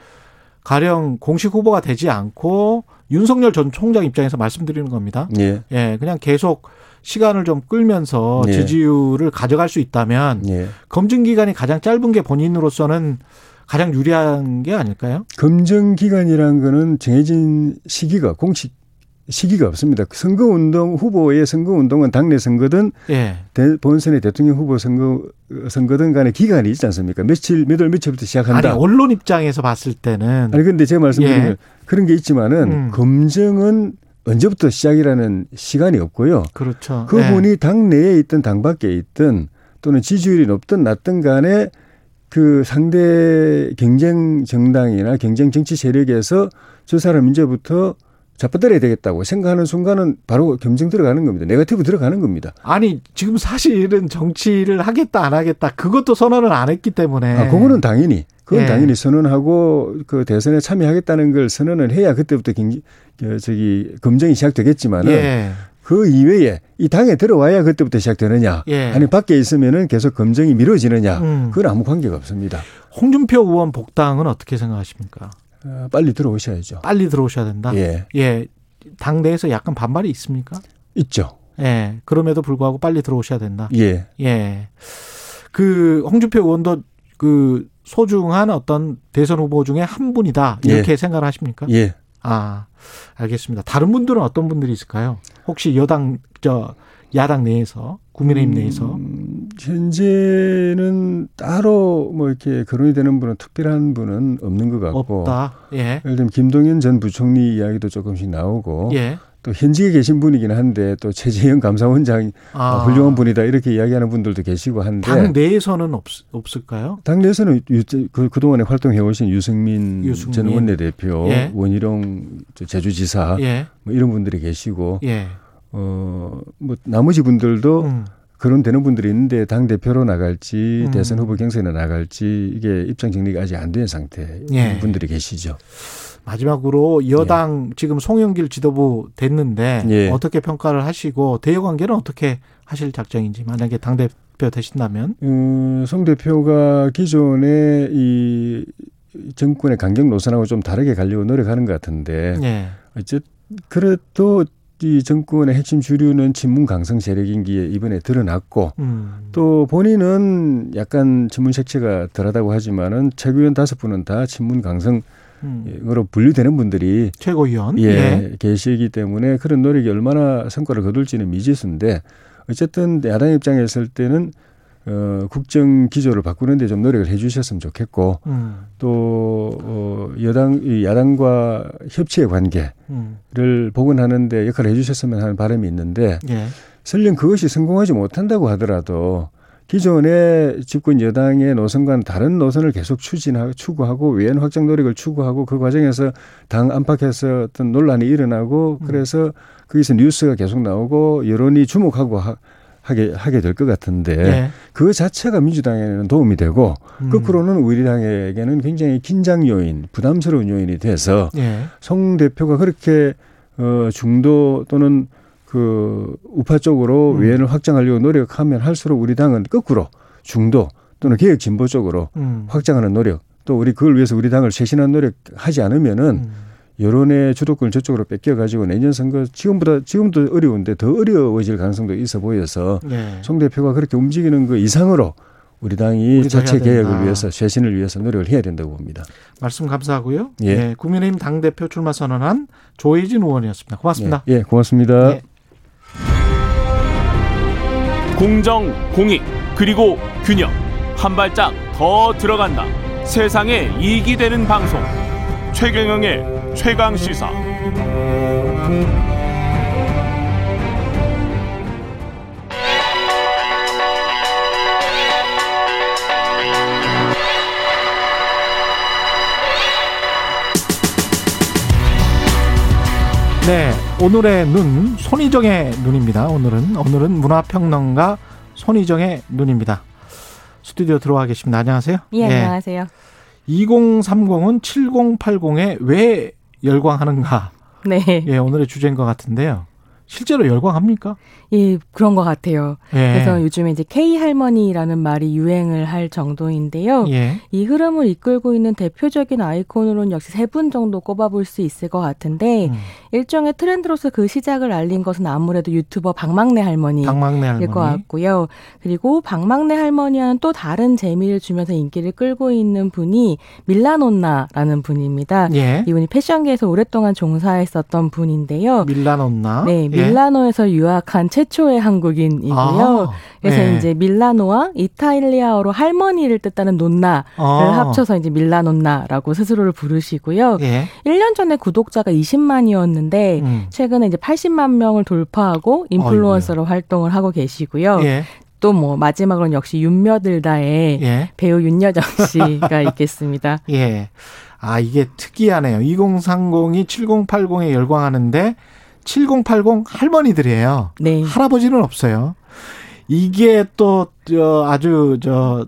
가령 0.63 1.17
공식 1.19 1.53
후보가 1.53 1.81
되지 1.81 2.09
않고 2.09 2.85
윤석열 3.11 3.53
전 3.53 3.71
총장 3.71 4.05
입장에서 4.05 4.37
말씀드리는 4.37 4.89
겁니다. 4.89 5.27
예. 5.39 5.61
예, 5.71 5.97
그냥 5.99 6.17
계속 6.19 6.67
시간을 7.01 7.43
좀 7.43 7.61
끌면서 7.67 8.43
예. 8.47 8.53
지지율을 8.53 9.29
가져갈 9.29 9.69
수 9.69 9.79
있다면 9.79 10.47
예. 10.49 10.67
검증 10.89 11.23
기간이 11.23 11.53
가장 11.53 11.81
짧은 11.81 12.11
게 12.11 12.21
본인으로서는 12.21 13.19
가장 13.67 13.93
유리한 13.93 14.63
게 14.63 14.73
아닐까요? 14.73 15.25
검증 15.37 15.95
기간이란 15.95 16.61
거는 16.61 16.99
정해진 16.99 17.75
시기가 17.87 18.33
공식 18.33 18.73
시기가 19.29 19.67
없습니다. 19.69 20.03
선거 20.11 20.45
운동 20.45 20.95
후보의 20.95 21.45
선거 21.45 21.71
운동은 21.71 22.11
당내 22.11 22.37
선거든 22.37 22.91
예. 23.09 23.37
대- 23.53 23.77
본선의 23.77 24.19
대통령 24.19 24.57
후보 24.57 24.77
선거 24.77 25.23
선거든 25.69 26.11
간에 26.11 26.31
기간이 26.31 26.69
있지 26.71 26.85
않습니까? 26.87 27.23
며칠 27.23 27.65
몇월 27.65 27.89
며칠부터 27.89 28.21
아니 28.23 28.27
시작한다. 28.27 28.75
언론 28.75 29.11
입장에서 29.11 29.61
봤을 29.61 29.93
때는 29.93 30.49
아니 30.53 30.63
근데 30.63 30.85
제가 30.85 30.99
말씀드리면 30.99 31.47
예. 31.51 31.55
그런 31.85 32.05
게 32.05 32.13
있지만은 32.15 32.71
음. 32.71 32.91
검증은 32.91 33.93
언제부터 34.25 34.69
시작이라는 34.69 35.45
시간이 35.55 35.99
없고요. 35.99 36.43
그렇죠. 36.53 37.05
그분이 37.09 37.47
예. 37.49 37.55
당 37.55 37.89
내에 37.89 38.17
있든 38.19 38.41
당 38.41 38.61
밖에 38.61 38.91
있든 38.91 39.47
또는 39.81 40.01
지지율이 40.01 40.47
높든 40.47 40.83
낮든 40.83 41.21
간에 41.21 41.69
그 42.29 42.63
상대 42.65 43.69
경쟁 43.77 44.43
정당이나 44.43 45.15
경쟁 45.17 45.51
정치 45.51 45.75
세력에서 45.75 46.49
저 46.85 46.99
사람 46.99 47.29
이제부터 47.29 47.95
잡아들여야 48.37 48.79
되겠다고 48.79 49.23
생각하는 49.23 49.65
순간은 49.65 50.17
바로 50.27 50.57
검증 50.57 50.89
들어가는 50.89 51.25
겁니다. 51.25 51.45
네거티브 51.45 51.83
들어가는 51.83 52.19
겁니다. 52.19 52.53
아니 52.63 53.01
지금 53.13 53.37
사실은 53.37 54.09
정치를 54.09 54.81
하겠다 54.81 55.23
안 55.23 55.33
하겠다 55.33 55.69
그것도 55.69 56.15
선언을 56.15 56.51
안 56.51 56.69
했기 56.69 56.91
때문에 56.91 57.37
아, 57.37 57.49
그거는 57.49 57.81
당연히 57.81 58.25
그건 58.43 58.63
예. 58.63 58.67
당연히 58.67 58.95
선언하고 58.95 59.97
그 60.05 60.25
대선에 60.25 60.59
참여하겠다는 60.59 61.31
걸 61.31 61.49
선언을 61.49 61.91
해야 61.91 62.13
그때부터 62.13 62.51
경, 62.53 62.71
저, 63.19 63.37
저기 63.39 63.95
검증이 64.01 64.35
시작되겠지만은 64.35 65.11
예. 65.11 65.51
그 65.83 66.07
이외에 66.07 66.59
이 66.77 66.89
당에 66.89 67.15
들어와야 67.15 67.63
그때부터 67.63 67.99
시작되느냐 67.99 68.63
예. 68.67 68.91
아니 68.91 69.07
밖에 69.07 69.37
있으면은 69.37 69.87
계속 69.87 70.15
검증이 70.15 70.53
미뤄지느냐 70.55 71.19
음. 71.19 71.51
그건 71.53 71.71
아무 71.71 71.83
관계가 71.83 72.15
없습니다. 72.15 72.59
홍준표 72.95 73.41
의원 73.41 73.71
복당은 73.71 74.27
어떻게 74.27 74.57
생각하십니까? 74.57 75.31
어, 75.65 75.87
빨리 75.91 76.13
들어오셔야죠. 76.13 76.79
빨리 76.81 77.09
들어오셔야 77.09 77.45
된다. 77.45 77.73
예, 77.75 78.05
예. 78.15 78.47
당 78.97 79.21
내에서 79.21 79.49
약간 79.49 79.75
반발이 79.75 80.09
있습니까? 80.11 80.59
있죠. 80.95 81.37
예. 81.59 82.01
그럼에도 82.05 82.41
불구하고 82.41 82.77
빨리 82.77 83.01
들어오셔야 83.01 83.39
된다. 83.39 83.69
예, 83.75 84.07
예. 84.19 84.67
그 85.51 86.03
홍준표 86.09 86.39
의원도 86.39 86.83
그 87.17 87.69
소중한 87.83 88.49
어떤 88.49 88.97
대선 89.11 89.39
후보 89.39 89.63
중에 89.63 89.81
한 89.81 90.13
분이다. 90.13 90.59
이렇게 90.63 90.95
생각을 90.97 91.25
하십니까? 91.27 91.67
예. 91.69 91.93
아, 92.21 92.65
알겠습니다. 93.15 93.63
다른 93.63 93.91
분들은 93.91 94.21
어떤 94.21 94.47
분들이 94.47 94.71
있을까요? 94.71 95.19
혹시 95.45 95.75
여당 95.75 96.17
저 96.41 96.75
야당 97.15 97.43
내에서 97.43 97.99
국민의힘 98.11 98.53
내에서 98.53 98.95
음, 98.95 99.49
현재는 99.59 101.27
따로 101.35 102.11
뭐 102.13 102.29
이렇게 102.29 102.63
거론이 102.63 102.93
되는 102.93 103.19
분은 103.19 103.35
특별한 103.37 103.93
분은 103.93 104.39
없는 104.41 104.69
것 104.69 104.79
같고 104.79 105.21
없다. 105.21 105.53
예. 105.73 106.01
예를 106.05 106.15
들면 106.15 106.29
김동연 106.29 106.79
전 106.79 106.99
부총리 106.99 107.55
이야기도 107.55 107.89
조금씩 107.89 108.29
나오고 108.29 108.91
예. 108.93 109.17
또 109.43 109.51
현직에 109.51 109.91
계신 109.91 110.21
분이긴 110.21 110.51
한데 110.51 110.95
또 111.01 111.11
최재형 111.11 111.59
감사원장이 111.59 112.31
아, 112.53 112.85
훌륭한 112.85 113.13
분이다 113.13 113.43
이렇게 113.43 113.75
이야기하는 113.75 114.09
분들도 114.09 114.41
계시고 114.41 114.81
한데 114.81 115.05
당 115.05 115.33
내에서는 115.33 115.93
없, 115.93 116.05
없을까요? 116.31 116.99
당 117.03 117.19
내에서는 117.19 117.61
유, 117.69 117.83
그, 118.13 118.29
그동안에 118.29 118.63
활동해 118.63 118.99
오신 118.99 119.29
유승민, 119.29 120.05
유승민. 120.05 120.31
전 120.31 120.47
원내대표, 120.47 121.27
예. 121.27 121.51
원희룡 121.53 122.39
저 122.55 122.65
제주지사 122.65 123.37
예. 123.41 123.67
뭐 123.83 123.93
이런 123.93 124.11
분들이 124.11 124.39
계시고 124.39 125.01
예. 125.03 125.27
어 125.73 126.41
뭐 126.59 126.75
나머지 126.85 127.21
분들도 127.21 127.81
음. 127.83 128.05
거론되는 128.37 128.83
분들이 128.83 129.09
있는데 129.09 129.45
당 129.45 129.67
대표로 129.67 130.03
나갈지 130.03 130.83
음. 130.87 130.91
대선 130.91 131.19
후보 131.19 131.35
경선에 131.35 131.71
나갈지 131.71 132.51
이게 132.55 132.83
입장 132.83 133.11
정리가 133.11 133.41
아직 133.41 133.55
안 133.55 133.71
된 133.71 133.87
상태 133.87 134.41
예. 134.51 134.77
분들이 134.79 135.07
계시죠. 135.07 135.57
마지막으로 136.25 137.09
여당 137.09 137.71
지금 137.75 137.99
송영길 137.99 138.49
지도부 138.49 139.09
됐는데 139.15 139.85
예. 139.89 140.09
어떻게 140.09 140.39
평가를 140.39 140.85
하시고 140.85 141.39
대여 141.39 141.61
관계는 141.61 141.95
어떻게 141.95 142.39
하실 142.65 142.91
작정인지 142.91 143.43
만약에 143.45 143.77
당 143.77 143.97
대표 143.97 144.49
되신다면 144.49 145.15
음, 145.23 145.85
송 145.87 146.03
대표가 146.05 146.89
기존에 146.91 147.87
이 147.91 148.65
정권의 149.35 149.77
강경 149.77 150.09
노선하고 150.09 150.45
좀 150.45 150.61
다르게 150.61 150.95
가려고 150.95 151.23
노력하는 151.23 151.65
것 151.65 151.73
같은데 151.73 152.37
예. 152.43 152.67
어쨌 152.97 153.21
그래도 153.69 154.45
이 154.83 155.01
정권의 155.01 155.55
핵심 155.55 155.79
주류는 155.79 156.33
친문 156.33 156.65
강성 156.65 156.99
세력인 156.99 157.43
게 157.43 157.67
이번에 157.67 157.99
드러났고 157.99 158.73
음. 158.79 159.29
또 159.31 159.65
본인은 159.69 160.73
약간 160.75 161.29
친문 161.31 161.53
색채가 161.53 162.09
덜하다고 162.11 162.51
하지만은 162.51 163.11
최고위원 163.15 163.53
다섯 163.53 163.77
분은 163.79 164.03
다 164.03 164.25
친문 164.25 164.61
강성 164.61 165.01
으로 165.85 166.01
음. 166.03 166.07
분류되는 166.09 166.55
분들이 166.55 167.11
최고위원 167.17 167.77
예, 167.79 168.35
계시기 168.39 168.89
때문에 168.89 169.37
그런 169.37 169.61
노력이 169.61 169.89
얼마나 169.89 170.47
성과를 170.49 170.83
거둘지는 170.83 171.29
미지수인데 171.29 172.01
어쨌든 172.49 173.01
야당 173.05 173.31
입장에 173.31 173.61
있을 173.63 173.87
때는 173.87 174.31
어, 174.85 175.27
국정 175.29 175.87
기조를 175.89 176.21
바꾸는데 176.21 176.67
좀 176.67 176.81
노력을 176.81 177.07
해주셨으면 177.07 177.59
좋겠고 177.59 178.19
음. 178.27 178.65
또 178.77 179.57
어, 179.61 180.11
여당 180.21 180.59
이 180.61 180.83
야당과 180.83 181.71
협치의 181.89 182.27
관계를 182.27 182.73
음. 182.89 183.71
복원하는데 183.73 184.47
역할을 184.47 184.71
해주셨으면 184.71 185.21
하는 185.21 185.35
바람이 185.35 185.67
있는데 185.67 186.19
예. 186.29 186.47
설령 186.83 187.15
그것이 187.15 187.47
성공하지 187.47 187.93
못한다고 187.93 188.49
하더라도 188.49 189.29
기존의 189.67 190.61
집권 190.65 190.99
여당의 190.99 191.55
노선과는 191.55 192.03
다른 192.03 192.37
노선을 192.37 192.73
계속 192.73 192.99
추진하고 192.99 193.53
추구하고 193.53 194.09
외연 194.11 194.37
확장 194.37 194.67
노력을 194.67 194.93
추구하고 194.93 195.45
그 195.45 195.57
과정에서 195.57 196.11
당 196.49 196.71
안팎에서 196.71 197.43
어떤 197.43 197.71
논란이 197.71 198.05
일어나고 198.05 198.79
음. 198.81 198.85
그래서 198.85 199.31
거기서 199.69 199.93
뉴스가 199.93 200.35
계속 200.35 200.61
나오고 200.61 201.29
여론이 201.29 201.65
주목하고 201.65 202.19
하, 202.19 202.35
하게 202.83 203.13
하게 203.15 203.41
될 203.41 203.53
것 203.53 203.65
같은데 203.65 204.17
예. 204.17 204.49
그 204.73 204.93
자체가 204.93 205.39
민주당에는 205.39 206.07
도움이 206.07 206.35
되고 206.35 206.75
음. 207.01 207.09
거꾸로는 207.09 207.57
우리 207.57 207.83
당에게는 207.83 208.61
굉장히 208.61 208.99
긴장 208.99 209.47
요인, 209.47 209.87
부담스러운 209.91 210.49
요인이 210.49 210.77
돼서 210.77 211.29
예. 211.37 211.63
송 211.79 212.17
대표가 212.17 212.57
그렇게 212.57 213.13
어 213.57 213.89
중도 213.91 214.65
또는 214.67 215.07
그 215.45 216.15
우파 216.25 216.57
쪽으로 216.57 217.13
음. 217.13 217.21
외연을 217.21 217.45
확장하려고 217.45 217.99
노력하면 217.99 218.59
할수록 218.59 219.01
우리 219.01 219.15
당은 219.15 219.43
거꾸로 219.49 219.87
중도 220.23 220.67
또는 220.99 221.15
개혁 221.17 221.39
진보 221.39 221.67
쪽으로 221.67 222.09
음. 222.17 222.45
확장하는 222.49 222.93
노력 222.93 223.21
또 223.45 223.57
우리 223.57 223.73
그걸 223.73 223.95
위해서 223.95 224.15
우리 224.15 224.29
당을 224.29 224.51
쇄신한 224.51 224.91
노력 224.91 225.13
하지 225.35 225.61
않으면은 225.61 226.05
음. 226.05 226.31
여론의 226.79 227.35
주도권을 227.35 227.71
저쪽으로 227.71 228.03
뺏겨 228.05 228.35
가지고 228.35 228.65
내년 228.65 228.91
선거 228.91 229.25
지금보다 229.25 229.81
지금도 229.85 230.29
어려운데 230.31 230.75
더 230.75 230.91
어려워질 230.91 231.57
가능성도 231.57 231.93
있어 231.93 232.19
보여서 232.19 232.79
예. 232.89 233.19
송 233.21 233.37
대표가 233.37 233.73
그렇게 233.73 233.95
움직이는 233.95 234.47
그 234.47 234.57
이상으로 234.57 235.13
우리 235.59 235.75
당이 235.75 236.19
우리도 236.19 236.29
자체. 236.29 236.59
개혁을 236.59 237.03
위해서 237.03 237.31
쇄신을 237.31 237.75
위해서 237.75 237.99
노력을 237.99 238.27
해야 238.27 238.41
된다고 238.41 238.75
봅니다. 238.75 239.03
말씀 239.39 239.67
감사하고요. 239.67 240.31
예. 240.43 240.47
예. 240.47 240.75
국민의힘 240.77 241.19
당 241.19 241.41
대표 241.41 241.67
출마 241.67 241.93
선언한 241.93 242.47
조혜진 242.77 243.21
의원이었습니다. 243.21 243.77
고맙습니다. 243.77 244.23
예, 244.27 244.33
예, 244.33 244.41
고맙습니다. 244.41 245.11
예. 245.11 245.21
공정, 248.17 248.73
공익, 248.93 249.21
그리고 249.55 249.97
균형. 250.25 250.49
한 250.95 251.15
발짝 251.15 251.53
더 251.73 252.13
들어간다. 252.17 252.65
세상에 253.05 253.71
이익이 253.79 254.17
되는 254.17 254.45
방송. 254.45 254.81
최경영의 255.53 256.42
최강 256.55 256.95
시사. 256.95 257.29
네, 273.45 273.71
오늘의 274.01 274.47
눈 274.47 274.95
손희정의 274.97 275.71
눈입니다. 275.83 276.27
오늘은 276.27 276.77
오늘은 276.77 277.11
문화평론가 277.11 278.17
손희정의 278.53 279.23
눈입니다. 279.27 279.81
스튜디오 280.61 280.99
들어와 280.99 281.25
계십니다. 281.25 281.57
안녕하세요. 281.57 281.97
예, 282.13 282.23
안녕하세요. 282.25 282.87
2030은 283.49 284.61
7080에 284.61 285.77
왜 285.81 286.31
열광하는가? 286.63 287.51
네. 287.85 288.23
예, 288.27 288.37
오늘의 288.37 288.67
주제인 288.67 288.95
것 288.95 289.05
같은데요. 289.05 289.65
실제로 290.05 290.45
열광합니까? 290.47 291.15
예, 291.53 291.77
그런 291.91 292.15
것 292.15 292.23
같아요. 292.23 292.77
예. 292.93 293.13
그래서 293.13 293.41
요즘에 293.41 293.71
이제 293.71 293.83
K 293.87 294.17
할머니라는 294.17 294.97
말이 294.97 295.35
유행을 295.35 295.85
할 295.85 296.09
정도인데요. 296.09 297.05
예. 297.09 297.37
이 297.51 297.63
흐름을 297.65 298.07
이끌고 298.07 298.53
있는 298.55 298.73
대표적인 298.75 299.39
아이콘으로는 299.41 300.11
역시 300.11 300.31
세 300.31 300.45
분 300.53 300.69
정도 300.71 300.99
꼽아볼 300.99 301.45
수 301.45 301.61
있을 301.61 301.87
것 301.89 301.99
같은데 301.99 302.67
음. 302.67 302.73
일종의 303.11 303.53
트렌드로서 303.57 304.09
그 304.11 304.27
시작을 304.27 304.71
알린 304.71 305.01
것은 305.03 305.25
아무래도 305.25 305.71
유튜버 305.71 306.13
박막내 306.13 306.61
할머니. 306.61 307.05
박막내 307.05 307.47
일것 307.61 307.75
할머니. 307.77 307.97
같고요. 308.03 308.47
그리고 308.81 309.21
박막내 309.21 309.73
할머니와는 309.75 310.39
또 310.39 310.51
다른 310.51 310.95
재미를 310.97 311.39
주면서 311.39 311.73
인기를 311.73 312.11
끌고 312.11 312.51
있는 312.51 312.89
분이 312.91 313.37
밀라논나라는 313.65 314.81
분입니다. 314.81 315.49
예. 315.53 315.83
이분이 315.87 316.07
패션계에서 316.07 316.67
오랫동안 316.67 317.13
종사했었던 317.13 318.09
분인데요. 318.09 318.85
밀라논나. 318.85 319.63
네, 319.65 319.89
예. 319.91 319.92
밀라노에서 319.93 320.71
유학한 320.71 321.29
최초의 321.29 321.79
한국인이고요. 321.79 322.53
아, 322.57 323.11
그래서 323.41 323.59
예. 323.61 323.75
이제 323.75 323.93
밀라노와 323.93 324.71
이탈리아어로 324.75 325.71
할머니를 325.71 326.39
뜻하는 326.39 326.77
논나를 326.77 327.23
아. 327.37 327.73
합쳐서 327.79 328.17
이제 328.17 328.29
밀라논나라고 328.29 329.33
스스로를 329.33 329.71
부르시고요. 329.71 330.57
예. 330.61 330.87
1년 331.05 331.35
전에 331.35 331.55
구독자가 331.55 332.11
20만이었는데 332.11 333.41
음. 333.41 333.65
최근에 333.69 334.07
이제 334.07 334.17
80만 334.17 334.71
명을 334.71 335.03
돌파하고 335.03 335.87
인플루언서로 335.89 336.65
활동을 336.65 337.13
하고 337.13 337.31
계시고요. 337.31 337.99
예. 338.03 338.23
또뭐 338.63 338.95
마지막으로는 338.95 339.51
역시 339.53 339.81
윤며들다의 339.81 341.01
예. 341.01 341.29
배우 341.35 341.61
윤여정 341.61 342.01
씨가 342.27 342.81
있겠습니다. 342.81 343.57
예. 343.71 344.09
아, 344.59 344.79
이게 344.79 345.07
특이하네요. 345.17 345.79
2030이 345.79 346.87
7080에 346.87 347.73
열광하는데 347.73 348.55
7080 349.05 349.83
할머니들이에요. 349.87 350.91
네. 350.99 351.23
할아버지는 351.23 351.83
없어요. 351.83 352.35
이게 353.07 353.65
또, 353.77 354.07
저, 354.25 354.65
아주, 354.67 355.17
저, 355.21 355.67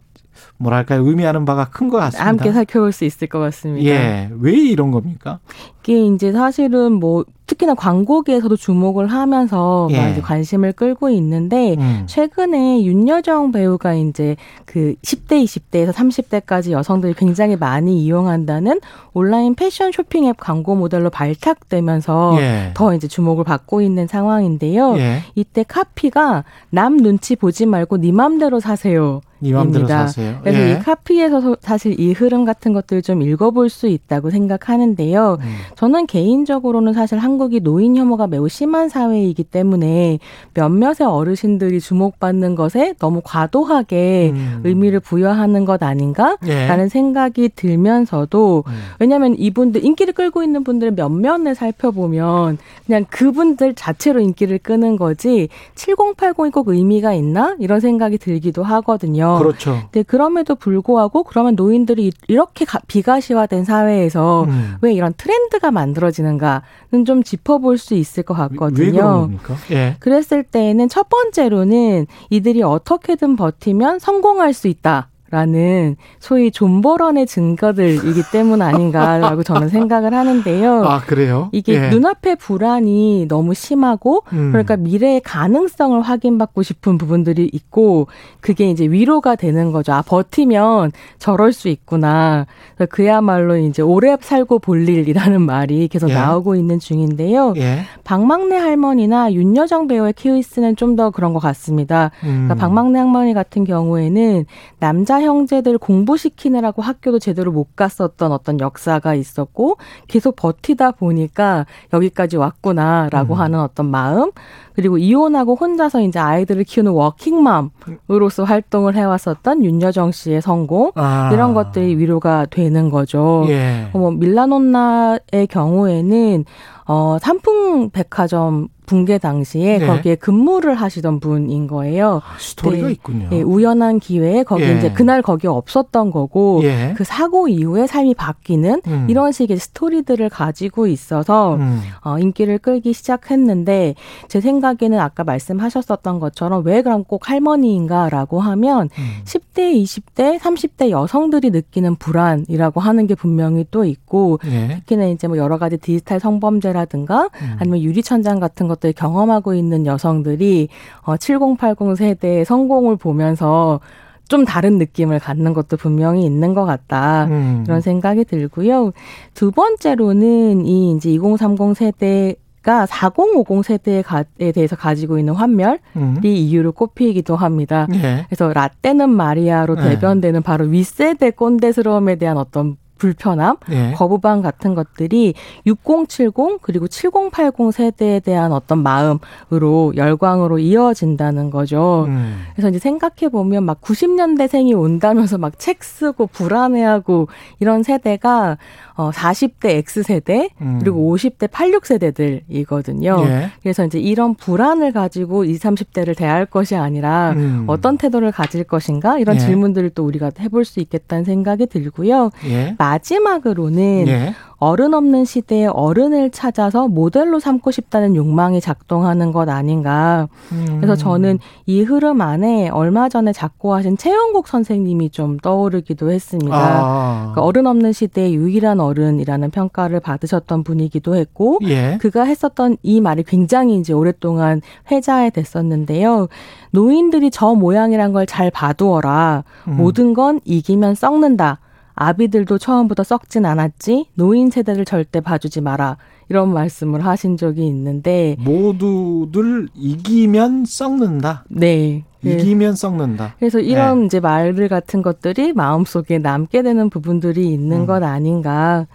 뭐랄까요. 0.57 1.05
의미하는 1.05 1.43
바가 1.43 1.65
큰 1.65 1.89
것 1.89 1.97
같습니다. 1.97 2.25
함께 2.27 2.51
살펴볼 2.53 2.91
수 2.93 3.03
있을 3.03 3.27
것 3.27 3.39
같습니다. 3.39 3.89
예. 3.89 4.29
왜 4.39 4.53
이런 4.53 4.91
겁니까? 4.91 5.39
이게 5.87 6.03
이제 6.07 6.31
사실은 6.31 6.93
뭐 6.93 7.25
특히나 7.45 7.75
광고계에서도 7.75 8.55
주목을 8.55 9.05
하면서 9.05 9.87
예. 9.91 9.97
막 10.01 10.07
이제 10.09 10.19
관심을 10.21 10.73
끌고 10.73 11.09
있는데 11.09 11.75
음. 11.77 12.03
최근에 12.07 12.83
윤여정 12.83 13.51
배우가 13.51 13.93
이제 13.93 14.35
그 14.65 14.95
10대, 15.03 15.43
20대에서 15.43 15.91
30대까지 15.93 16.71
여성들이 16.71 17.13
굉장히 17.13 17.55
많이 17.55 18.03
이용한다는 18.03 18.79
온라인 19.13 19.53
패션 19.53 19.91
쇼핑 19.91 20.25
앱 20.25 20.37
광고 20.37 20.73
모델로 20.75 21.11
발탁되면서 21.11 22.37
예. 22.39 22.71
더 22.73 22.95
이제 22.95 23.07
주목을 23.07 23.43
받고 23.43 23.81
있는 23.81 24.07
상황인데요. 24.07 24.97
예. 24.97 25.19
이때 25.35 25.63
카피가 25.67 26.45
남 26.71 26.97
눈치 26.97 27.35
보지 27.35 27.67
말고 27.67 27.97
네 27.97 28.11
맘대로 28.11 28.59
사세요. 28.59 29.21
이 29.41 29.51
맘대로 29.51 29.81
입니다. 29.81 30.07
사세요. 30.07 30.39
그래서 30.41 30.59
예. 30.59 30.71
이 30.71 30.79
카피에서 30.79 31.41
소- 31.41 31.57
사실 31.61 31.99
이 31.99 32.13
흐름 32.13 32.45
같은 32.45 32.73
것들을 32.73 33.03
좀 33.03 33.21
읽어볼 33.21 33.69
수 33.69 33.87
있다고 33.87 34.31
생각하는데요. 34.31 35.37
음. 35.39 35.55
저는 35.75 36.07
개인적으로는 36.07 36.93
사실 36.93 37.17
한국이 37.17 37.59
노인 37.59 37.95
혐오가 37.97 38.27
매우 38.27 38.47
심한 38.47 38.89
사회이기 38.89 39.43
때문에 39.43 40.19
몇몇의 40.53 41.07
어르신들이 41.07 41.79
주목받는 41.79 42.55
것에 42.55 42.93
너무 42.99 43.21
과도하게 43.23 44.31
음. 44.33 44.61
의미를 44.63 44.99
부여하는 44.99 45.65
것 45.65 45.83
아닌가라는 45.83 46.37
예. 46.85 46.87
생각이 46.89 47.49
들면서도 47.55 48.63
음. 48.67 48.73
왜냐하면 48.99 49.35
이분들 49.37 49.83
인기를 49.83 50.13
끌고 50.13 50.43
있는 50.43 50.63
분들의 50.63 50.93
면면을 50.93 51.55
살펴보면 51.55 52.57
그냥 52.85 53.05
그분들 53.09 53.73
자체로 53.75 54.19
인기를 54.21 54.59
끄는 54.59 54.95
거지 54.97 55.49
7080이 55.75 56.51
꼭 56.51 56.69
의미가 56.69 57.13
있나 57.13 57.55
이런 57.59 57.79
생각이 57.79 58.17
들기도 58.17 58.63
하거든요. 58.63 59.37
그렇죠. 59.39 59.77
근데 59.91 60.03
그럼에도 60.03 60.55
불구하고 60.55 61.23
그러면 61.23 61.55
노인들이 61.55 62.11
이렇게 62.27 62.65
가- 62.65 62.79
비가시화된 62.87 63.65
사회에서 63.65 64.45
음. 64.45 64.75
왜 64.81 64.93
이런 64.93 65.13
트렌드가 65.17 65.64
만들어지는가는 65.71 67.05
좀 67.05 67.23
짚어볼 67.23 67.77
수 67.77 67.93
있을 67.93 68.23
것왜 68.23 68.37
같거든요. 68.49 68.91
그런 68.91 69.21
겁니까? 69.21 69.55
예. 69.71 69.95
그랬을 69.99 70.43
때에는 70.43 70.89
첫 70.89 71.09
번째로는 71.09 72.07
이들이 72.29 72.63
어떻게든 72.63 73.35
버티면 73.35 73.99
성공할 73.99 74.53
수 74.53 74.67
있다. 74.67 75.09
라는 75.35 75.95
소위 76.19 76.49
존버런의 76.49 77.27
증거들이기 77.27 78.23
때문 78.31 78.61
아닌가라고 78.61 79.43
저는 79.43 79.69
생각을 79.69 80.13
하는데요. 80.13 80.85
아 80.85 81.01
그래요? 81.01 81.49
이게 81.51 81.73
예. 81.73 81.89
눈앞의 81.89 82.37
불안이 82.37 83.27
너무 83.27 83.53
심하고 83.53 84.23
음. 84.33 84.51
그러니까 84.51 84.77
미래의 84.77 85.21
가능성을 85.21 86.01
확인받고 86.01 86.63
싶은 86.63 86.97
부분들이 86.97 87.49
있고 87.51 88.07
그게 88.39 88.69
이제 88.69 88.85
위로가 88.85 89.35
되는 89.35 89.71
거죠. 89.71 89.93
아 89.93 90.01
버티면 90.01 90.93
저럴 91.19 91.51
수 91.53 91.67
있구나. 91.67 92.45
그야말로 92.89 93.57
이제 93.57 93.81
오래 93.81 94.15
살고 94.19 94.59
볼 94.59 94.87
일이라는 94.87 95.41
말이 95.41 95.87
계속 95.89 96.09
예. 96.11 96.13
나오고 96.13 96.55
있는 96.55 96.79
중인데요. 96.79 97.53
예. 97.57 97.81
박막내 98.05 98.55
할머니나 98.55 99.33
윤여정 99.33 99.87
배우의 99.87 100.13
케이스는 100.13 100.75
좀 100.75 100.95
더 100.95 101.09
그런 101.09 101.33
것 101.33 101.39
같습니다. 101.39 102.11
음. 102.23 102.47
그러니까 102.47 102.55
박막내 102.55 102.99
할머니 102.99 103.33
같은 103.33 103.65
경우에는 103.65 104.45
남자 104.79 105.19
형제들 105.25 105.77
공부시키느라고 105.77 106.81
학교도 106.81 107.19
제대로 107.19 107.51
못 107.51 107.75
갔었던 107.75 108.31
어떤 108.31 108.59
역사가 108.59 109.15
있었고 109.15 109.77
계속 110.07 110.35
버티다 110.35 110.91
보니까 110.91 111.65
여기까지 111.93 112.37
왔구나라고 112.37 113.33
음. 113.35 113.39
하는 113.39 113.59
어떤 113.59 113.87
마음 113.87 114.31
그리고 114.73 114.97
이혼하고 114.97 115.55
혼자서 115.55 116.01
이제 116.01 116.19
아이들을 116.19 116.63
키우는 116.65 116.91
워킹맘으로서 116.91 118.43
활동을 118.43 118.95
해왔었던 118.95 119.63
윤여정 119.63 120.11
씨의 120.11 120.41
성공 120.41 120.91
아. 120.95 121.29
이런 121.33 121.53
것들이 121.53 121.97
위로가 121.97 122.45
되는 122.49 122.89
거죠. 122.89 123.45
예. 123.47 123.89
어, 123.93 123.97
뭐 123.97 124.11
밀라노나의 124.11 125.47
경우에는 125.49 126.45
어 126.85 127.17
삼풍 127.19 127.89
백화점 127.89 128.69
붕괴 128.85 129.17
당시에 129.17 129.79
네. 129.79 129.87
거기에 129.87 130.15
근무를 130.15 130.75
하시던 130.75 131.19
분인 131.19 131.67
거예요. 131.67 132.21
스토리가 132.37 132.87
네. 132.87 132.93
있군요. 132.93 133.29
예, 133.31 133.41
우연한 133.41 133.99
기회에 133.99 134.43
거기 134.43 134.63
예. 134.63 134.77
이제 134.77 134.91
그날 134.91 135.21
거기 135.21 135.47
없었던 135.47 136.11
거고 136.11 136.61
예. 136.63 136.93
그 136.95 137.03
사고 137.03 137.47
이후에 137.47 137.87
삶이 137.87 138.13
바뀌는 138.13 138.81
음. 138.87 139.07
이런 139.09 139.31
식의 139.31 139.57
스토리들을 139.57 140.29
가지고 140.29 140.87
있어서 140.87 141.55
음. 141.55 141.81
어, 142.03 142.19
인기를 142.19 142.59
끌기 142.59 142.93
시작했는데 142.93 143.95
제 144.27 144.41
생각에는 144.41 144.99
아까 144.99 145.23
말씀하셨었던 145.23 146.19
것처럼 146.19 146.63
왜 146.65 146.81
그럼 146.81 147.03
꼭 147.03 147.29
할머니인가라고 147.29 148.39
하면 148.39 148.89
음. 148.97 149.23
10대, 149.25 149.83
20대, 149.83 150.39
30대 150.39 150.89
여성들이 150.91 151.49
느끼는 151.49 151.95
불안이라고 151.95 152.79
하는 152.79 153.07
게 153.07 153.15
분명히 153.15 153.65
또 153.71 153.83
있고 153.83 154.39
예. 154.45 154.75
특히나 154.75 155.07
이제 155.07 155.27
뭐 155.27 155.37
여러 155.37 155.57
가지 155.57 155.77
디지털 155.77 156.19
성범죄 156.19 156.73
라든가 156.75 157.29
음. 157.41 157.55
아니면 157.59 157.81
유리천장 157.81 158.39
같은 158.39 158.67
것들을 158.67 158.93
경험하고 158.93 159.53
있는 159.55 159.85
여성들이 159.85 160.67
어, 161.03 161.17
7080 161.17 161.95
세대의 161.97 162.45
성공을 162.45 162.97
보면서 162.97 163.79
좀 164.27 164.43
다른 164.43 164.77
느낌을 164.77 165.19
갖는 165.19 165.53
것도 165.53 165.77
분명히 165.77 166.25
있는 166.25 166.53
것 166.53 166.65
같다. 166.65 167.25
음. 167.25 167.63
이런 167.65 167.79
생각이 167.81 168.25
들고요. 168.25 168.91
두 169.33 169.51
번째로는 169.51 170.65
이 170.65 170.91
이제 170.95 171.11
2030 171.11 171.75
세대 171.77 172.35
가 172.61 172.87
4050 172.87 173.63
세대에 173.63 174.01
가- 174.01 174.23
에 174.39 174.51
대해서 174.51 174.75
가지고 174.75 175.19
있는 175.19 175.35
환멸이 175.35 175.77
음. 175.97 176.19
이유로 176.23 176.71
꼽히기도 176.71 177.35
합니다. 177.35 177.85
예. 177.93 178.25
그래서 178.27 178.51
라떼는 178.51 179.07
마리아로 179.11 179.75
네. 179.75 179.89
대변되는 179.89 180.41
바로 180.41 180.65
윗세대 180.65 181.29
꼰대스러움에 181.29 182.15
대한 182.15 182.37
어떤 182.39 182.75
불편함, 182.97 183.57
예. 183.71 183.93
거부감 183.95 184.41
같은 184.41 184.75
것들이 184.75 185.33
6070 185.65 186.61
그리고 186.61 186.87
7080 186.87 187.73
세대에 187.73 188.19
대한 188.19 188.53
어떤 188.53 188.79
마음으로 188.79 189.93
열광으로 189.95 190.59
이어진다는 190.59 191.49
거죠. 191.49 192.05
음. 192.07 192.43
그래서 192.53 192.69
이제 192.69 192.79
생각해 192.79 193.29
보면 193.31 193.63
막 193.63 193.81
90년대생이 193.81 194.77
온다면서 194.79 195.37
막 195.37 195.53
책 195.57 195.83
쓰고 195.83 196.27
불안해하고 196.27 197.27
이런 197.59 197.81
세대가 197.81 198.57
어 198.97 199.11
40대 199.11 199.65
X 199.65 200.03
세대 200.03 200.49
음. 200.61 200.79
그리고 200.79 201.13
50대 201.13 201.51
86 201.51 201.85
세대들이거든요. 201.85 203.23
예. 203.25 203.51
그래서 203.61 203.85
이제 203.85 203.99
이런 203.99 204.35
불안을 204.35 204.93
가지고 204.93 205.43
20, 205.43 205.61
30대를 205.61 206.15
대할 206.15 206.45
것이 206.45 206.75
아니라 206.75 207.31
음. 207.31 207.65
어떤 207.67 207.97
태도를 207.97 208.31
가질 208.31 208.63
것인가 208.63 209.19
이런 209.19 209.35
예. 209.35 209.39
질문들을 209.39 209.89
또 209.91 210.05
우리가 210.05 210.31
해볼 210.39 210.63
수 210.63 210.79
있겠다는 210.79 211.25
생각이 211.25 211.65
들고요. 211.65 212.31
예. 212.47 212.75
마지막으로는 212.77 214.07
예. 214.07 214.33
어른 214.57 214.93
없는 214.93 215.25
시대에 215.25 215.65
어른을 215.65 216.31
찾아서 216.31 216.87
모델로 216.87 217.39
삼고 217.39 217.71
싶다는 217.71 218.15
욕망이 218.15 218.61
작동하는 218.61 219.31
것 219.31 219.49
아닌가. 219.49 220.27
음. 220.53 220.77
그래서 220.79 220.95
저는 220.95 221.39
이 221.65 221.81
흐름 221.81 222.21
안에 222.21 222.69
얼마 222.69 223.09
전에 223.09 223.33
작고하신 223.33 223.97
최영국 223.97 224.47
선생님이 224.47 225.09
좀 225.09 225.37
떠오르기도 225.37 226.11
했습니다. 226.11 226.55
아. 226.55 227.17
그러니까 227.33 227.43
어른 227.43 227.67
없는 227.67 227.91
시대의 227.91 228.35
유일한 228.35 228.79
어른이라는 228.85 229.49
평가를 229.51 229.99
받으셨던 229.99 230.63
분이기도 230.63 231.15
했고, 231.15 231.59
예. 231.63 231.97
그가 232.01 232.23
했었던 232.23 232.77
이 232.83 233.01
말이 233.01 233.23
굉장히 233.23 233.77
이제 233.77 233.91
오랫동안 233.93 234.61
회자에 234.91 235.29
됐었는데요. 235.31 236.27
노인들이 236.71 237.31
저 237.31 237.55
모양이란 237.55 238.13
걸 238.13 238.25
잘 238.25 238.51
봐두어라. 238.51 239.43
음. 239.67 239.77
모든 239.77 240.13
건 240.13 240.39
이기면 240.45 240.95
썩는다. 240.95 241.59
아비들도 241.93 242.57
처음부터 242.57 243.03
썩진 243.03 243.45
않았지. 243.45 244.07
노인 244.15 244.49
세대를 244.49 244.83
절대 244.83 245.21
봐주지 245.21 245.61
마라. 245.61 245.97
이런 246.27 246.51
말씀을 246.51 247.05
하신 247.05 247.37
적이 247.37 247.67
있는데, 247.67 248.35
모두들 248.39 249.69
이기면 249.75 250.65
썩는다. 250.65 251.45
네. 251.49 252.03
그- 252.25 252.41
이기면 252.41 252.75
썩는다. 252.75 253.35
그래서 253.39 253.59
이런 253.59 254.01
네. 254.01 254.05
이제 254.07 254.19
말들 254.19 254.67
같은 254.67 255.01
것들이 255.01 255.53
마음속에 255.53 256.17
남게 256.17 256.63
되는 256.63 256.89
부분들이 256.89 257.51
있는 257.51 257.81
음. 257.81 257.85
것 257.85 258.03
아닌가 258.03 258.87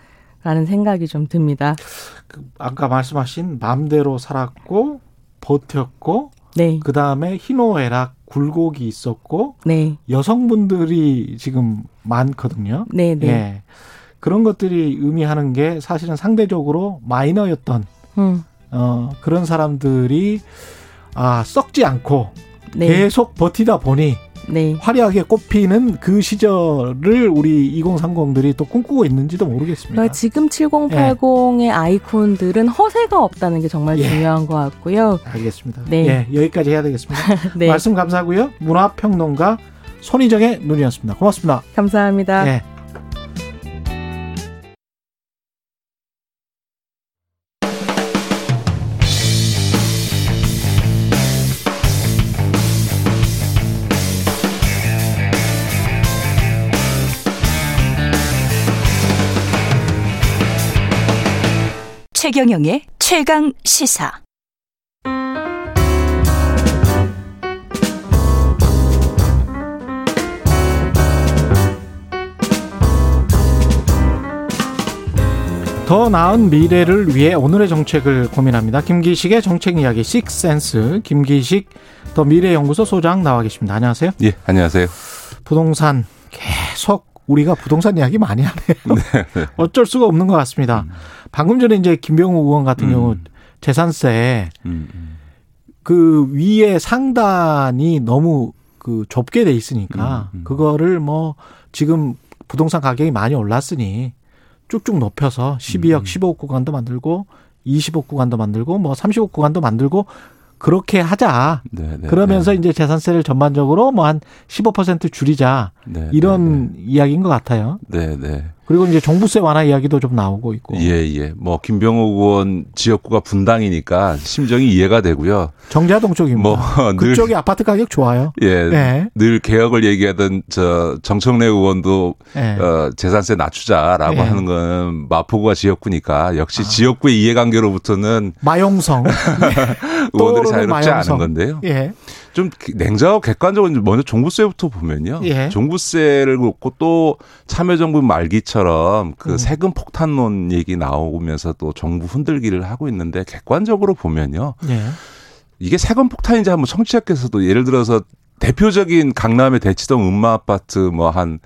라는 0.42 0.66
생각이 0.66 1.06
좀 1.06 1.26
듭니다. 1.26 1.76
그 2.26 2.42
아까 2.58 2.88
말씀하신 2.88 3.58
마음대로 3.60 4.18
살았고 4.18 5.00
버텼고 5.40 6.30
네. 6.56 6.80
그 6.82 6.92
다음에 6.92 7.36
희노애락 7.40 8.14
굴곡이 8.26 8.86
있었고 8.86 9.56
네. 9.64 9.96
여성분들이 10.08 11.36
지금 11.38 11.82
많거든요. 12.02 12.86
네. 12.92 13.14
네. 13.14 13.26
예. 13.28 13.62
그런 14.18 14.44
것들이 14.44 14.98
의미하는 15.00 15.52
게 15.52 15.80
사실은 15.80 16.16
상대적으로 16.16 17.00
마이너였던 17.06 17.84
음. 18.18 18.44
어, 18.70 19.10
그런 19.20 19.44
사람들이 19.44 20.40
아 21.14 21.42
썩지 21.44 21.84
않고 21.84 22.28
네. 22.74 22.86
계속 22.86 23.34
버티다 23.34 23.78
보니 23.80 24.16
네. 24.48 24.74
화려하게 24.80 25.22
꼽히는 25.22 25.98
그 26.00 26.20
시절을 26.20 27.28
우리 27.28 27.80
2030들이 27.82 28.56
또 28.56 28.64
꿈꾸고 28.64 29.04
있는지도 29.04 29.46
모르겠습니다. 29.46 29.92
그러니까 29.92 30.12
지금 30.12 30.48
7080의 30.48 31.70
아이콘들은 31.70 32.68
허세가 32.68 33.22
없다는 33.22 33.60
게 33.60 33.68
정말 33.68 33.98
예. 33.98 34.08
중요한 34.08 34.46
것 34.46 34.54
같고요. 34.54 35.18
알겠습니다. 35.24 35.82
네. 35.88 36.06
예, 36.06 36.34
여기까지 36.34 36.70
해야 36.70 36.82
되겠습니다. 36.82 37.22
네. 37.56 37.68
말씀 37.68 37.94
감사하고요. 37.94 38.50
문화평론가 38.58 39.58
손희정의 40.00 40.60
눈이었습니다. 40.62 41.14
고맙습니다. 41.14 41.62
감사합니다. 41.74 42.79
최경영의 62.32 62.82
최강 63.00 63.52
시사. 63.64 64.20
더 75.88 76.08
나은 76.08 76.50
미래를 76.50 77.16
위해 77.16 77.34
오늘의 77.34 77.68
정책을 77.68 78.28
고민합니다. 78.30 78.80
김기식의 78.82 79.42
정책 79.42 79.78
이야기 79.78 80.04
식센스 80.04 81.00
김기식 81.02 81.68
더 82.14 82.22
미래연구소 82.22 82.84
소장 82.84 83.24
나와 83.24 83.42
계십니다. 83.42 83.74
안녕하세요. 83.74 84.12
예, 84.22 84.36
안녕하세요. 84.46 84.86
부동산 85.42 86.04
계속 86.30 87.10
우리가 87.26 87.54
부동산 87.54 87.96
이야기 87.96 88.18
많이 88.18 88.42
하네요. 88.42 88.94
네, 89.12 89.26
네. 89.34 89.46
어쩔 89.56 89.86
수가 89.86 90.06
없는 90.06 90.26
것 90.26 90.36
같습니다. 90.36 90.82
음. 90.82 90.90
방금 91.32 91.60
전에 91.60 91.76
이제 91.76 91.96
김병우 91.96 92.44
의원 92.44 92.64
같은 92.64 92.88
음. 92.88 92.92
경우 92.92 93.16
재산세 93.60 94.50
음, 94.66 94.88
음. 94.94 95.18
그 95.82 96.28
위에 96.32 96.78
상단이 96.78 98.00
너무 98.00 98.52
그 98.78 99.04
좁게 99.08 99.44
돼 99.44 99.52
있으니까 99.52 100.30
음, 100.32 100.40
음. 100.40 100.44
그거를 100.44 101.00
뭐 101.00 101.34
지금 101.72 102.14
부동산 102.48 102.80
가격이 102.80 103.10
많이 103.10 103.34
올랐으니 103.34 104.12
쭉쭉 104.68 104.98
높여서 104.98 105.58
12억, 105.60 106.00
음. 106.00 106.04
15억 106.04 106.38
구간도 106.38 106.72
만들고 106.72 107.26
20억 107.66 108.08
구간도 108.08 108.36
만들고 108.36 108.78
뭐 108.78 108.92
30억 108.94 109.32
구간도 109.32 109.60
만들고 109.60 110.06
그렇게 110.60 111.00
하자. 111.00 111.62
네네, 111.72 111.96
네, 112.02 112.08
그러면서 112.08 112.52
네. 112.52 112.58
이제 112.58 112.72
재산세를 112.72 113.22
전반적으로 113.24 113.90
뭐 113.90 114.10
한 114.10 114.20
15% 114.48 115.12
줄이자. 115.12 115.72
네네, 115.86 116.10
이런 116.12 116.72
네. 116.72 116.82
이야기인 116.86 117.22
것 117.22 117.28
같아요. 117.28 117.78
네, 117.88 118.16
네. 118.16 118.44
그리고 118.66 118.86
이제 118.86 119.00
종부세 119.00 119.40
완화 119.40 119.64
이야기도 119.64 119.98
좀 119.98 120.14
나오고 120.14 120.54
있고. 120.54 120.76
예, 120.76 121.04
예. 121.16 121.32
뭐 121.36 121.58
김병호 121.60 122.02
의원 122.02 122.66
지역구가 122.76 123.18
분당이니까 123.18 124.16
심정이 124.18 124.68
이해가 124.68 125.00
되고요. 125.00 125.50
정자동 125.70 126.14
쪽이뭐 126.14 126.56
그쪽이 126.96 127.34
아파트 127.34 127.64
가격 127.64 127.90
좋아요. 127.90 128.32
예. 128.42 128.68
네. 128.68 129.08
늘 129.16 129.40
개혁을 129.40 129.82
얘기하던 129.84 130.42
저 130.50 130.96
정청래 131.02 131.46
의원도 131.46 132.14
네. 132.34 132.58
어, 132.60 132.92
재산세 132.96 133.34
낮추자라고 133.34 134.14
네. 134.14 134.20
하는 134.20 134.44
건 134.44 135.08
마포구가 135.08 135.54
지역구니까 135.54 136.36
역시 136.36 136.62
아. 136.62 136.64
지역구의 136.64 137.20
이해관계로부터는 137.22 138.34
마용성 138.40 139.02
의원들이 140.12 140.48
자유롭지 140.48 140.88
마용성. 140.88 141.16
않은 141.16 141.18
건데요. 141.18 141.60
예. 141.64 141.92
좀 142.32 142.50
냉정하고 142.74 143.20
객관적으로 143.20 143.72
먼저 143.82 144.02
종부세부터 144.02 144.68
보면요. 144.68 145.20
예. 145.24 145.48
종부세를 145.48 146.36
놓고 146.36 146.74
또 146.78 147.16
참여정부 147.46 148.02
말기처럼 148.02 149.14
그 149.18 149.32
음. 149.32 149.38
세금 149.38 149.72
폭탄론 149.72 150.52
얘기 150.52 150.76
나오면서 150.76 151.54
또 151.54 151.72
정부 151.72 152.06
흔들기를 152.06 152.62
하고 152.62 152.88
있는데 152.88 153.24
객관적으로 153.26 153.94
보면요. 153.94 154.54
예. 154.68 154.80
이게 155.58 155.76
세금 155.78 156.08
폭탄인지 156.08 156.50
한번 156.50 156.66
청취자께서도 156.66 157.46
예를 157.46 157.64
들어서 157.64 158.00
대표적인 158.38 159.12
강남의 159.12 159.60
대치동 159.60 160.08
음마 160.08 160.32
아파트 160.32 160.78
뭐한 160.78 161.40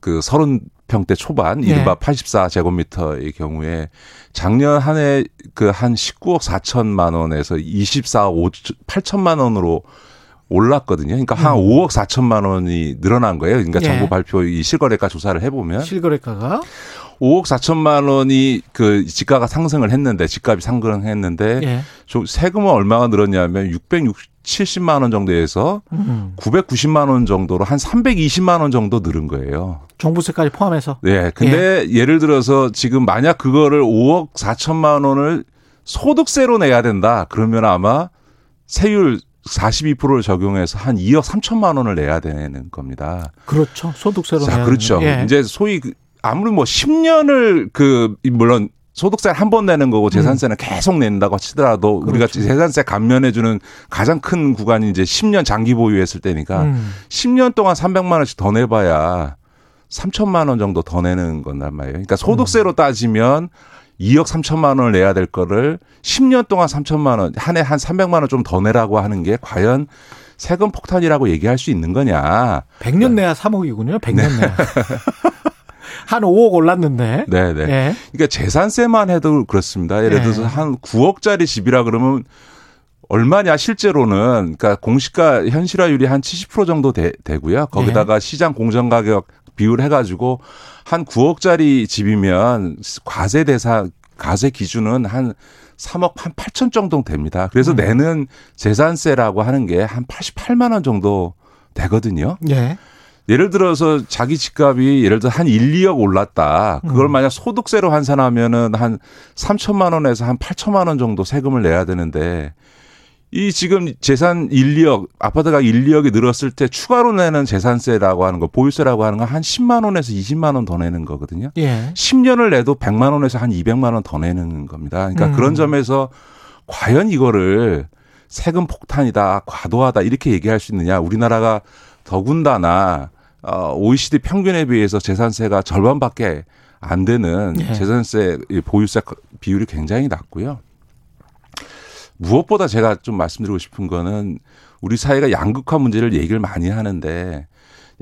그 0.00 0.20
서른 0.22 0.60
평대 0.88 1.14
초반 1.14 1.62
이른바 1.62 1.92
예. 1.92 1.94
84제곱미터의 2.04 3.34
경우에 3.36 3.88
작년 4.32 4.78
한 4.80 4.96
해 4.96 5.24
그 5.54 5.70
한 5.70 5.94
19억 5.94 6.40
4천만 6.40 7.14
원에서 7.14 7.54
24억 7.56 8.32
5 8.34 8.50
8천만 8.86 9.38
원으로 9.40 9.82
올랐거든요. 10.48 11.08
그러니까 11.10 11.34
한 11.36 11.52
음. 11.56 11.60
5억 11.62 11.90
4천만 11.90 12.44
원이 12.46 12.96
늘어난 13.00 13.38
거예요. 13.38 13.56
그러니까 13.56 13.78
예. 13.82 13.84
정부 13.86 14.08
발표 14.08 14.42
이 14.42 14.62
실거래가 14.62 15.08
조사를 15.08 15.40
해보면 15.42 15.82
실거래가가 15.84 16.60
5억 17.20 17.44
4천만 17.44 18.08
원이 18.08 18.62
그 18.72 19.04
지가가 19.06 19.46
상승을 19.46 19.90
했는데 19.92 20.26
집값이 20.26 20.64
상승했는데 20.64 21.60
예. 21.62 21.80
세금은 22.26 22.68
얼마가 22.68 23.06
늘었냐면 23.08 23.70
670만 24.44 25.02
원 25.02 25.10
정도에서 25.10 25.82
음. 25.92 26.34
990만 26.36 27.08
원 27.08 27.26
정도로 27.26 27.64
한 27.64 27.78
320만 27.78 28.60
원 28.60 28.70
정도 28.70 29.00
늘은 29.00 29.26
거예요. 29.26 29.82
종부세까지 29.98 30.50
포함해서. 30.50 30.98
네. 31.02 31.30
근데 31.34 31.86
예. 31.88 32.04
를 32.04 32.18
들어서 32.18 32.70
지금 32.72 33.04
만약 33.04 33.38
그거를 33.38 33.82
5억 33.82 34.32
4천만 34.34 35.04
원을 35.04 35.44
소득세로 35.84 36.58
내야 36.58 36.82
된다. 36.82 37.26
그러면 37.28 37.64
아마 37.64 38.08
세율 38.66 39.20
42%를 39.46 40.22
적용해서 40.22 40.78
한 40.78 40.96
2억 40.96 41.22
3천만 41.22 41.76
원을 41.76 41.94
내야 41.94 42.20
되는 42.20 42.70
겁니다. 42.70 43.32
그렇죠. 43.46 43.92
소득세로 43.94 44.42
자, 44.44 44.64
그렇죠. 44.64 45.00
예. 45.02 45.22
이제 45.24 45.42
소위 45.42 45.80
그 45.80 45.92
아무리 46.22 46.50
뭐 46.50 46.64
10년을 46.64 47.70
그 47.72 48.16
물론 48.30 48.68
소득세를 49.00 49.34
한번 49.34 49.64
내는 49.66 49.90
거고 49.90 50.10
재산세는 50.10 50.54
음. 50.54 50.56
계속 50.58 50.98
낸다고 50.98 51.38
치더라도 51.38 52.00
그렇죠. 52.00 52.10
우리가 52.10 52.26
재산세 52.26 52.82
감면해 52.82 53.32
주는 53.32 53.58
가장 53.88 54.20
큰 54.20 54.52
구간이 54.54 54.90
이제 54.90 55.02
10년 55.02 55.44
장기 55.44 55.72
보유했을 55.74 56.20
때니까 56.20 56.62
음. 56.64 56.92
10년 57.08 57.54
동안 57.54 57.74
300만 57.74 58.12
원씩 58.12 58.36
더 58.36 58.50
내봐야 58.52 59.36
3천만 59.88 60.48
원 60.48 60.58
정도 60.58 60.82
더 60.82 61.00
내는 61.00 61.42
건단 61.42 61.74
말이에요. 61.74 61.94
그러니까 61.94 62.16
소득세로 62.16 62.70
음. 62.70 62.74
따지면 62.74 63.48
2억 64.00 64.26
3천만 64.26 64.78
원을 64.78 64.92
내야 64.92 65.12
될 65.14 65.26
거를 65.26 65.78
10년 66.02 66.46
동안 66.48 66.68
3천만 66.68 67.18
원, 67.20 67.32
한 67.36 67.56
해 67.56 67.62
한 67.62 67.78
300만 67.78 68.12
원 68.14 68.28
좀 68.28 68.42
더 68.42 68.60
내라고 68.60 69.00
하는 69.00 69.22
게 69.22 69.36
과연 69.40 69.86
세금 70.36 70.70
폭탄이라고 70.70 71.28
얘기할 71.30 71.58
수 71.58 71.70
있는 71.70 71.92
거냐. 71.92 72.62
100년 72.80 73.12
내야 73.12 73.32
3억이군요. 73.34 74.00
100년 74.00 74.16
네. 74.16 74.36
내야. 74.40 74.56
한 76.06 76.22
5억 76.22 76.52
올랐는데. 76.52 77.26
네네. 77.28 77.52
네. 77.54 77.66
네. 77.66 77.94
그러니까 78.12 78.26
재산세만 78.28 79.10
해도 79.10 79.44
그렇습니다. 79.44 80.04
예를 80.04 80.22
들어서 80.22 80.42
네. 80.42 80.48
한 80.48 80.76
9억짜리 80.76 81.46
집이라 81.46 81.84
그러면 81.84 82.24
얼마냐 83.08 83.56
실제로는 83.56 84.56
그러니까 84.56 84.76
공시가 84.76 85.44
현실화율이 85.46 86.06
한 86.06 86.20
70% 86.20 86.66
정도 86.66 86.92
되, 86.92 87.12
고요 87.42 87.66
거기다가 87.66 88.14
네. 88.14 88.20
시장 88.20 88.54
공정 88.54 88.88
가격 88.88 89.26
비율 89.56 89.80
해가지고 89.80 90.40
한 90.84 91.04
9억짜리 91.04 91.88
집이면 91.88 92.76
과세 93.04 93.42
대상 93.44 93.90
과세 94.16 94.50
기준은 94.50 95.06
한 95.06 95.34
3억 95.76 96.12
한 96.18 96.32
8천 96.34 96.72
정도 96.72 97.02
됩니다. 97.02 97.48
그래서 97.50 97.72
음. 97.72 97.76
내는 97.76 98.26
재산세라고 98.54 99.42
하는 99.42 99.66
게 99.66 99.82
한 99.82 100.04
88만 100.06 100.72
원 100.72 100.82
정도 100.82 101.34
되거든요. 101.74 102.36
예. 102.50 102.78
예를 103.30 103.48
들어서 103.50 104.00
자기 104.08 104.36
집값이 104.36 105.02
예를 105.04 105.20
들어 105.20 105.30
한 105.30 105.46
1, 105.46 105.72
2억 105.72 105.98
올랐다. 105.98 106.80
그걸 106.86 107.06
음. 107.06 107.12
만약 107.12 107.30
소득세로 107.30 107.90
환산하면은 107.90 108.74
한 108.74 108.98
3천만 109.36 109.92
원에서 109.94 110.26
한 110.26 110.36
8천만 110.36 110.88
원 110.88 110.98
정도 110.98 111.24
세금을 111.24 111.62
내야 111.62 111.84
되는데 111.86 112.52
이 113.32 113.52
지금 113.52 113.92
재산 114.00 114.48
1, 114.50 114.74
2억 114.78 115.06
아파트가 115.20 115.60
1, 115.60 115.84
2억이 115.86 116.12
늘었을 116.12 116.50
때 116.50 116.66
추가로 116.66 117.12
내는 117.12 117.44
재산세라고 117.44 118.24
하는 118.24 118.40
거 118.40 118.48
보유세라고 118.48 119.04
하는 119.04 119.18
건 119.18 119.28
한 119.28 119.40
10만 119.42 119.84
원에서 119.84 120.10
20만 120.12 120.56
원 120.56 120.64
더 120.64 120.76
내는 120.76 121.04
거거든요. 121.04 121.52
예. 121.56 121.92
10년을 121.94 122.50
내도 122.50 122.74
100만 122.74 123.12
원에서 123.12 123.38
한 123.38 123.50
200만 123.50 123.94
원 123.94 124.02
더 124.02 124.18
내는 124.18 124.66
겁니다. 124.66 124.98
그러니까 125.08 125.26
음. 125.26 125.32
그런 125.34 125.54
점에서 125.54 126.08
과연 126.66 127.10
이거를 127.10 127.86
세금 128.26 128.66
폭탄이다, 128.66 129.42
과도하다 129.46 130.02
이렇게 130.02 130.32
얘기할 130.32 130.58
수 130.58 130.72
있느냐? 130.72 130.98
우리나라가 130.98 131.60
더군다나 132.02 133.10
어 133.42 133.74
OECD 133.74 134.18
평균에 134.18 134.66
비해서 134.66 134.98
재산세가 134.98 135.62
절반밖에 135.62 136.44
안 136.80 137.04
되는 137.04 137.54
예. 137.60 137.74
재산세 137.74 138.38
보유세 138.64 139.00
비율이 139.40 139.66
굉장히 139.66 140.08
낮고요. 140.08 140.60
무엇보다 142.16 142.66
제가 142.66 142.96
좀 142.96 143.16
말씀드리고 143.16 143.58
싶은 143.58 143.86
거는 143.86 144.38
우리 144.80 144.96
사회가 144.96 145.30
양극화 145.30 145.78
문제를 145.78 146.12
얘기를 146.12 146.38
많이 146.38 146.68
하는데 146.68 147.46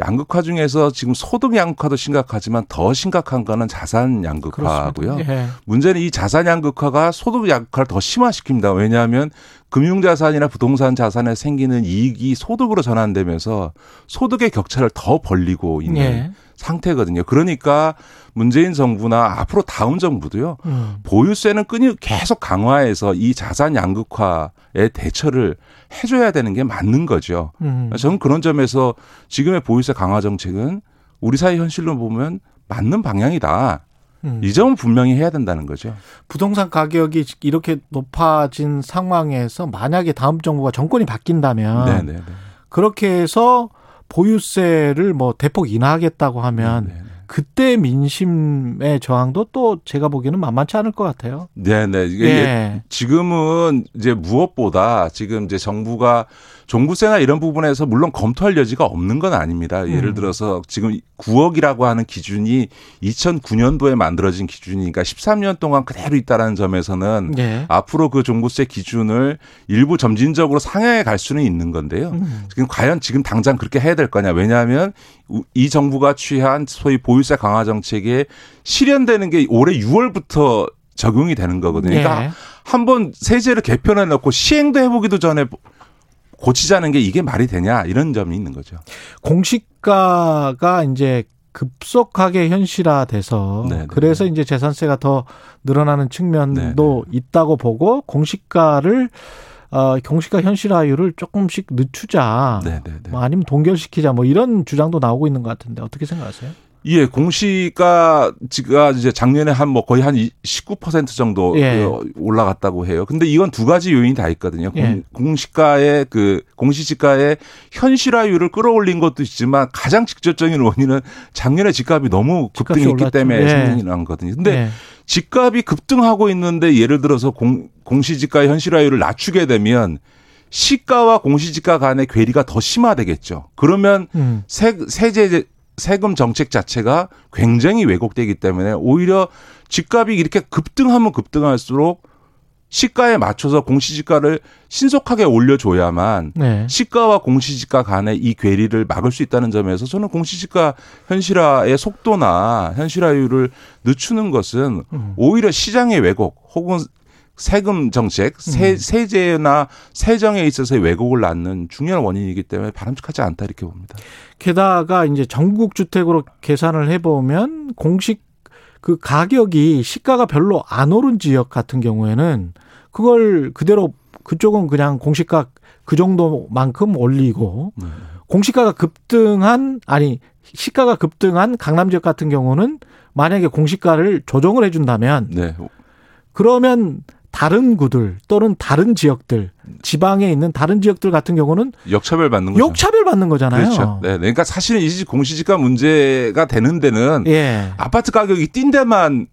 양극화 0.01 0.43
중에서 0.43 0.91
지금 0.91 1.13
소득 1.13 1.57
양극화도 1.57 1.97
심각하지만 1.97 2.65
더 2.69 2.93
심각한 2.95 3.45
거는 3.45 3.67
자산 3.67 4.25
양극화고요. 4.25 5.19
예. 5.21 5.47
문제는 5.67 6.01
이 6.01 6.11
자산 6.11 6.47
양극화가 6.47 7.11
소득 7.11 7.49
양극화를 7.49 7.87
더 7.87 7.99
심화시킵니다. 7.99 8.77
왜냐하면 8.77 9.31
금융자산이나 9.71 10.49
부동산 10.49 10.97
자산에 10.97 11.35
생기는 11.35 11.85
이익이 11.85 12.35
소득으로 12.35 12.83
전환되면서 12.83 13.73
소득의 14.07 14.51
격차를 14.51 14.91
더 14.95 15.21
벌리고 15.21 15.83
있는 15.83 16.01
예. 16.01 16.31
상태거든요. 16.57 17.23
그러니까 17.25 17.95
문재인 18.33 18.73
정부나 18.73 19.41
앞으로 19.41 19.63
다음 19.63 19.99
정부도요. 19.99 20.57
음. 20.67 20.97
보유세는 21.03 21.65
끈이 21.65 21.97
계속 22.01 22.41
강화해서 22.41 23.15
이 23.15 23.35
자산 23.35 23.77
양극화에 23.77 24.89
대처를 24.93 25.57
해줘야 25.93 26.31
되는 26.31 26.55
게 26.55 26.65
맞는 26.65 27.07
거죠. 27.07 27.53
음. 27.61 27.91
저는 27.97 28.19
그런 28.19 28.43
점에서 28.43 28.95
지금의 29.29 29.61
보유세 29.61 29.93
강화 29.93 30.21
정책은 30.21 30.81
우리 31.21 31.37
사회 31.37 31.57
현실로 31.59 31.97
보면 31.97 32.41
맞는 32.69 33.03
방향이다. 33.03 33.85
음. 34.25 34.41
이 34.43 34.53
점은 34.53 34.75
분명히 34.75 35.15
해야 35.15 35.31
된다는 35.31 35.67
거죠. 35.67 35.95
부동산 36.27 36.71
가격이 36.71 37.25
이렇게 37.43 37.79
높아진 37.89 38.83
상황에서 38.83 39.67
만약에 39.67 40.13
다음 40.13 40.41
정부가 40.41 40.71
정권이 40.71 41.05
바뀐다면 41.07 41.85
네네네. 41.85 42.23
그렇게 42.69 43.09
해서 43.09 43.71
보유세를 44.09 45.15
뭐 45.15 45.35
대폭 45.37 45.71
인하하겠다고 45.73 46.41
하면 46.41 46.87
네네. 46.87 47.03
그때 47.27 47.77
민심의 47.77 49.01
저항도 49.01 49.49
또 49.53 49.81
제가 49.85 50.09
보기에는 50.09 50.41
만만치 50.41 50.79
않을 50.79 50.93
것 50.93 51.05
같아요. 51.05 51.49
네네. 51.55 52.07
이게 52.07 52.25
예. 52.25 52.83
지금은 52.89 53.85
이제 53.95 54.15
무엇보다 54.15 55.11
지금 55.11 55.45
이제 55.45 55.59
정부가 55.59 56.27
종부세나 56.69 57.19
이런 57.19 57.41
부분에서 57.41 57.87
물론 57.87 58.13
검토할 58.13 58.57
여지가 58.59 58.85
없는 58.85 59.19
건 59.19 59.33
아닙니다. 59.33 59.89
예를 59.89 60.11
음. 60.11 60.15
들어서 60.15 60.61
지금 60.69 60.97
9억이라고 61.17 61.81
하는 61.81 62.05
기준이 62.05 62.69
2009년도에 63.03 63.95
만들어진 63.95 64.47
기준이니까 64.47 65.03
13년 65.03 65.59
동안 65.59 65.87
그대로 65.87 66.15
있다라는 66.15 66.55
점에서는 66.57 67.35
예. 67.39 67.65
앞으로 67.69 68.11
그 68.11 68.23
종부세 68.23 68.67
기준을 68.67 69.39
일부 69.67 69.97
점진적으로 69.97 70.59
상향해 70.59 71.05
갈 71.05 71.19
수는 71.19 71.43
있는 71.43 71.73
건데요. 71.73 72.11
음. 72.11 72.45
지금 72.51 72.67
과연 72.69 73.01
지금 73.01 73.23
당장 73.23 73.57
그렇게 73.57 73.81
해야 73.81 73.95
될 73.95 74.09
거냐? 74.09 74.33
왜냐하면 74.33 74.93
우- 75.29 75.45
이 75.55 75.71
정부가 75.71 76.15
취한 76.15 76.67
소위 76.69 76.99
보유세 76.99 77.37
강화 77.37 77.65
정책에 77.65 78.27
실현되는 78.65 79.31
게 79.31 79.47
올해 79.49 79.79
6월부터 79.79 80.71
적용이 80.95 81.35
되는 81.35 81.63
거거든요. 81.63 81.95
그러니까 81.95 82.25
예. 82.25 82.31
한번 82.65 83.13
세제를 83.15 83.63
개편해 83.63 84.05
놓고 84.05 84.31
시행도 84.31 84.81
해보기도 84.81 85.19
전에 85.19 85.47
고치자는 86.39 86.93
게 86.93 87.01
이게 87.01 87.21
말이 87.23 87.47
되냐 87.47 87.83
이런 87.83 88.13
점이 88.13 88.35
있는 88.35 88.53
거죠. 88.53 88.77
공시가가 89.23 90.85
이제 90.85 91.25
급속하게 91.53 92.49
현실화돼서 92.49 93.67
네, 93.69 93.79
네, 93.79 93.87
그래서 93.89 94.25
이제 94.25 94.45
재산세가 94.45 94.97
더 94.97 95.25
늘어나는 95.65 96.09
측면도 96.09 97.07
있다고 97.11 97.57
보고 97.57 98.03
공시가를 98.03 99.11
어 99.71 99.99
공시가 99.99 100.41
현실화율을 100.41 101.15
조금씩 101.17 101.67
늦추자. 101.73 102.61
네, 102.65 102.81
네, 102.85 102.93
네. 103.03 103.11
뭐 103.11 103.21
아니면 103.21 103.45
동결시키자 103.45 104.13
뭐 104.13 104.25
이런 104.25 104.65
주장도 104.65 104.99
나오고 105.01 105.27
있는 105.27 105.43
것 105.43 105.51
같은데 105.51 105.83
어떻게 105.83 106.07
생각하세요? 106.07 106.51
예, 106.91 107.05
공시가 107.07 108.33
지가 108.49 108.91
이제 108.93 109.13
작년에 109.13 109.51
한 109.51 109.69
뭐 109.69 109.85
거의 109.85 110.03
한 110.03 110.15
19% 110.43 111.07
정도 111.15 111.59
예. 111.61 111.77
그 111.85 112.13
올라갔다고 112.17 112.87
해요. 112.87 113.05
근데 113.05 113.27
이건 113.27 113.51
두 113.51 113.67
가지 113.67 113.93
요인이 113.93 114.15
다 114.15 114.29
있거든요. 114.31 114.71
공- 114.73 114.81
예. 114.83 115.03
공 115.13 115.37
시가의 115.37 116.07
그 116.09 116.41
공시지가의 116.57 117.37
현실화율을 117.73 118.49
끌어올린 118.51 118.99
것도 119.01 119.23
있지만 119.23 119.69
가장 119.73 120.07
직접적인 120.07 120.61
원인은 120.61 121.01
작년에 121.35 121.73
집값이 121.73 122.09
너무 122.09 122.49
급등했기 122.57 122.91
올랐죠. 122.93 123.11
때문에 123.11 123.43
예. 123.43 123.49
생기는 123.49 123.99
거거든요. 124.05 124.35
근데 124.35 124.51
예. 124.57 124.69
집값이 125.05 125.63
급등하고 125.63 126.31
있는데 126.31 126.75
예를 126.77 127.01
들어서 127.03 127.31
공, 127.31 127.69
공시지가 127.85 128.47
현실화율을 128.47 128.99
낮추게 128.99 129.45
되면 129.47 129.99
시가와 130.51 131.19
공시지가 131.19 131.79
간의 131.79 132.07
괴리가 132.07 132.45
더 132.45 132.59
심화되겠죠. 132.61 133.49
그러면 133.55 134.07
음. 134.15 134.45
세, 134.47 134.79
세제 134.89 135.45
세금 135.79 136.15
정책 136.15 136.51
자체가 136.51 137.09
굉장히 137.33 137.85
왜곡되기 137.85 138.35
때문에 138.35 138.73
오히려 138.73 139.29
집값이 139.69 140.15
이렇게 140.15 140.41
급등하면 140.41 141.13
급등할수록 141.13 142.03
시가에 142.71 143.17
맞춰서 143.17 143.63
공시지가를 143.63 144.41
신속하게 144.69 145.25
올려줘야만 145.25 146.33
네. 146.37 146.67
시가와 146.69 147.19
공시지가 147.23 147.83
간의 147.83 148.19
이 148.19 148.35
괴리를 148.35 148.85
막을 148.87 149.11
수 149.11 149.23
있다는 149.23 149.51
점에서 149.51 149.87
저는 149.87 150.09
공시지가 150.09 150.75
현실화의 151.07 151.79
속도나 151.79 152.75
현실화율을 152.77 153.51
늦추는 153.85 154.31
것은 154.31 154.85
음. 154.93 155.15
오히려 155.17 155.51
시장의 155.51 156.01
왜곡 156.01 156.37
혹은 156.55 156.79
세금 157.39 157.91
정책, 157.91 158.41
세, 158.41 158.73
음. 158.73 158.77
세제나 158.77 159.69
세정에 159.95 160.45
있어서의 160.45 160.83
왜곡을 160.83 161.21
낳는 161.21 161.69
중요한 161.71 162.03
원인이기 162.05 162.43
때문에 162.43 162.73
바람직하지 162.73 163.23
않다 163.23 163.45
이렇게 163.45 163.65
봅니다. 163.65 163.97
게다가 164.39 165.05
이제 165.05 165.25
전국 165.25 165.75
주택으로 165.75 166.25
계산을 166.41 166.91
해보면 166.91 167.75
공식 167.75 168.23
그 168.81 168.97
가격이 168.99 169.83
시가가 169.83 170.27
별로 170.27 170.63
안 170.69 170.93
오른 170.93 171.19
지역 171.19 171.49
같은 171.49 171.81
경우에는 171.81 172.53
그걸 172.91 173.53
그대로 173.53 173.95
그쪽은 174.25 174.67
그냥 174.67 174.99
공시가 174.99 175.47
그 175.85 175.97
정도만큼 175.97 176.97
올리고 176.97 177.73
네. 177.77 177.87
공시가가 178.27 178.73
급등한 178.73 179.81
아니 179.87 180.21
시가가 180.43 180.97
급등한 180.97 181.57
강남 181.57 181.91
지역 181.91 182.03
같은 182.03 182.29
경우는 182.29 182.79
만약에 183.15 183.47
공시가를 183.47 184.23
조정을 184.27 184.65
해준다면 184.65 185.29
네. 185.31 185.57
그러면 186.33 187.03
다른 187.39 187.77
구들 187.77 188.17
또는 188.27 188.57
다른 188.59 188.97
지역들 188.97 189.53
지방에 189.83 190.29
있는 190.29 190.51
다른 190.51 190.83
지역들 190.83 191.13
같은 191.13 191.37
경우는 191.37 191.73
역차별 191.89 192.31
받는 192.31 192.55
거죠. 192.55 192.67
역차별 192.67 193.05
받는 193.05 193.29
거잖아요. 193.29 193.63
그렇죠. 193.63 194.01
네. 194.03 194.09
네. 194.15 194.19
그러니까 194.19 194.43
사실은 194.43 194.81
이 194.81 195.05
공시지가 195.05 195.57
문제가 195.57 196.47
되는 196.47 196.81
데는 196.81 197.23
예. 197.29 197.73
아파트 197.77 198.11
가격이 198.11 198.49
뛴 198.49 198.73
데만 198.73 199.29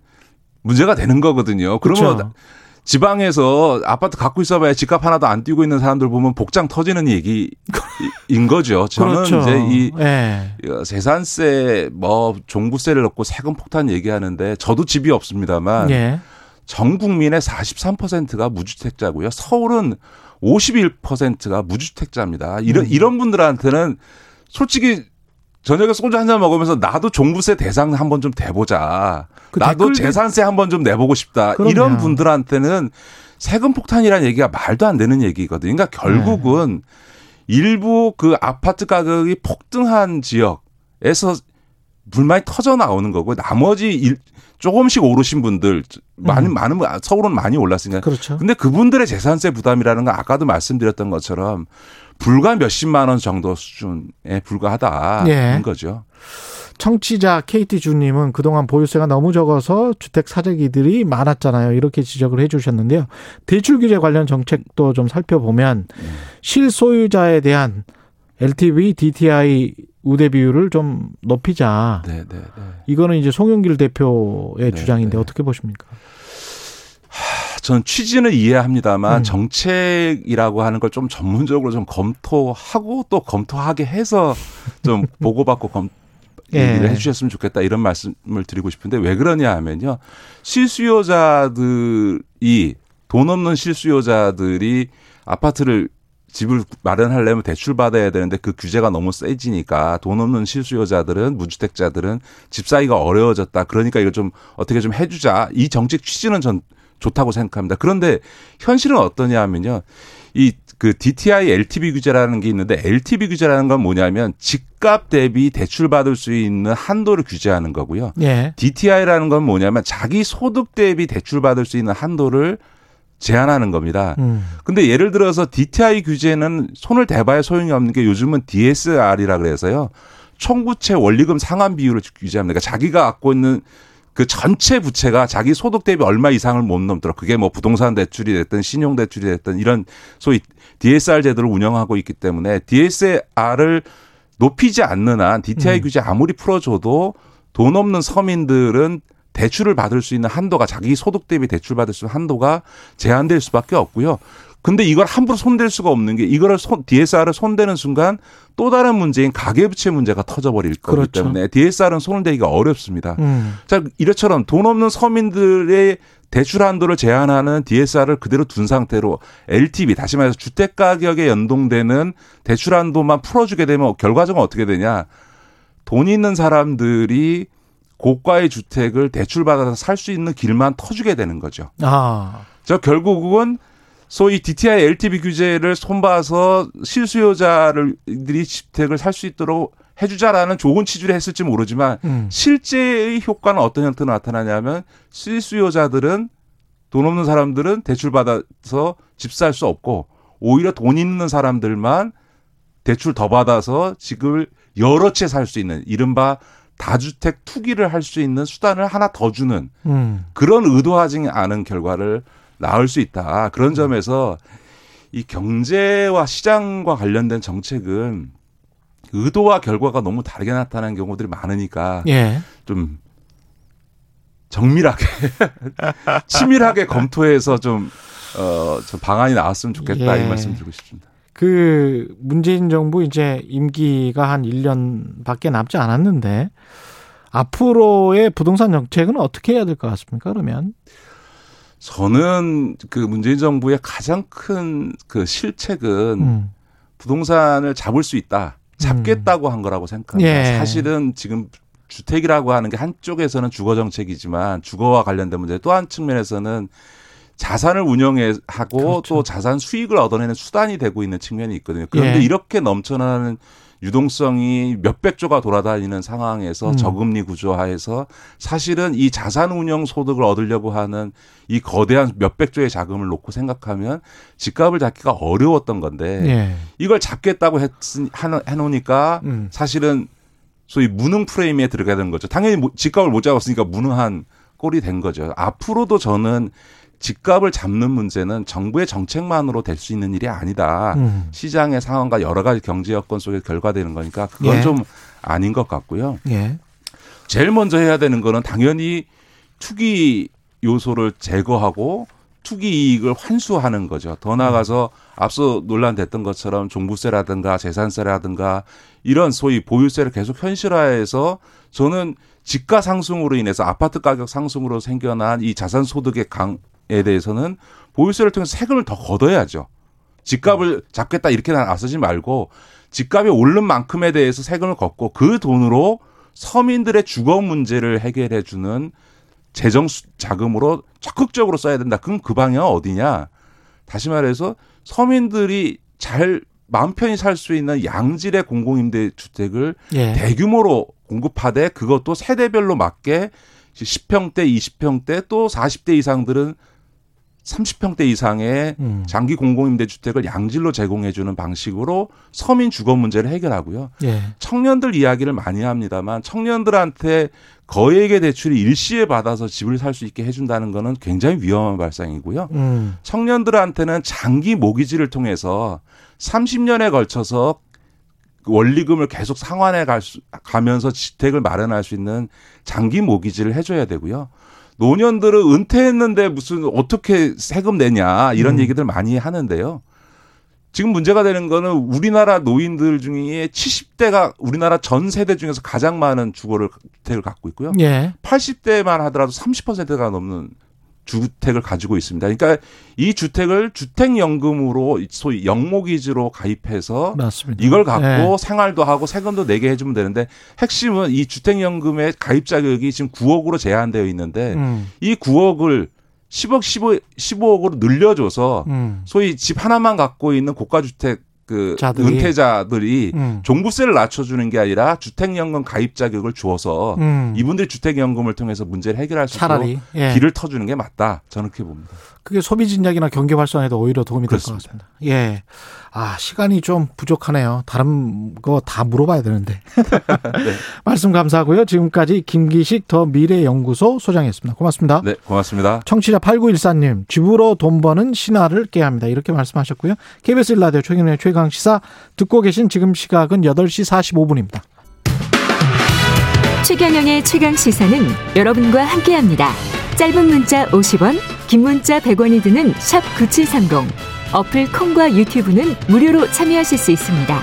문제가 0.62 0.94
되는 0.94 1.20
거거든요. 1.20 1.80
그러면 1.80 2.18
그렇죠. 2.18 2.34
지방에서 2.84 3.82
아파트 3.86 4.18
갖고 4.18 4.44
있어봐야 4.44 4.76
집값 4.76 5.04
하나도 5.04 5.26
안 5.26 5.44
뛰고 5.44 5.64
있는 5.64 5.80
사람들 5.80 6.08
보면 6.08 6.36
복장 6.36 6.68
터지는 6.68 7.08
얘기인 7.08 7.50
거죠. 8.48 8.88
저는 8.88 9.16
그렇죠. 9.16 9.40
이제 9.40 9.66
이 9.72 9.92
예. 9.98 10.52
세산세 10.84 11.90
뭐 11.92 12.36
종부세를 12.46 13.02
넣고 13.02 13.24
세금 13.24 13.56
폭탄 13.56 13.90
얘기하는데 13.90 14.58
저도 14.58 14.86
집이 14.86 15.10
없습니다만 15.10 15.90
예. 15.90 16.20
전 16.66 16.98
국민의 16.98 17.42
43%가 17.42 18.50
무주택자고요. 18.50 19.30
서울은 19.32 19.96
51%가 20.42 21.62
무주택자입니다. 21.62 22.60
이런 22.62 22.86
음. 22.86 22.90
이런 22.92 23.18
분들한테는 23.18 23.98
솔직히 24.50 25.04
저녁에 25.64 25.94
소주 25.94 26.18
한 26.18 26.28
잔 26.28 26.40
먹으면서 26.40 26.76
나도 26.76 27.10
종부세 27.10 27.56
대상 27.56 27.94
한번 27.94 28.22
좀 28.22 28.32
대보자. 28.32 29.28
그 29.52 29.60
나도 29.60 29.94
재산세 29.94 30.42
한번 30.44 30.70
좀 30.70 30.84
내보고 30.84 31.16
싶다. 31.16 31.54
그럼요. 31.54 31.72
이런 31.72 31.98
분들한테는 31.98 32.92
세금 33.40 33.74
폭탄이라는 33.74 34.26
얘기가 34.28 34.48
말도 34.48 34.86
안 34.86 34.98
되는 34.98 35.22
얘기거든요. 35.24 35.76
그러니까 35.76 35.86
결국은 36.00 36.82
네. 36.86 37.56
일부 37.56 38.14
그 38.18 38.36
아파트 38.42 38.86
가격이 38.86 39.36
폭등한 39.44 40.22
지역에서 40.22 41.36
불만이 42.12 42.44
터져 42.46 42.76
나오는 42.76 43.12
거고 43.12 43.36
나머지 43.36 43.92
일, 43.92 44.18
조금씩 44.60 45.04
오르신 45.04 45.42
분들 45.42 45.84
많은 46.16 46.52
음. 46.52 46.54
많은 46.54 46.78
분- 46.78 46.88
서울은 47.02 47.34
많이 47.34 47.58
올랐으니까 47.58 48.02
그렇죠. 48.02 48.38
근데 48.38 48.54
그분들의 48.54 49.06
재산세 49.08 49.52
부담이라는 49.52 50.06
건 50.06 50.14
아까도 50.16 50.46
말씀드렸던 50.46 51.10
것처럼 51.10 51.66
불과 52.20 52.56
몇십만 52.56 53.10
원 53.10 53.18
정도 53.18 53.56
수준에 53.56 54.40
불과하다는 54.46 55.32
예. 55.32 55.62
거죠. 55.62 56.06
청취자 56.78 57.42
KT 57.46 57.80
주님은 57.80 58.34
그동안 58.34 58.68
보유세가 58.68 59.06
너무 59.08 59.32
적어서 59.34 59.94
주택 60.00 60.28
사재기들이 60.28 61.04
많았잖아요. 61.06 61.72
이렇게 61.74 62.02
지적을 62.04 62.40
해 62.40 62.48
주셨는데요. 62.48 63.06
대출 63.46 63.80
규제 63.80 63.98
관련 63.98 64.28
정책도 64.28 64.94
좀 64.94 65.08
살펴보면 65.08 65.88
실소유자에 66.42 67.40
대한 67.42 67.84
LTV, 68.42 68.94
DTI 68.94 69.74
우대 70.06 70.30
비율을 70.30 70.70
좀 70.70 71.10
높이자. 71.22 72.04
네, 72.06 72.24
네, 72.30 72.38
네. 72.38 72.64
이거는 72.88 73.18
이제 73.18 73.32
송영길 73.32 73.76
대표의 73.78 74.56
네, 74.58 74.72
주장인데 74.72 75.18
네. 75.18 75.22
어떻게 75.22 75.44
보십니까? 75.44 75.86
저는 77.62 77.84
취지는 77.84 78.32
이해합니다만 78.32 79.22
음. 79.22 79.24
정책이라고 79.24 80.62
하는 80.62 80.80
걸 80.80 80.92
좀 80.92 81.08
전문적으로 81.10 81.72
좀 81.72 81.84
검토하고 81.88 83.08
또 83.10 83.22
검토하게 83.22 83.86
해서 83.86 84.36
좀 84.84 85.08
보고받고 85.20 85.70
검 85.70 85.90
예. 86.54 86.74
얘기를 86.74 86.92
해주셨으면 86.92 87.30
좋겠다 87.32 87.62
이런 87.62 87.80
말씀을 87.80 88.44
드리고 88.46 88.70
싶은데 88.70 88.98
왜 88.98 89.16
그러냐 89.16 89.56
하면요 89.56 89.98
실수요자들이 90.44 92.20
돈 93.08 93.30
없는 93.30 93.56
실수요자들이 93.56 94.90
아파트를 95.26 95.90
집을 96.36 96.64
마련하려면 96.84 97.42
대출 97.44 97.76
받아야 97.76 98.10
되는데 98.10 98.38
그 98.38 98.54
규제가 98.56 98.90
너무 98.90 99.12
세지니까 99.12 100.00
돈 100.02 100.20
없는 100.20 100.46
실수요자들은 100.46 101.38
무주택자들은 101.38 102.20
집 102.50 102.68
사기가 102.68 103.02
어려워졌다. 103.02 103.64
그러니까 103.64 104.00
이걸 104.00 104.12
좀 104.12 104.32
어떻게 104.56 104.82
좀 104.82 104.94
해주자. 104.94 105.50
이 105.54 105.70
정책 105.70 106.04
취지는 106.04 106.42
전 106.42 106.62
좋다고 107.00 107.32
생각합니다. 107.32 107.76
그런데 107.76 108.20
현실은 108.60 108.98
어떠냐 108.98 109.42
하면요. 109.42 109.82
이 110.36 110.52
그 110.78 110.98
DTI 110.98 111.52
LTV 111.52 111.94
규제라는 111.94 112.40
게 112.42 112.50
있는데 112.50 112.82
LTV 112.84 113.30
규제라는 113.30 113.68
건 113.68 113.82
뭐냐면 113.82 114.34
집값 114.38 115.10
대비 115.10 115.50
대출 115.50 115.88
받을 115.90 116.16
수 116.16 116.34
있는 116.34 116.74
한도를 116.74 117.24
규제하는 117.24 117.72
거고요. 117.72 118.12
예. 118.22 118.54
DTI라는 118.58 119.30
건 119.30 119.44
뭐냐면 119.44 119.84
자기 119.86 120.24
소득 120.24 120.76
대비 120.76 121.08
대출 121.08 121.42
받을 121.42 121.66
수 121.66 121.78
있는 121.78 121.94
한도를 121.94 122.58
제한하는 123.20 123.72
겁니다. 123.72 124.16
음. 124.20 124.46
근데 124.64 124.88
예를 124.88 125.12
들어서 125.12 125.46
DTI 125.50 126.04
규제는 126.04 126.70
손을 126.74 127.06
대봐야 127.06 127.42
소용이 127.42 127.72
없는 127.72 127.94
게 127.94 128.06
요즘은 128.06 128.44
DSR이라 128.46 129.38
그래서요. 129.38 129.90
총부채 130.38 130.96
원리금 130.96 131.40
상환 131.40 131.76
비율을 131.76 132.02
규제합니다. 132.16 132.60
그러니까 132.60 132.72
자기가 132.72 133.02
갖고 133.04 133.32
있는 133.32 133.62
그 134.14 134.26
전체 134.26 134.80
부채가 134.80 135.28
자기 135.28 135.54
소득 135.54 135.84
대비 135.84 136.04
얼마 136.04 136.30
이상을 136.30 136.62
못 136.62 136.80
넘도록 136.80 137.18
그게 137.18 137.36
뭐 137.36 137.50
부동산 137.50 137.96
대출이 137.96 138.34
됐든 138.34 138.62
신용 138.62 138.96
대출이 138.96 139.26
됐든 139.26 139.60
이런 139.60 139.86
소위 140.20 140.40
DSR 140.80 141.22
제도를 141.22 141.50
운영하고 141.50 141.98
있기 141.98 142.14
때문에 142.14 142.60
DSR을 142.60 143.82
높이지 144.38 144.84
않는 144.84 145.20
한 145.20 145.42
DTI 145.42 145.78
음. 145.78 145.82
규제 145.82 146.00
아무리 146.00 146.34
풀어줘도 146.34 147.14
돈 147.52 147.76
없는 147.76 148.02
서민들은 148.02 149.02
대출을 149.36 149.76
받을 149.76 150.02
수 150.02 150.16
있는 150.16 150.30
한도가 150.30 150.66
자기 150.66 150.96
소득 150.96 151.28
대비 151.28 151.48
대출 151.48 151.76
받을 151.76 151.94
수 151.94 152.06
있는 152.06 152.16
한도가 152.16 152.64
제한될 152.98 153.42
수밖에 153.42 153.76
없고요. 153.76 154.18
근데 154.62 154.84
이걸 154.84 155.06
함부로 155.06 155.38
손댈 155.38 155.70
수가 155.70 155.92
없는 155.92 156.16
게 156.16 156.24
이거를 156.24 156.58
손, 156.58 156.84
DSR을 156.86 157.34
손대는 157.34 157.76
순간 157.76 158.18
또 158.56 158.72
다른 158.72 158.96
문제인 158.96 159.32
가계부채 159.32 159.92
문제가 159.92 160.24
터져버릴 160.24 160.76
거기 160.82 160.96
그렇죠. 160.96 161.22
때문에 161.22 161.50
DSR은 161.50 162.00
손을 162.00 162.24
대기가 162.24 162.48
어렵습니다. 162.48 163.16
음. 163.20 163.60
자, 163.68 163.84
이처럼 164.00 164.46
돈 164.46 164.66
없는 164.66 164.90
서민들의 164.90 165.98
대출 166.32 166.64
한도를 166.64 166.98
제한하는 166.98 167.64
DSR을 167.64 168.16
그대로 168.16 168.44
둔 168.46 168.66
상태로 168.66 169.20
LTV 169.50 169.94
다시 169.94 170.18
말해서 170.18 170.36
주택 170.36 170.76
가격에 170.76 171.28
연동되는 171.28 172.14
대출 172.44 172.74
한도만 172.74 173.22
풀어주게 173.22 173.68
되면 173.68 173.94
결과적으로 173.98 174.44
어떻게 174.44 174.66
되냐? 174.66 175.06
돈 175.84 176.08
있는 176.08 176.34
사람들이 176.34 177.46
고가의 177.98 178.50
주택을 178.50 179.10
대출 179.10 179.44
받아서 179.46 179.76
살 179.76 179.98
수 179.98 180.12
있는 180.12 180.34
길만 180.34 180.76
터주게 180.76 181.16
되는 181.16 181.40
거죠. 181.40 181.72
아. 181.82 182.46
저 182.64 182.78
결국은 182.78 183.58
소위 184.08 184.40
DTI 184.42 184.82
LTV 184.84 185.22
규제를 185.22 185.76
손봐서 185.76 186.70
실수요자들이 186.84 188.46
주택을 188.46 188.98
살 188.98 189.14
수 189.14 189.26
있도록 189.28 189.76
해주자라는 190.02 190.58
좋은 190.58 190.84
취지를 190.86 191.16
했을지 191.16 191.44
모르지만 191.44 191.98
음. 192.04 192.28
실제의 192.30 193.22
효과는 193.26 193.62
어떤 193.62 193.86
형태로 193.86 194.12
나타나냐면 194.12 194.84
실수요자들은 195.10 196.30
돈 196.90 197.06
없는 197.06 197.26
사람들은 197.26 197.82
대출 197.82 198.12
받아서 198.12 198.96
집 199.18 199.32
살 199.32 199.54
수 199.54 199.66
없고 199.68 200.08
오히려 200.40 200.72
돈 200.72 200.98
있는 200.98 201.28
사람들만 201.28 202.12
대출 202.84 203.14
더 203.14 203.30
받아서 203.30 203.96
집을 203.98 204.48
여러 204.78 205.12
채 205.14 205.28
살 205.28 205.46
수 205.48 205.60
있는 205.60 205.82
이른바 205.88 206.38
다주택 206.78 207.46
투기를 207.46 207.92
할 207.94 208.02
수 208.02 208.20
있는 208.22 208.46
수단을 208.46 208.86
하나 208.86 209.08
더 209.12 209.32
주는 209.32 209.70
음. 209.86 210.26
그런 210.34 210.66
의도하지 210.66 211.28
않은 211.30 211.64
결과를 211.64 212.24
낳을 212.58 212.88
수 212.88 213.00
있다. 213.00 213.50
그런 213.50 213.74
점에서 213.74 214.38
이 215.12 215.24
경제와 215.24 216.26
시장과 216.26 216.96
관련된 216.96 217.42
정책은 217.42 218.32
의도와 219.14 219.62
결과가 219.62 220.02
너무 220.02 220.24
다르게 220.24 220.52
나타나는 220.52 220.96
경우들이 220.96 221.30
많으니까 221.30 222.04
예. 222.08 222.42
좀 222.66 223.00
정밀하게 224.50 225.06
치밀하게 226.28 226.86
검토해서 226.86 227.58
좀 227.58 227.90
어, 228.38 228.80
좀 228.86 229.00
방안이 229.00 229.34
나왔으면 229.34 229.74
좋겠다 229.74 230.20
예. 230.20 230.26
이 230.26 230.28
말씀 230.28 230.54
드리고 230.54 230.72
싶습니다. 230.72 231.08
그 231.38 232.08
문재인 232.18 232.70
정부 232.70 233.04
이제 233.04 233.42
임기가 233.50 234.32
한 234.32 234.44
1년밖에 234.44 235.52
남지 235.52 235.76
않았는데 235.76 236.50
앞으로의 237.30 238.30
부동산 238.30 238.72
정책은 238.72 239.20
어떻게 239.20 239.54
해야 239.54 239.66
될 239.66 239.76
것 239.76 239.90
같습니까? 239.90 240.32
그러면 240.32 240.74
저는 241.80 242.78
그 242.90 243.00
문재인 243.00 243.38
정부의 243.38 243.80
가장 243.84 244.24
큰 244.30 244.94
그 245.08 245.26
실책은 245.26 245.90
음. 246.22 246.52
부동산을 246.98 247.76
잡을 247.76 248.02
수 248.02 248.16
있다. 248.16 248.58
잡겠다고 248.78 249.50
한 249.50 249.62
거라고 249.62 249.88
생각합니다. 249.88 250.30
예. 250.54 250.58
사실은 250.58 251.14
지금 251.16 251.50
주택이라고 251.90 252.54
하는 252.54 252.70
게 252.70 252.78
한쪽에서는 252.78 253.50
주거 253.52 253.76
정책이지만 253.76 254.62
주거와 254.62 255.04
관련된 255.04 255.40
문제 255.40 255.58
또 255.58 255.72
한 255.74 255.88
측면에서는 255.90 256.70
자산을 257.38 257.82
운영하고 257.82 258.78
그렇죠. 258.78 259.02
또 259.16 259.24
자산 259.24 259.60
수익을 259.60 259.98
얻어내는 259.98 260.34
수단이 260.34 260.78
되고 260.78 261.04
있는 261.04 261.20
측면이 261.20 261.56
있거든요. 261.58 261.86
그런데 261.90 262.20
예. 262.20 262.24
이렇게 262.24 262.60
넘쳐나는 262.60 263.38
유동성이 263.84 264.78
몇백 264.82 265.18
조가 265.18 265.42
돌아다니는 265.42 266.02
상황에서 266.02 266.72
음. 266.72 266.78
저금리 266.78 267.22
구조 267.24 267.54
하에서 267.54 268.08
사실은 268.40 268.96
이 268.96 269.12
자산 269.12 269.52
운영 269.52 269.86
소득을 269.86 270.24
얻으려고 270.24 270.72
하는 270.72 271.12
이 271.48 271.60
거대한 271.60 272.14
몇백 272.16 272.54
조의 272.54 272.70
자금을 272.70 273.08
놓고 273.08 273.32
생각하면 273.32 274.00
집값을 274.38 274.80
잡기가 274.80 275.12
어려웠던 275.12 275.82
건데 275.82 276.24
예. 276.26 276.56
이걸 276.80 277.00
잡겠다고 277.00 277.60
했, 277.60 277.72
해놓으니까 278.48 279.22
음. 279.26 279.50
사실은 279.52 280.08
소위 280.68 280.88
무능 280.88 281.26
프레임에 281.26 281.68
들어가야 281.68 281.96
되는 281.96 282.10
거죠. 282.12 282.28
당연히 282.28 282.56
뭐 282.56 282.72
집값을 282.76 283.12
못 283.12 283.22
잡았으니까 283.22 283.66
무능한 283.66 284.26
꼴이 284.58 284.82
된 284.82 285.02
거죠. 285.02 285.34
앞으로도 285.36 286.00
저는 286.00 286.50
집값을 287.00 287.52
잡는 287.52 287.92
문제는 287.92 288.46
정부의 288.46 288.88
정책만으로 288.88 289.62
될 289.62 289.76
수 289.78 289.94
있는 289.94 290.14
일이 290.14 290.28
아니다. 290.28 290.94
음. 290.98 291.28
시장의 291.32 291.82
상황과 291.82 292.22
여러 292.22 292.44
가지 292.44 292.62
경제 292.62 292.94
여건 292.94 293.20
속에 293.20 293.42
결과되는 293.42 293.94
거니까 293.94 294.28
그건 294.28 294.58
예. 294.58 294.62
좀 294.62 294.78
아닌 295.22 295.54
것 295.54 295.68
같고요. 295.68 296.18
예. 296.30 296.58
제일 297.28 297.52
먼저 297.52 297.78
해야 297.78 297.98
되는 297.98 298.22
거는 298.22 298.42
당연히 298.44 299.06
투기 299.60 300.30
요소를 300.64 301.14
제거하고 301.20 302.08
투기 302.44 302.70
이익을 302.70 303.14
환수하는 303.18 303.88
거죠. 303.88 304.16
더 304.20 304.36
나아가서 304.36 304.92
앞서 305.16 305.62
논란됐던 305.66 306.24
것처럼 306.24 306.70
종부세라든가 306.70 307.58
재산세라든가 307.58 308.64
이런 309.04 309.32
소위 309.32 309.64
보유세를 309.66 310.12
계속 310.12 310.42
현실화해서 310.42 311.40
저는 311.72 312.16
집가 312.44 312.82
상승으로 312.82 313.36
인해서 313.36 313.64
아파트 313.64 314.00
가격 314.00 314.30
상승으로 314.30 314.80
생겨난 314.80 315.42
이 315.42 315.56
자산 315.56 315.84
소득의 315.84 316.26
강에 316.30 316.58
대해서는 316.88 317.58
보유세를 317.94 318.32
통해서 318.32 318.58
세금을 318.58 318.86
더 318.86 318.96
걷어야죠. 318.96 319.68
집값을 320.24 320.84
잡겠다 320.92 321.30
이렇게 321.30 321.52
나서지 321.52 321.98
말고 321.98 322.50
집값이 322.92 323.30
오른 323.30 323.64
만큼에 323.64 324.12
대해서 324.12 324.42
세금을 324.44 324.76
걷고 324.76 325.10
그 325.14 325.40
돈으로 325.40 326.00
서민들의 326.34 327.04
주거 327.04 327.42
문제를 327.42 328.00
해결해 328.02 328.42
주는 328.42 328.92
재정 329.54 329.88
수- 329.88 330.04
자금으로 330.18 330.84
적극적으로 331.00 331.58
써야 331.58 331.78
된다. 331.78 331.98
그럼 331.98 332.20
그 332.20 332.34
방향은 332.34 332.68
어디냐? 332.68 333.28
다시 333.86 334.10
말해서 334.10 334.56
서민들이 334.84 335.78
잘 335.98 336.42
마음 336.68 336.94
편히 336.94 337.16
살 337.16 337.38
수 337.38 337.54
있는 337.54 337.86
양질의 337.86 338.44
공공임대 338.44 339.12
주택을 339.16 339.76
예. 339.94 340.14
대규모로 340.14 340.88
공급하되 341.08 341.70
그것도 341.70 342.16
세대별로 342.16 342.76
맞게 342.76 343.30
10평대, 343.76 344.40
20평대 344.40 345.28
또 345.30 345.48
40대 345.48 345.96
이상들은 345.96 346.56
30평대 347.46 348.02
이상의 348.02 348.76
음. 348.80 349.04
장기 349.08 349.36
공공임대 349.36 349.86
주택을 349.86 350.26
양질로 350.26 350.72
제공해 350.72 351.12
주는 351.12 351.36
방식으로 351.36 352.10
서민 352.32 352.72
주거 352.72 352.96
문제를 352.96 353.30
해결하고요. 353.30 353.92
예. 354.04 354.22
청년들 354.40 354.96
이야기를 354.96 355.32
많이 355.32 355.62
합니다만 355.62 356.24
청년들한테 356.24 357.30
거액의 357.68 358.20
대출을 358.22 358.58
일시에 358.58 359.06
받아서 359.06 359.48
집을 359.48 359.78
살 359.78 359.94
수 359.94 360.06
있게 360.06 360.26
해준다는 360.26 360.72
거는 360.74 360.96
굉장히 361.00 361.38
위험한 361.40 361.78
발상이고요. 361.78 362.50
음. 362.52 362.98
청년들한테는 363.04 364.04
장기 364.04 364.56
모기지를 364.56 365.10
통해서 365.10 365.80
30년에 366.18 366.92
걸쳐서 366.92 367.60
그 368.44 368.52
원리금을 368.52 369.08
계속 369.08 369.38
상환해 369.38 369.86
갈 369.86 370.02
수, 370.02 370.20
가면서 370.44 370.92
주택을 370.92 371.42
마련할 371.42 371.84
수 371.84 371.96
있는 371.96 372.28
장기 372.64 373.02
모기지를 373.02 373.54
해줘야 373.56 373.86
되고요. 373.86 374.30
노년들은 374.78 375.54
은퇴했는데 375.54 376.30
무슨 376.30 376.66
어떻게 376.66 377.34
세금 377.38 377.78
내냐 377.78 378.34
이런 378.34 378.56
음. 378.56 378.60
얘기들 378.60 378.84
많이 378.86 379.18
하는데요. 379.18 379.82
지금 380.72 380.90
문제가 380.90 381.24
되는 381.24 381.48
거는 381.48 381.72
우리나라 381.72 382.40
노인들 382.40 383.00
중에 383.00 383.48
70대가 383.48 384.34
우리나라 384.38 384.78
전 384.78 385.10
세대 385.10 385.38
중에서 385.38 385.62
가장 385.62 386.00
많은 386.00 386.34
주거를 386.34 386.68
주택을 386.98 387.22
갖고 387.22 387.48
있고요. 387.50 387.72
예. 387.80 388.14
80대만 388.22 388.98
하더라도 388.98 389.32
30%가 389.32 390.10
넘는 390.10 390.50
주택을 391.06 391.62
가지고 391.62 391.98
있습니다. 391.98 392.28
그러니까 392.28 392.58
이 392.98 393.14
주택을 393.14 393.72
주택연금으로 393.72 395.00
소위 395.10 395.46
영목이지로 395.46 396.32
가입해서 396.32 397.16
맞습니다. 397.16 397.64
이걸 397.64 397.84
갖고 397.84 398.34
예. 398.34 398.38
생활도 398.38 398.84
하고 398.84 399.06
세금도 399.06 399.46
내게 399.46 399.70
해주면 399.70 399.94
되는데 399.94 400.28
핵심은 400.60 401.12
이 401.12 401.26
주택연금의 401.26 402.14
가입 402.20 402.46
자격이 402.46 402.92
지금 402.92 403.10
9억으로 403.12 403.60
제한되어 403.60 404.06
있는데 404.06 404.54
음. 404.54 404.90
이 405.00 405.16
9억을 405.16 405.90
10억, 406.30 406.62
15, 406.64 407.00
15억으로 407.18 407.78
늘려줘서 407.80 408.66
음. 408.68 409.02
소위 409.06 409.36
집 409.36 409.64
하나만 409.64 409.96
갖고 409.96 410.34
있는 410.34 410.54
고가주택 410.54 411.22
그 411.46 411.76
자들이. 411.80 412.08
은퇴자들이 412.08 413.12
음. 413.14 413.40
종부세를 413.44 413.94
낮춰주는 413.94 414.50
게 414.50 414.58
아니라 414.58 414.96
주택연금 414.96 415.64
가입 415.64 415.96
자격을 415.96 416.34
주어서 416.34 416.96
음. 416.96 417.34
이분들이 417.38 417.68
주택연금을 417.68 418.34
통해서 418.34 418.66
문제를 418.66 419.00
해결할 419.00 419.28
수 419.28 419.38
있도록 419.38 419.68
예. 419.96 420.14
길을 420.14 420.32
터주는 420.32 420.66
게 420.66 420.74
맞다. 420.76 421.22
저는 421.30 421.50
그렇게 421.52 421.64
봅니다. 421.64 421.90
그게 422.24 422.42
소비 422.42 422.68
진작이나 422.68 423.10
경제 423.10 423.36
활성화에도 423.36 423.80
오히려 423.80 424.04
도움이 424.04 424.28
될 424.28 424.40
것. 424.40 424.54
같습니다. 424.54 424.88
예. 425.04 425.44
아, 425.98 426.18
시간이 426.20 426.60
좀 426.60 426.88
부족하네요. 426.98 427.64
다른 427.66 428.36
거 428.42 428.60
다 428.66 428.84
물어봐야 428.84 429.22
되는데. 429.22 429.62
말씀 430.84 431.14
감사하고요. 431.14 431.64
지금까지 431.64 432.24
김기식 432.26 432.88
더 432.90 433.06
미래연구소 433.06 434.00
소장이었습니다. 434.00 434.56
고맙습니다. 434.58 435.02
네, 435.06 435.16
고맙습니다. 435.26 435.80
청취자 435.86 436.20
8914님, 436.20 437.08
집으로 437.08 437.56
돈 437.56 437.80
버는 437.80 438.14
신화를 438.14 438.66
깨합니다. 438.66 439.08
이렇게 439.08 439.32
말씀하셨고요. 439.32 439.94
KBS 440.24 440.54
일라디오 440.54 440.82
최경련의 440.82 441.18
최강시사 441.18 441.80
듣고 442.18 442.42
계신 442.42 442.68
지금 442.68 442.94
시각은 442.94 443.42
8시 443.42 443.90
45분입니다. 443.90 444.62
최경영의 446.66 447.24
최강 447.24 447.56
시사는 447.56 448.06
여러분과 448.36 448.84
함께합니다. 448.84 449.50
짧은 449.98 450.28
문자 450.28 450.66
50원, 450.68 451.18
긴 451.48 451.62
문자 451.62 452.00
100원이 452.02 452.44
드는 452.44 452.74
샵 452.80 453.02
9730. 453.18 454.15
어플 454.36 454.70
콩과 454.74 455.16
유튜브는 455.16 455.76
무료로 455.88 456.30
참여하실 456.30 456.78
수 456.78 456.92
있습니다. 456.92 457.40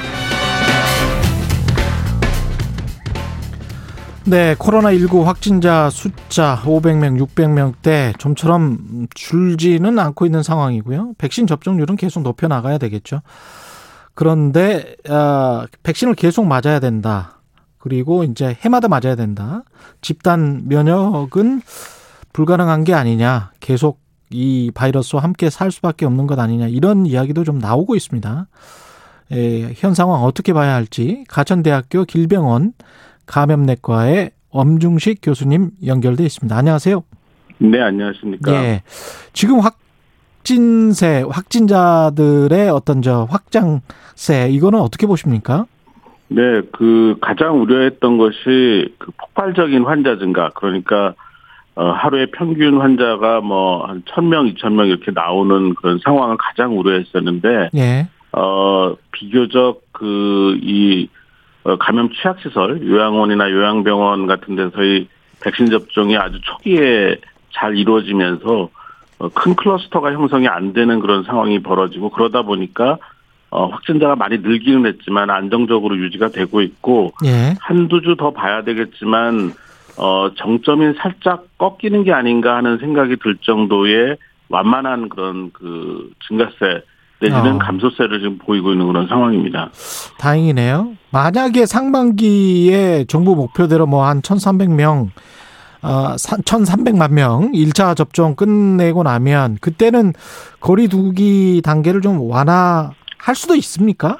네, 4.27 4.55
코로나19 4.57 5.25
확진자 5.25 5.89
숫자 5.89 6.61
500명, 6.63 7.19
600명대 7.27 8.19
좀처럼 8.19 9.07
줄지는 9.15 9.99
않고 9.99 10.27
있는 10.27 10.43
상황이고요. 10.43 11.15
백신 11.17 11.47
접종률은 11.47 11.97
계속 11.97 12.23
높여 12.25 12.47
나가야 12.47 12.77
되겠죠. 12.77 13.23
그런데 14.13 14.95
어, 15.09 15.65
백신을 15.83 16.15
계속 16.15 16.45
맞아야 16.45 16.79
된다. 16.79 17.41
그리고 17.79 18.23
이제 18.23 18.55
해마다 18.61 18.89
맞아야 18.89 19.17
된다. 19.17 19.63
집단 20.03 20.69
면역은 20.69 21.63
불가능한 22.35 22.85
게 22.85 22.93
아니냐. 22.93 23.53
계속 23.61 24.02
이 24.33 24.71
바이러스와 24.75 25.23
함께 25.23 25.51
살 25.51 25.71
수밖에 25.71 26.07
없는 26.07 26.27
것 26.27 26.39
아니냐. 26.39 26.69
이런 26.69 27.07
이야기도 27.07 27.45
좀 27.45 27.59
나오고 27.59 27.95
있습니다. 27.95 28.47
에, 29.33 29.73
현 29.77 29.95
상황 29.95 30.23
어떻게 30.23 30.53
봐야 30.53 30.75
할지 30.75 31.25
가천대학교 31.29 32.05
길병원 32.05 32.73
감염내과의 33.27 34.31
엄중식 34.51 35.21
교수님 35.23 35.71
연결돼 35.87 36.25
있습니다. 36.25 36.57
안녕하세요. 36.57 37.03
네, 37.59 37.81
안녕하십니까. 37.81 38.53
예. 38.53 38.83
지금 39.33 39.61
확진세, 39.61 41.25
확진자들의 41.29 42.69
어떤 42.71 43.01
저 43.03 43.27
확장세, 43.31 44.49
이거는 44.51 44.81
어떻게 44.81 45.07
보십니까? 45.07 45.67
네, 46.29 46.63
그 46.73 47.17
가장 47.21 47.61
우려했던 47.61 48.19
것이 48.19 48.95
그 48.99 49.11
폭발적인 49.19 49.85
환자 49.85 50.19
증가. 50.19 50.51
그러니까 50.55 51.15
어, 51.75 51.91
하루에 51.91 52.27
평균 52.27 52.81
환자가 52.81 53.41
뭐 53.41 53.87
한 53.87 54.03
천명 54.07 54.47
이천 54.47 54.77
명 54.77 54.87
이렇게 54.89 55.11
나오는 55.11 55.75
그런 55.75 55.99
상황을 56.05 56.37
가장 56.39 56.79
우려했었는데 56.79 57.71
예. 57.75 58.09
어, 58.33 58.95
비교적 59.13 59.83
그이 59.93 61.09
어, 61.65 61.77
감염 61.77 62.11
취약 62.11 62.41
시설, 62.41 62.87
요양원이나 62.87 63.51
요양병원 63.51 64.27
같은 64.27 64.57
데서의 64.57 65.07
백신 65.43 65.71
접종이 65.71 66.17
아주 66.17 66.41
초기에 66.43 67.17
잘 67.53 67.77
이루어지면서 67.77 68.69
어, 69.19 69.29
큰 69.29 69.55
클러스터가 69.55 70.13
형성이 70.13 70.49
안 70.49 70.73
되는 70.73 71.01
그런 71.01 71.23
상황이 71.23 71.61
벌어지고 71.63 72.11
그러다 72.11 72.43
보니까 72.43 72.99
어, 73.51 73.67
확진자가 73.67 74.17
많이 74.17 74.39
늘기는 74.39 74.87
했지만 74.87 75.31
안정적으로 75.31 75.97
유지가 75.97 76.29
되고 76.31 76.61
있고 76.63 77.13
예. 77.25 77.55
한두 77.61 78.01
주 78.01 78.17
더 78.17 78.31
봐야 78.33 78.63
되겠지만 78.65 79.53
어, 79.97 80.31
정점이 80.37 80.95
살짝 80.99 81.47
꺾이는 81.59 82.05
게 82.05 82.13
아닌가 82.13 82.57
하는 82.57 82.79
생각이 82.79 83.17
들 83.23 83.37
정도의 83.41 84.17
완만한 84.49 85.09
그런 85.09 85.51
그 85.53 86.11
증가세 86.27 86.83
내지는 87.21 87.55
어. 87.55 87.59
감소세를 87.59 88.19
지금 88.19 88.39
보이고 88.39 88.73
있는 88.73 88.87
그런 88.89 89.07
상황입니다. 89.07 89.71
다행이네요. 90.19 90.95
만약에 91.13 91.67
상반기에 91.67 93.05
정부 93.05 93.37
목표대로 93.37 93.87
뭐 93.87 94.05
한 94.05 94.21
1,300명, 94.23 95.09
어, 95.83 96.17
1,300만 96.17 97.13
명 97.13 97.53
1차 97.53 97.97
접종 97.97 98.35
끝내고 98.35 99.05
나면 99.05 99.59
그때는 99.61 100.13
거리 100.61 100.89
두기 100.89 101.63
단계를 101.65 102.01
좀 102.01 102.29
완화할 102.29 103.35
수도 103.35 103.55
있습니까? 103.55 104.17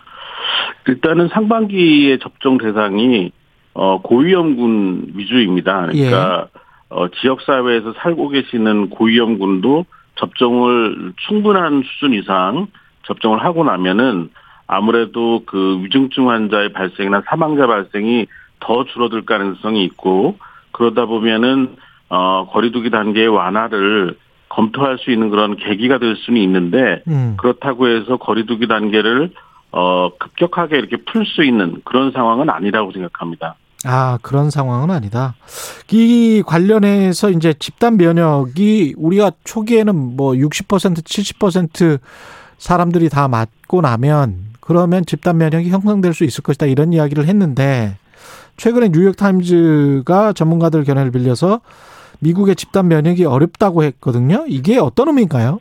일단은 0.87 1.29
상반기의 1.33 2.19
접종 2.21 2.59
대상이 2.59 3.33
어, 3.75 4.01
고위험군 4.03 5.13
위주입니다. 5.15 5.87
그러니까 5.87 6.49
어, 6.89 7.09
지역 7.09 7.41
사회에서 7.43 7.95
살고 7.99 8.29
계시는 8.29 8.91
고위험군도 8.91 9.87
접종을 10.17 11.15
충분한 11.27 11.83
수준 11.85 12.13
이상 12.13 12.67
접종을 13.07 13.43
하고 13.45 13.65
나면은 13.65 14.31
아무래도 14.67 15.43
그 15.47 15.81
위중증 15.83 16.31
환자의 16.31 16.73
발생이나 16.73 17.23
사망자 17.27 17.67
발생이 17.67 18.27
더 18.61 18.85
줄어들 18.85 19.25
가능성이 19.25 19.85
있고 19.85 20.37
그러다 20.71 21.07
보면은 21.07 21.77
어 22.09 22.47
거리두기 22.51 22.91
단계의 22.91 23.29
완화를 23.29 24.17
검토할 24.49 24.99
수 24.99 25.11
있는 25.11 25.31
그런 25.31 25.57
계기가 25.57 25.99
될 25.99 26.15
수는 26.17 26.41
있는데 26.43 27.03
음. 27.09 27.37
그렇다고 27.39 27.89
해서 27.89 28.19
거리두기 28.19 28.69
단계를 28.69 29.31
어 29.73 30.11
급격하게 30.19 30.79
이렇게 30.79 30.99
풀 30.99 31.25
수 31.25 31.43
있는 31.43 31.81
그런 31.85 32.13
상황은 32.13 32.51
아니라고 32.51 32.93
생각합니다. 32.93 33.57
아, 33.85 34.19
그런 34.23 34.51
상황은 34.51 34.91
아니다. 34.91 35.35
이 35.91 36.43
관련해서 36.47 37.31
이제 37.31 37.53
집단 37.59 37.97
면역이 37.97 38.95
우리가 38.97 39.33
초기에는 39.45 39.95
뭐 40.17 40.33
60%, 40.33 41.03
70% 41.03 41.99
사람들이 42.59 43.09
다 43.09 43.27
맞고 43.29 43.81
나면 43.81 44.53
그러면 44.61 45.05
집단 45.05 45.39
면역이 45.39 45.71
형성될 45.71 46.15
수 46.15 46.25
있을 46.25 46.43
것이다. 46.43 46.67
이런 46.67 46.93
이야기를 46.93 47.27
했는데 47.27 47.97
최근에 48.57 48.91
뉴욕타임즈가 48.91 50.33
전문가들 50.35 50.85
견해를 50.85 51.11
빌려서 51.11 51.61
미국의 52.21 52.55
집단 52.55 52.87
면역이 52.87 53.25
어렵다고 53.25 53.83
했거든요. 53.83 54.45
이게 54.47 54.79
어떤 54.79 55.09
의미인가요? 55.09 55.59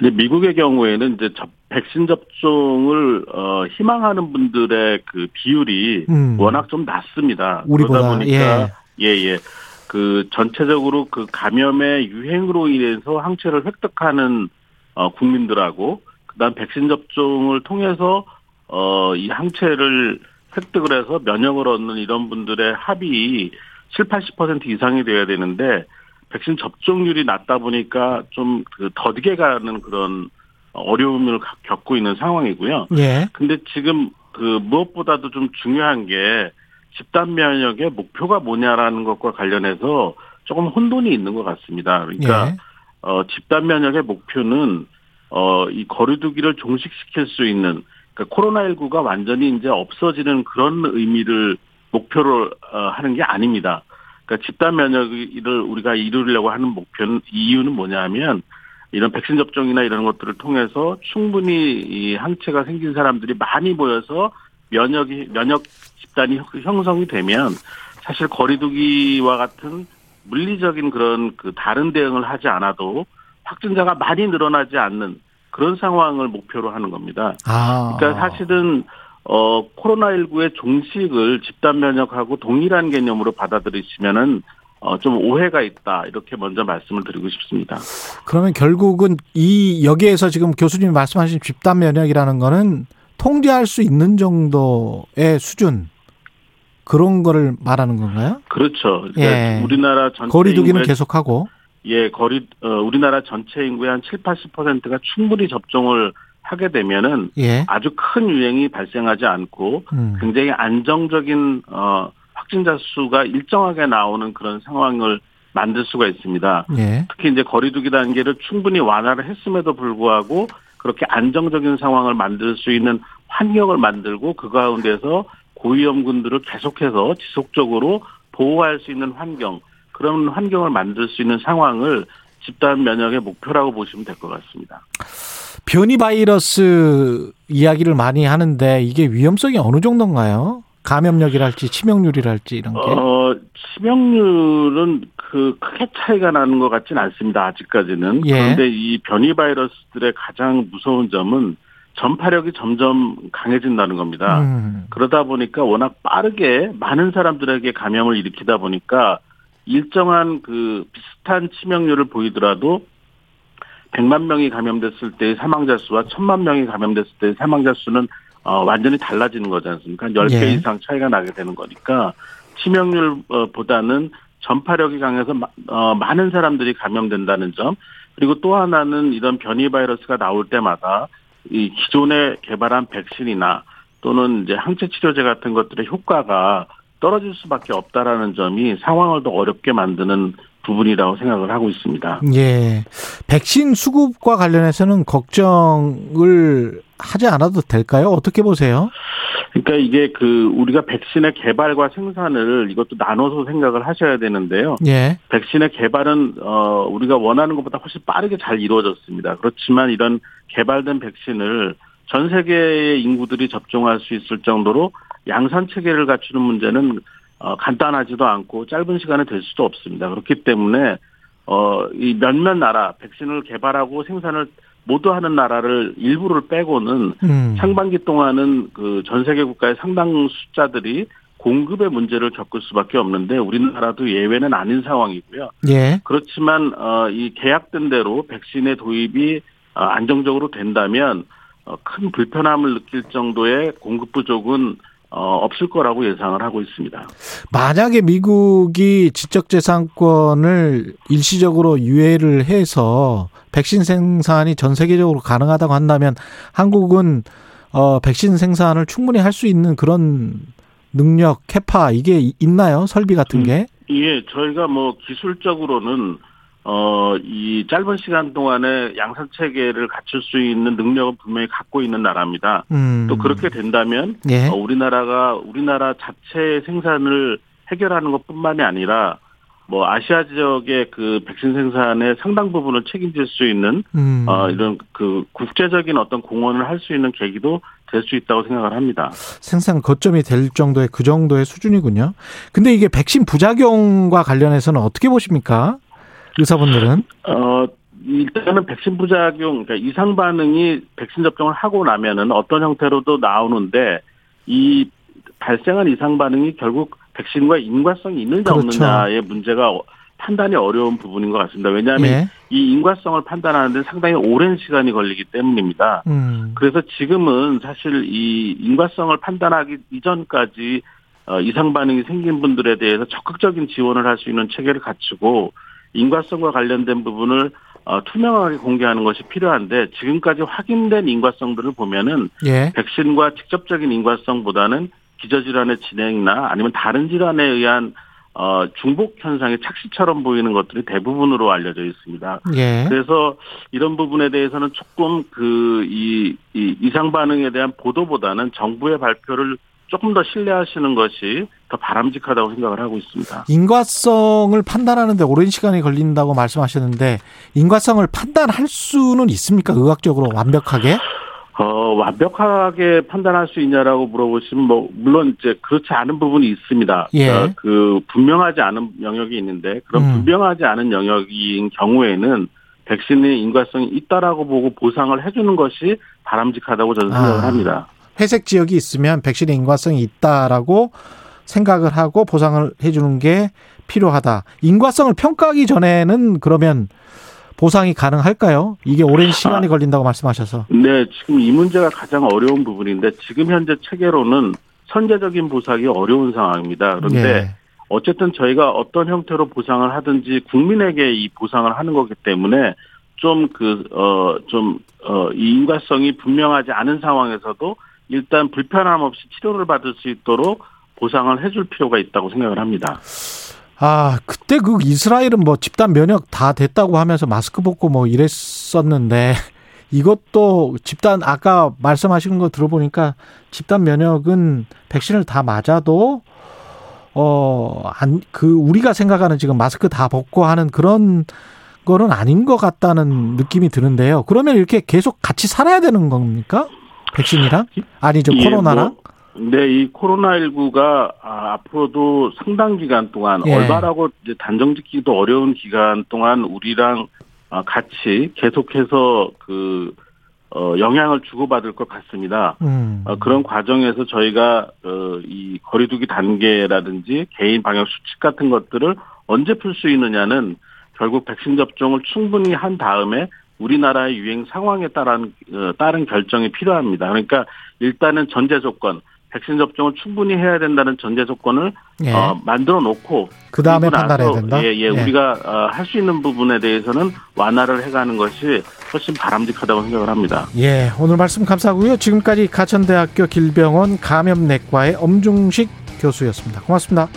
미국의 0.00 0.54
경우에는 0.54 1.14
이제 1.16 1.30
접- 1.36 1.48
백신 1.70 2.06
접종을 2.06 3.24
어, 3.32 3.64
희망하는 3.66 4.32
분들의 4.32 5.00
그 5.06 5.28
비율이 5.32 6.06
음. 6.08 6.38
워낙 6.38 6.68
좀 6.68 6.84
낮습니다. 6.84 7.64
우리보다, 7.66 8.00
그러다 8.00 8.18
보니까 8.18 8.68
예예 9.00 9.38
그 9.88 10.28
전체적으로 10.32 11.06
그 11.10 11.26
감염의 11.32 12.08
유행으로 12.10 12.68
인해서 12.68 13.18
항체를 13.18 13.64
획득하는 13.66 14.48
어, 14.94 15.10
국민들하고 15.12 16.02
그다음 16.26 16.54
백신 16.54 16.88
접종을 16.88 17.62
통해서 17.62 18.24
어, 18.68 19.14
이 19.16 19.28
항체를 19.28 20.20
획득을 20.56 20.96
해서 20.96 21.20
면역을 21.24 21.66
얻는 21.68 21.96
이런 21.96 22.28
분들의 22.28 22.74
합이 22.74 23.52
7, 23.96 24.04
80% 24.06 24.66
이상이 24.66 25.04
돼야 25.04 25.24
되는데 25.26 25.84
백신 26.30 26.56
접종률이 26.56 27.24
낮다 27.24 27.58
보니까 27.58 28.24
좀 28.30 28.64
그 28.80 28.90
더디게 28.94 29.36
가는 29.36 29.80
그런 29.82 30.30
어려움을 30.72 31.38
가- 31.38 31.54
겪고 31.64 31.96
있는 31.96 32.14
상황이고요. 32.16 32.88
예. 32.96 33.28
근데 33.32 33.58
지금 33.72 34.10
그 34.32 34.42
무엇보다도 34.62 35.30
좀 35.30 35.48
중요한 35.62 36.06
게 36.06 36.50
집단 36.96 37.34
면역의 37.34 37.90
목표가 37.90 38.40
뭐냐라는 38.40 39.04
것과 39.04 39.32
관련해서 39.32 40.14
조금 40.44 40.66
혼돈이 40.68 41.12
있는 41.12 41.34
것 41.34 41.44
같습니다. 41.44 42.04
그러니까 42.04 42.48
예. 42.48 42.56
어, 43.02 43.24
집단 43.26 43.66
면역의 43.66 44.02
목표는 44.02 44.86
어, 45.30 45.68
이 45.70 45.86
거리두기를 45.86 46.56
종식시킬 46.56 47.26
수 47.28 47.46
있는 47.46 47.82
그러니까 48.14 48.36
코로나19가 48.36 49.04
완전히 49.04 49.48
이제 49.56 49.68
없어지는 49.68 50.44
그런 50.44 50.82
의미를 50.84 51.56
목표로 51.92 52.50
어, 52.72 52.78
하는 52.94 53.14
게 53.14 53.22
아닙니다. 53.22 53.82
그러니까 54.26 54.46
집단 54.46 54.76
면역을 54.76 55.60
우리가 55.60 55.94
이루려고 55.94 56.50
하는 56.50 56.68
목표는 56.68 57.20
이유는 57.32 57.72
뭐냐면 57.72 58.42
이런 58.92 59.12
백신 59.12 59.36
접종이나 59.36 59.82
이런 59.82 60.04
것들을 60.04 60.34
통해서 60.34 60.96
충분히 61.12 61.80
이 61.80 62.16
항체가 62.16 62.64
생긴 62.64 62.92
사람들이 62.92 63.34
많이 63.38 63.72
모여서 63.72 64.32
면역이 64.70 65.28
면역 65.32 65.62
집단이 66.00 66.36
형- 66.38 66.46
형성이 66.62 67.06
되면 67.06 67.50
사실 68.02 68.26
거리두기와 68.28 69.36
같은 69.36 69.86
물리적인 70.24 70.90
그런 70.90 71.36
그 71.36 71.52
다른 71.54 71.92
대응을 71.92 72.28
하지 72.28 72.48
않아도 72.48 73.06
확진자가 73.44 73.94
많이 73.94 74.26
늘어나지 74.26 74.76
않는 74.78 75.20
그런 75.50 75.76
상황을 75.76 76.28
목표로 76.28 76.70
하는 76.70 76.90
겁니다. 76.90 77.34
아. 77.46 77.96
그러니까 77.98 78.20
사실은 78.28 78.84
어 79.24 79.68
코로나19의 79.76 80.54
종식을 80.54 81.42
집단 81.42 81.80
면역하고 81.80 82.36
동일한 82.36 82.90
개념으로 82.90 83.32
받아들이시면은 83.32 84.42
어 84.80 84.96
좀 84.98 85.18
오해가 85.18 85.60
있다 85.60 86.04
이렇게 86.06 86.36
먼저 86.36 86.64
말씀을 86.64 87.04
드리고 87.04 87.28
싶습니다. 87.28 87.78
그러면 88.24 88.52
결국은 88.52 89.16
이 89.34 89.84
여기에서 89.84 90.30
지금 90.30 90.52
교수님이 90.52 90.92
말씀하신 90.92 91.40
집단 91.42 91.78
면역이라는 91.78 92.38
거는 92.38 92.86
통제할 93.18 93.66
수 93.66 93.82
있는 93.82 94.16
정도의 94.16 95.38
수준 95.38 95.88
그런 96.84 97.22
거를 97.22 97.54
말하는 97.62 97.96
건가요? 97.96 98.40
그렇죠. 98.48 99.02
그러니까 99.02 99.22
예. 99.22 99.60
우리나라 99.62 100.10
전체 100.12 100.32
거리두기는 100.32 100.82
계속하고 100.82 101.48
예, 101.84 102.10
거리 102.10 102.46
어, 102.62 102.68
우리나라 102.68 103.22
전체 103.22 103.64
인구의 103.64 103.90
한 103.90 104.02
7, 104.02 104.22
80%가 104.22 104.98
충분히 105.14 105.48
접종을 105.48 106.12
하게 106.42 106.68
되면은 106.70 107.30
예. 107.38 107.64
아주 107.68 107.90
큰 107.94 108.28
유행이 108.28 108.68
발생하지 108.68 109.26
않고 109.26 109.84
음. 109.92 110.16
굉장히 110.20 110.50
안정적인 110.50 111.62
어 111.68 112.10
확진자 112.50 112.76
수가 112.80 113.24
일정하게 113.24 113.86
나오는 113.86 114.34
그런 114.34 114.60
상황을 114.60 115.20
만들 115.52 115.84
수가 115.84 116.06
있습니다. 116.08 116.66
예. 116.78 117.06
특히 117.08 117.30
이제 117.30 117.42
거리두기 117.42 117.90
단계를 117.90 118.36
충분히 118.48 118.80
완화를 118.80 119.24
했음에도 119.24 119.74
불구하고 119.74 120.48
그렇게 120.76 121.06
안정적인 121.08 121.76
상황을 121.78 122.14
만들 122.14 122.56
수 122.56 122.72
있는 122.72 123.00
환경을 123.28 123.78
만들고 123.78 124.34
그 124.34 124.50
가운데서 124.50 125.24
고위험군들을 125.54 126.42
계속해서 126.42 127.14
지속적으로 127.20 128.02
보호할 128.32 128.80
수 128.80 128.90
있는 128.90 129.12
환경 129.12 129.60
그런 129.92 130.28
환경을 130.28 130.70
만들 130.70 131.08
수 131.08 131.22
있는 131.22 131.38
상황을 131.38 132.06
집단 132.42 132.82
면역의 132.82 133.20
목표라고 133.20 133.72
보시면 133.72 134.04
될 134.04 134.16
것 134.16 134.28
같습니다. 134.28 134.80
변이 135.66 135.98
바이러스 135.98 137.32
이야기를 137.48 137.94
많이 137.94 138.24
하는데 138.24 138.82
이게 138.82 139.06
위험성이 139.06 139.58
어느 139.58 139.80
정도인가요? 139.80 140.62
감염력이랄지 140.82 141.68
치명률이랄지 141.68 142.56
이런 142.56 142.74
게. 142.74 142.80
어, 142.80 143.36
치명률은 143.74 145.02
그 145.16 145.56
크게 145.60 145.88
차이가 145.96 146.30
나는 146.30 146.58
것 146.58 146.68
같지는 146.68 147.02
않습니다. 147.02 147.46
아직까지는. 147.46 148.26
예. 148.26 148.32
그런데 148.32 148.68
이 148.68 148.98
변이 148.98 149.34
바이러스들의 149.34 150.12
가장 150.16 150.68
무서운 150.70 151.10
점은 151.10 151.56
전파력이 151.94 152.52
점점 152.56 153.16
강해진다는 153.32 153.96
겁니다. 153.96 154.40
음. 154.40 154.86
그러다 154.90 155.24
보니까 155.24 155.62
워낙 155.62 155.96
빠르게 156.02 156.72
많은 156.78 157.12
사람들에게 157.12 157.72
감염을 157.72 158.16
일으키다 158.16 158.56
보니까 158.56 159.18
일정한 159.66 160.40
그 160.42 160.84
비슷한 160.92 161.50
치명률을 161.60 162.06
보이더라도 162.06 162.86
100만 163.92 164.22
명이 164.22 164.50
감염됐을 164.50 165.12
때의 165.18 165.36
사망자 165.36 165.76
수와 165.76 166.04
1000만 166.04 166.42
명이 166.42 166.66
감염됐을 166.66 167.10
때의 167.20 167.34
사망자 167.34 167.74
수는 167.74 168.08
어, 168.42 168.64
완전히 168.64 168.96
달라지는 168.98 169.50
거지 169.50 169.68
않습니까? 169.68 170.06
한 170.06 170.14
10배 170.14 170.32
예. 170.42 170.52
이상 170.54 170.78
차이가 170.86 171.08
나게 171.08 171.32
되는 171.32 171.54
거니까 171.54 172.12
치명률보다는 172.62 174.10
전파력이 174.40 174.98
강해서 174.98 175.34
마- 175.34 175.46
어, 175.68 175.94
많은 175.94 176.30
사람들이 176.30 176.74
감염된다는 176.74 177.52
점 177.54 177.74
그리고 178.14 178.40
또 178.40 178.56
하나는 178.56 179.12
이런 179.12 179.38
변이 179.38 179.68
바이러스가 179.68 180.16
나올 180.16 180.46
때마다 180.48 181.08
이 181.50 181.70
기존에 181.70 182.36
개발한 182.42 182.86
백신이나 182.86 183.62
또는 184.00 184.44
이제 184.44 184.54
항체 184.54 184.88
치료제 184.88 185.22
같은 185.22 185.52
것들의 185.54 185.86
효과가 185.86 186.66
떨어질 187.00 187.34
수밖에 187.34 187.72
없다라는 187.72 188.34
점이 188.34 188.76
상황을 188.82 189.22
더 189.22 189.30
어렵게 189.30 189.72
만드는 189.72 190.34
부분이라고 190.64 191.16
생각을 191.16 191.50
하고 191.50 191.70
있습니다. 191.70 192.20
예. 192.34 192.84
백신 193.26 193.74
수급과 193.74 194.36
관련해서는 194.36 195.04
걱정을 195.06 196.82
하지 197.02 197.26
않아도 197.26 197.60
될까요? 197.60 198.08
어떻게 198.08 198.42
보세요? 198.42 198.90
그러니까 199.52 199.74
이게 199.74 200.12
그 200.12 200.50
우리가 200.54 200.82
백신의 200.82 201.34
개발과 201.34 201.90
생산을 201.94 202.68
이것도 202.70 202.96
나눠서 202.96 203.46
생각을 203.46 203.86
하셔야 203.86 204.18
되는데요. 204.18 204.76
예. 204.86 205.18
백신의 205.28 205.72
개발은 205.72 206.34
어 206.40 206.86
우리가 206.90 207.16
원하는 207.16 207.56
것보다 207.56 207.78
훨씬 207.78 208.00
빠르게 208.06 208.36
잘 208.40 208.60
이루어졌습니다. 208.60 209.36
그렇지만 209.36 209.90
이런 209.90 210.20
개발된 210.48 211.00
백신을 211.00 211.74
전 212.06 212.28
세계의 212.28 213.02
인구들이 213.02 213.48
접종할 213.48 214.00
수 214.00 214.14
있을 214.14 214.40
정도로 214.40 214.92
양산 215.28 215.68
체계를 215.68 216.06
갖추는 216.06 216.40
문제는 216.40 217.00
어 217.40 217.56
간단하지도 217.56 218.24
않고 218.24 218.66
짧은 218.66 218.98
시간에 219.00 219.24
될 219.24 219.42
수도 219.42 219.64
없습니다. 219.64 220.08
그렇기 220.10 220.44
때문에 220.44 220.96
어이 221.46 222.14
몇몇 222.14 222.54
나라 222.54 222.92
백신을 223.00 223.42
개발하고 223.42 224.04
생산을 224.04 224.46
모두 224.84 225.12
하는 225.12 225.34
나라를 225.34 225.94
일부를 225.96 226.48
빼고는 226.48 227.14
음. 227.22 227.56
상반기 227.58 227.98
동안은 228.04 228.70
그 228.72 229.02
전 229.06 229.24
세계 229.24 229.44
국가의 229.44 229.76
상당 229.80 230.28
숫자들이 230.28 231.06
공급의 231.38 231.88
문제를 231.90 232.30
겪을 232.30 232.60
수밖에 232.62 232.98
없는데 232.98 233.38
우리나라도 233.38 234.10
예외는 234.10 234.52
아닌 234.52 234.82
상황이고요. 234.82 235.50
예. 235.68 236.00
그렇지만 236.04 236.74
어, 236.76 237.08
이 237.08 237.32
계약된 237.34 237.88
대로 237.88 238.26
백신의 238.26 238.76
도입이 238.76 239.40
어, 239.74 239.80
안정적으로 239.82 240.50
된다면 240.50 241.24
어, 241.64 241.76
큰 241.82 242.10
불편함을 242.12 242.74
느낄 242.74 243.04
정도의 243.04 243.72
공급 243.80 244.12
부족은 244.12 244.72
어, 244.72 244.76
없을 245.18 245.68
거라고 245.68 246.08
예상을 246.08 246.40
하고 246.42 246.60
있습니다. 246.60 247.08
만약에 247.52 248.00
미국이 248.02 249.10
지적재산권을 249.12 250.94
일시적으로 251.08 251.80
유예를 251.80 252.44
해서 252.44 253.28
백신 253.52 253.82
생산이 253.84 254.54
전 254.54 254.74
세계적으로 254.74 255.20
가능하다고 255.20 255.72
한다면 255.74 256.14
한국은 256.52 257.24
어 257.72 258.00
백신 258.00 258.36
생산을 258.36 258.86
충분히 258.86 259.18
할 259.18 259.32
수 259.32 259.46
있는 259.46 259.76
그런 259.76 260.40
능력, 260.92 261.42
캐파 261.46 261.92
이게 261.92 262.32
있나요? 262.40 262.86
설비 262.86 263.14
같은 263.14 263.42
게? 263.44 263.66
예, 263.90 264.24
저희가 264.26 264.66
뭐 264.66 264.96
기술적으로는 265.06 266.18
어, 266.64 267.16
이 267.22 267.66
짧은 267.70 267.96
시간 267.96 268.34
동안에 268.34 268.94
양산 268.96 269.28
체계를 269.32 269.88
갖출 269.88 270.22
수 270.22 270.38
있는 270.38 270.76
능력은 270.76 271.16
분명히 271.16 271.48
갖고 271.48 271.80
있는 271.82 272.02
나라입니다. 272.02 272.64
음. 272.70 273.06
또 273.08 273.16
그렇게 273.16 273.48
된다면 273.48 274.16
예. 274.28 274.48
어, 274.48 274.54
우리나라가 274.54 275.34
우리나라 275.34 275.94
자체 275.94 276.62
생산을 276.66 277.38
해결하는 277.72 278.12
것뿐만이 278.12 278.62
아니라 278.62 279.18
뭐 279.66 279.86
아시아 279.88 280.26
지역의 280.26 280.90
그 280.90 281.20
백신 281.24 281.54
생산의 281.54 282.16
상당 282.20 282.50
부분을 282.50 282.84
책임질 282.90 283.26
수 283.28 283.46
있는 283.48 283.84
음. 283.94 284.26
어, 284.28 284.50
이런 284.50 284.78
그 284.92 285.24
국제적인 285.32 285.96
어떤 285.96 286.20
공헌을 286.22 286.68
할 286.68 286.80
수 286.80 286.92
있는 286.94 287.12
계기도 287.12 287.60
될 287.90 288.02
수 288.02 288.16
있다고 288.16 288.42
생각을 288.44 288.72
합니다. 288.72 289.10
생산 289.12 289.80
거점이 289.82 290.22
될 290.22 290.50
정도의 290.50 290.88
그 290.92 291.02
정도의 291.02 291.44
수준이군요. 291.44 292.12
근데 292.52 292.72
이게 292.74 292.88
백신 292.88 293.24
부작용과 293.24 294.22
관련해서는 294.24 294.80
어떻게 294.80 295.08
보십니까? 295.08 295.78
의사분들은? 296.40 297.02
어, 297.28 297.66
일단은 298.06 298.66
백신 298.66 298.96
부작용, 298.96 299.64
그러니까 299.64 299.74
이상 299.74 300.16
반응이 300.16 300.80
백신 300.96 301.22
접종을 301.22 301.52
하고 301.52 301.84
나면은 301.84 302.32
어떤 302.32 302.62
형태로도 302.62 303.18
나오는데 303.18 304.00
이 304.46 304.88
발생한 305.38 305.88
이상 305.88 306.18
반응이 306.18 306.56
결국 306.56 306.96
백신과 307.14 307.58
인과성이 307.58 308.22
있느냐 308.22 308.42
그렇죠. 308.42 308.60
없느냐의 308.66 309.20
문제가 309.22 309.70
어- 309.70 309.84
판단이 310.18 310.54
어려운 310.54 310.98
부분인 310.98 311.30
것 311.30 311.38
같습니다. 311.38 311.70
왜냐하면 311.70 312.04
예. 312.04 312.28
이 312.50 312.72
인과성을 312.72 313.22
판단하는 313.24 313.72
데 313.72 313.82
상당히 313.88 314.14
오랜 314.14 314.58
시간이 314.58 314.92
걸리기 314.92 315.24
때문입니다. 315.24 316.02
음. 316.08 316.52
그래서 316.54 316.82
지금은 316.98 317.60
사실 317.62 318.04
이 318.04 318.52
인과성을 318.60 319.16
판단하기 319.16 319.78
이전까지 319.90 320.82
어, 321.26 321.40
이상 321.40 321.72
반응이 321.72 322.02
생긴 322.02 322.40
분들에 322.42 322.76
대해서 322.76 323.06
적극적인 323.06 323.68
지원을 323.68 324.04
할 324.06 324.18
수 324.18 324.28
있는 324.28 324.48
체계를 324.50 324.80
갖추고 324.82 325.52
인과성과 325.92 326.52
관련된 326.52 327.04
부분을 327.04 327.50
어, 327.84 328.04
투명하게 328.04 328.58
공개하는 328.58 329.04
것이 329.04 329.22
필요한데 329.24 329.90
지금까지 329.98 330.42
확인된 330.42 331.08
인과성들을 331.08 331.72
보면은 331.72 332.28
예. 332.46 332.72
백신과 332.74 333.34
직접적인 333.34 333.90
인과성보다는 333.90 334.90
기저질환의 335.20 335.78
진행이나 335.78 336.48
아니면 336.50 336.72
다른 336.72 337.08
질환에 337.08 337.42
의한 337.42 337.94
어, 338.32 338.64
중복 338.80 339.16
현상의 339.18 339.58
착시처럼 339.62 340.22
보이는 340.22 340.52
것들이 340.52 340.84
대부분으로 340.84 341.50
알려져 341.50 341.84
있습니다. 341.84 342.40
예. 342.54 342.86
그래서 342.88 343.36
이런 343.72 343.96
부분에 343.96 344.28
대해서는 344.28 344.70
조금 344.72 345.24
그, 345.30 345.84
이, 345.88 346.36
이 346.54 346.76
이상 346.80 347.10
반응에 347.10 347.50
대한 347.50 347.72
보도보다는 347.76 348.52
정부의 348.54 348.98
발표를 348.98 349.56
조금 349.90 350.14
더 350.14 350.22
신뢰하시는 350.22 350.94
것이 350.94 351.46
더 351.68 351.76
바람직하다고 351.76 352.50
생각을 352.54 352.80
하고 352.80 352.96
있습니다. 352.96 353.44
인과성을 353.48 354.60
판단하는데 354.62 355.24
오랜 355.24 355.50
시간이 355.50 355.82
걸린다고 355.82 356.34
말씀하셨는데 356.34 357.18
인과성을 357.54 358.06
판단할 358.12 358.66
수는 358.68 359.28
있습니까? 359.30 359.72
의학적으로 359.74 360.28
완벽하게? 360.32 360.96
어, 361.58 361.64
완벽하게 361.94 363.02
판단할 363.02 363.48
수 363.48 363.60
있냐라고 363.60 364.06
물어보시면 364.06 364.64
뭐, 364.64 364.88
물론 364.94 365.36
이제 365.38 365.58
그렇지 365.60 365.88
않은 365.90 366.18
부분이 366.18 366.48
있습니다. 366.48 367.08
예. 367.14 367.28
어, 367.28 367.50
그, 367.56 368.00
분명하지 368.08 368.62
않은 368.62 368.92
영역이 369.02 369.36
있는데, 369.36 369.80
그런 369.84 370.04
음. 370.04 370.12
분명하지 370.12 370.64
않은 370.64 370.90
영역인 370.90 371.68
경우에는 371.70 372.48
백신의 372.86 373.42
인과성이 373.42 373.88
있다라고 373.88 374.46
보고 374.46 374.70
보상을 374.74 375.22
해주는 375.22 375.54
것이 375.54 375.98
바람직하다고 376.24 376.94
저는 376.94 377.12
생각을 377.12 377.40
아. 377.40 377.46
합니다. 377.48 377.88
회색 378.20 378.44
지역이 378.46 378.76
있으면 378.76 379.22
백신의 379.22 379.56
인과성이 379.56 380.02
있다라고 380.02 380.92
생각을 381.46 381.96
하고 381.96 382.24
보상을 382.24 382.70
해주는 382.82 383.18
게 383.18 383.50
필요하다. 383.88 384.44
인과성을 384.62 385.14
평가하기 385.14 385.66
전에는 385.66 386.40
그러면 386.40 386.88
보상이 387.56 387.92
가능할까요? 387.92 388.76
이게 388.84 389.02
오랜 389.02 389.32
시간이 389.32 389.68
걸린다고 389.68 390.04
말씀하셔서. 390.04 390.66
네, 390.70 391.06
지금 391.06 391.40
이 391.40 391.50
문제가 391.50 391.90
가장 391.90 392.24
어려운 392.24 392.64
부분인데 392.64 393.12
지금 393.26 393.46
현재 393.50 393.76
체계로는 393.82 394.54
선제적인 394.86 395.48
보상이 395.48 395.86
어려운 395.86 396.32
상황입니다. 396.32 396.96
그런데 396.96 397.28
예. 397.28 397.54
어쨌든 397.88 398.32
저희가 398.32 398.70
어떤 398.70 399.08
형태로 399.08 399.48
보상을 399.48 399.92
하든지 399.94 400.42
국민에게 400.50 401.12
이 401.12 401.28
보상을 401.28 401.70
하는 401.76 401.92
거기 401.92 402.14
때문에 402.14 402.74
좀 403.16 403.48
그, 403.48 403.84
어, 403.90 404.38
좀, 404.46 404.78
어, 405.04 405.30
이 405.32 405.50
인과성이 405.50 406.16
분명하지 406.16 406.72
않은 406.72 407.00
상황에서도 407.00 407.76
일단 408.10 408.50
불편함 408.50 409.00
없이 409.02 409.22
치료를 409.36 409.66
받을 409.66 409.94
수 410.00 410.08
있도록 410.08 410.64
보상을 410.96 411.44
해줄 411.44 411.64
필요가 411.68 411.98
있다고 411.98 412.30
생각을 412.30 412.58
합니다. 412.58 413.00
아, 413.78 414.18
그때 414.26 414.58
그 414.58 414.76
이스라엘은 414.82 415.40
뭐 415.40 415.56
집단 415.56 415.92
면역 415.94 416.30
다 416.30 416.52
됐다고 416.52 416.98
하면서 416.98 417.26
마스크 417.26 417.62
벗고 417.62 417.88
뭐 417.88 418.06
이랬었는데 418.06 419.34
이것도 419.90 420.76
집단 420.84 421.22
아까 421.22 421.72
말씀하시는 421.78 422.38
거 422.38 422.48
들어보니까 422.50 423.14
집단 423.50 423.82
면역은 423.84 424.66
백신을 424.88 425.24
다 425.24 425.42
맞아도 425.42 426.22
어 427.14 427.90
안 427.98 428.20
그 428.30 428.52
우리가 428.52 428.92
생각하는 428.92 429.38
지금 429.38 429.56
마스크 429.56 429.88
다 429.88 430.06
벗고 430.08 430.44
하는 430.44 430.68
그런 430.70 431.24
거는 431.84 432.12
아닌 432.12 432.44
것 432.44 432.56
같다는 432.56 433.36
느낌이 433.36 433.68
드는데요. 433.70 434.22
그러면 434.24 434.56
이렇게 434.56 434.80
계속 434.86 435.18
같이 435.22 435.48
살아야 435.48 435.80
되는 435.80 436.08
겁니까? 436.08 436.68
백신이랑 437.14 437.66
아니죠 438.00 438.32
예, 438.34 438.44
코로나랑? 438.44 438.96
뭐, 439.34 439.50
네, 439.50 439.68
이 439.68 439.92
코로나19가 439.92 441.14
아, 441.22 441.52
앞으로도 441.54 442.32
상당 442.44 442.76
기간 442.76 443.10
동안 443.12 443.42
예. 443.46 443.54
얼마라고 443.54 444.08
단정 444.38 444.74
짓기도 444.74 445.16
어려운 445.18 445.54
기간 445.54 446.04
동안 446.08 446.44
우리랑 446.44 447.06
아, 447.48 447.62
같이 447.62 448.32
계속해서 448.36 449.30
그 449.38 449.94
어, 450.52 450.74
영향을 450.78 451.20
주고받을 451.20 451.72
것 451.72 451.88
같습니다. 451.88 452.56
음. 452.62 453.04
어, 453.06 453.16
그런 453.16 453.44
과정에서 453.44 454.04
저희가 454.06 454.68
어, 454.84 455.20
이 455.24 455.58
거리두기 455.62 456.08
단계라든지 456.08 457.26
개인 457.36 457.62
방역 457.62 457.86
수칙 457.86 458.18
같은 458.18 458.50
것들을 458.50 458.96
언제 459.28 459.54
풀 459.54 459.74
수 459.74 459.88
있느냐는 459.88 460.56
결국 460.98 461.24
백신 461.24 461.56
접종을 461.56 462.00
충분히 462.12 462.52
한 462.52 462.78
다음에 462.78 463.28
우리나라의 463.60 464.16
유행 464.18 464.44
상황에 464.50 464.88
따른 464.88 465.32
어, 465.52 465.72
따른 465.78 466.06
결정이 466.06 466.50
필요합니다. 466.50 467.08
그러니까 467.08 467.44
일단은 467.78 468.26
전제 468.32 468.60
조건 468.60 469.00
백신 469.32 469.58
접종을 469.58 469.92
충분히 470.02 470.34
해야 470.34 470.58
된다는 470.58 470.96
전제 471.00 471.24
조건을 471.24 471.72
예. 472.04 472.12
어, 472.12 472.40
만들어 472.44 472.80
놓고 472.80 473.28
그 473.52 473.62
다음에 473.62 473.88
판단해야 473.88 474.32
된다. 474.32 474.60
예, 474.64 474.74
예, 474.76 474.88
우리가 474.88 475.32
어, 475.44 475.68
할 475.72 475.86
수 475.86 475.98
있는 475.98 476.20
부분에 476.20 476.58
대해서는 476.58 477.12
완화를 477.36 477.84
해가는 477.84 478.16
것이 478.16 478.60
훨씬 478.92 479.14
바람직하다고 479.14 479.82
생각을 479.82 480.08
합니다. 480.08 480.46
예, 480.56 480.90
오늘 480.98 481.16
말씀 481.16 481.44
감사하고요. 481.44 481.96
지금까지 481.98 482.48
가천대학교 482.48 483.26
길병원 483.26 483.98
감염내과의 484.00 484.96
엄중식 484.96 485.68
교수였습니다. 486.00 486.62
고맙습니다. 486.62 487.08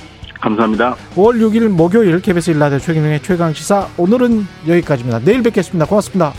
감사합니다. 0.44 0.96
5월 1.16 1.40
6일 1.40 1.70
목요일 1.70 2.22
KBS 2.22 2.52
일라디오 2.52 2.80
최경영의 2.80 3.22
최강시사 3.22 3.88
오늘은 3.98 4.46
여기까지입니다. 4.68 5.20
내일 5.20 5.42
뵙겠습니다. 5.42 5.86
고맙습니다. 5.86 6.34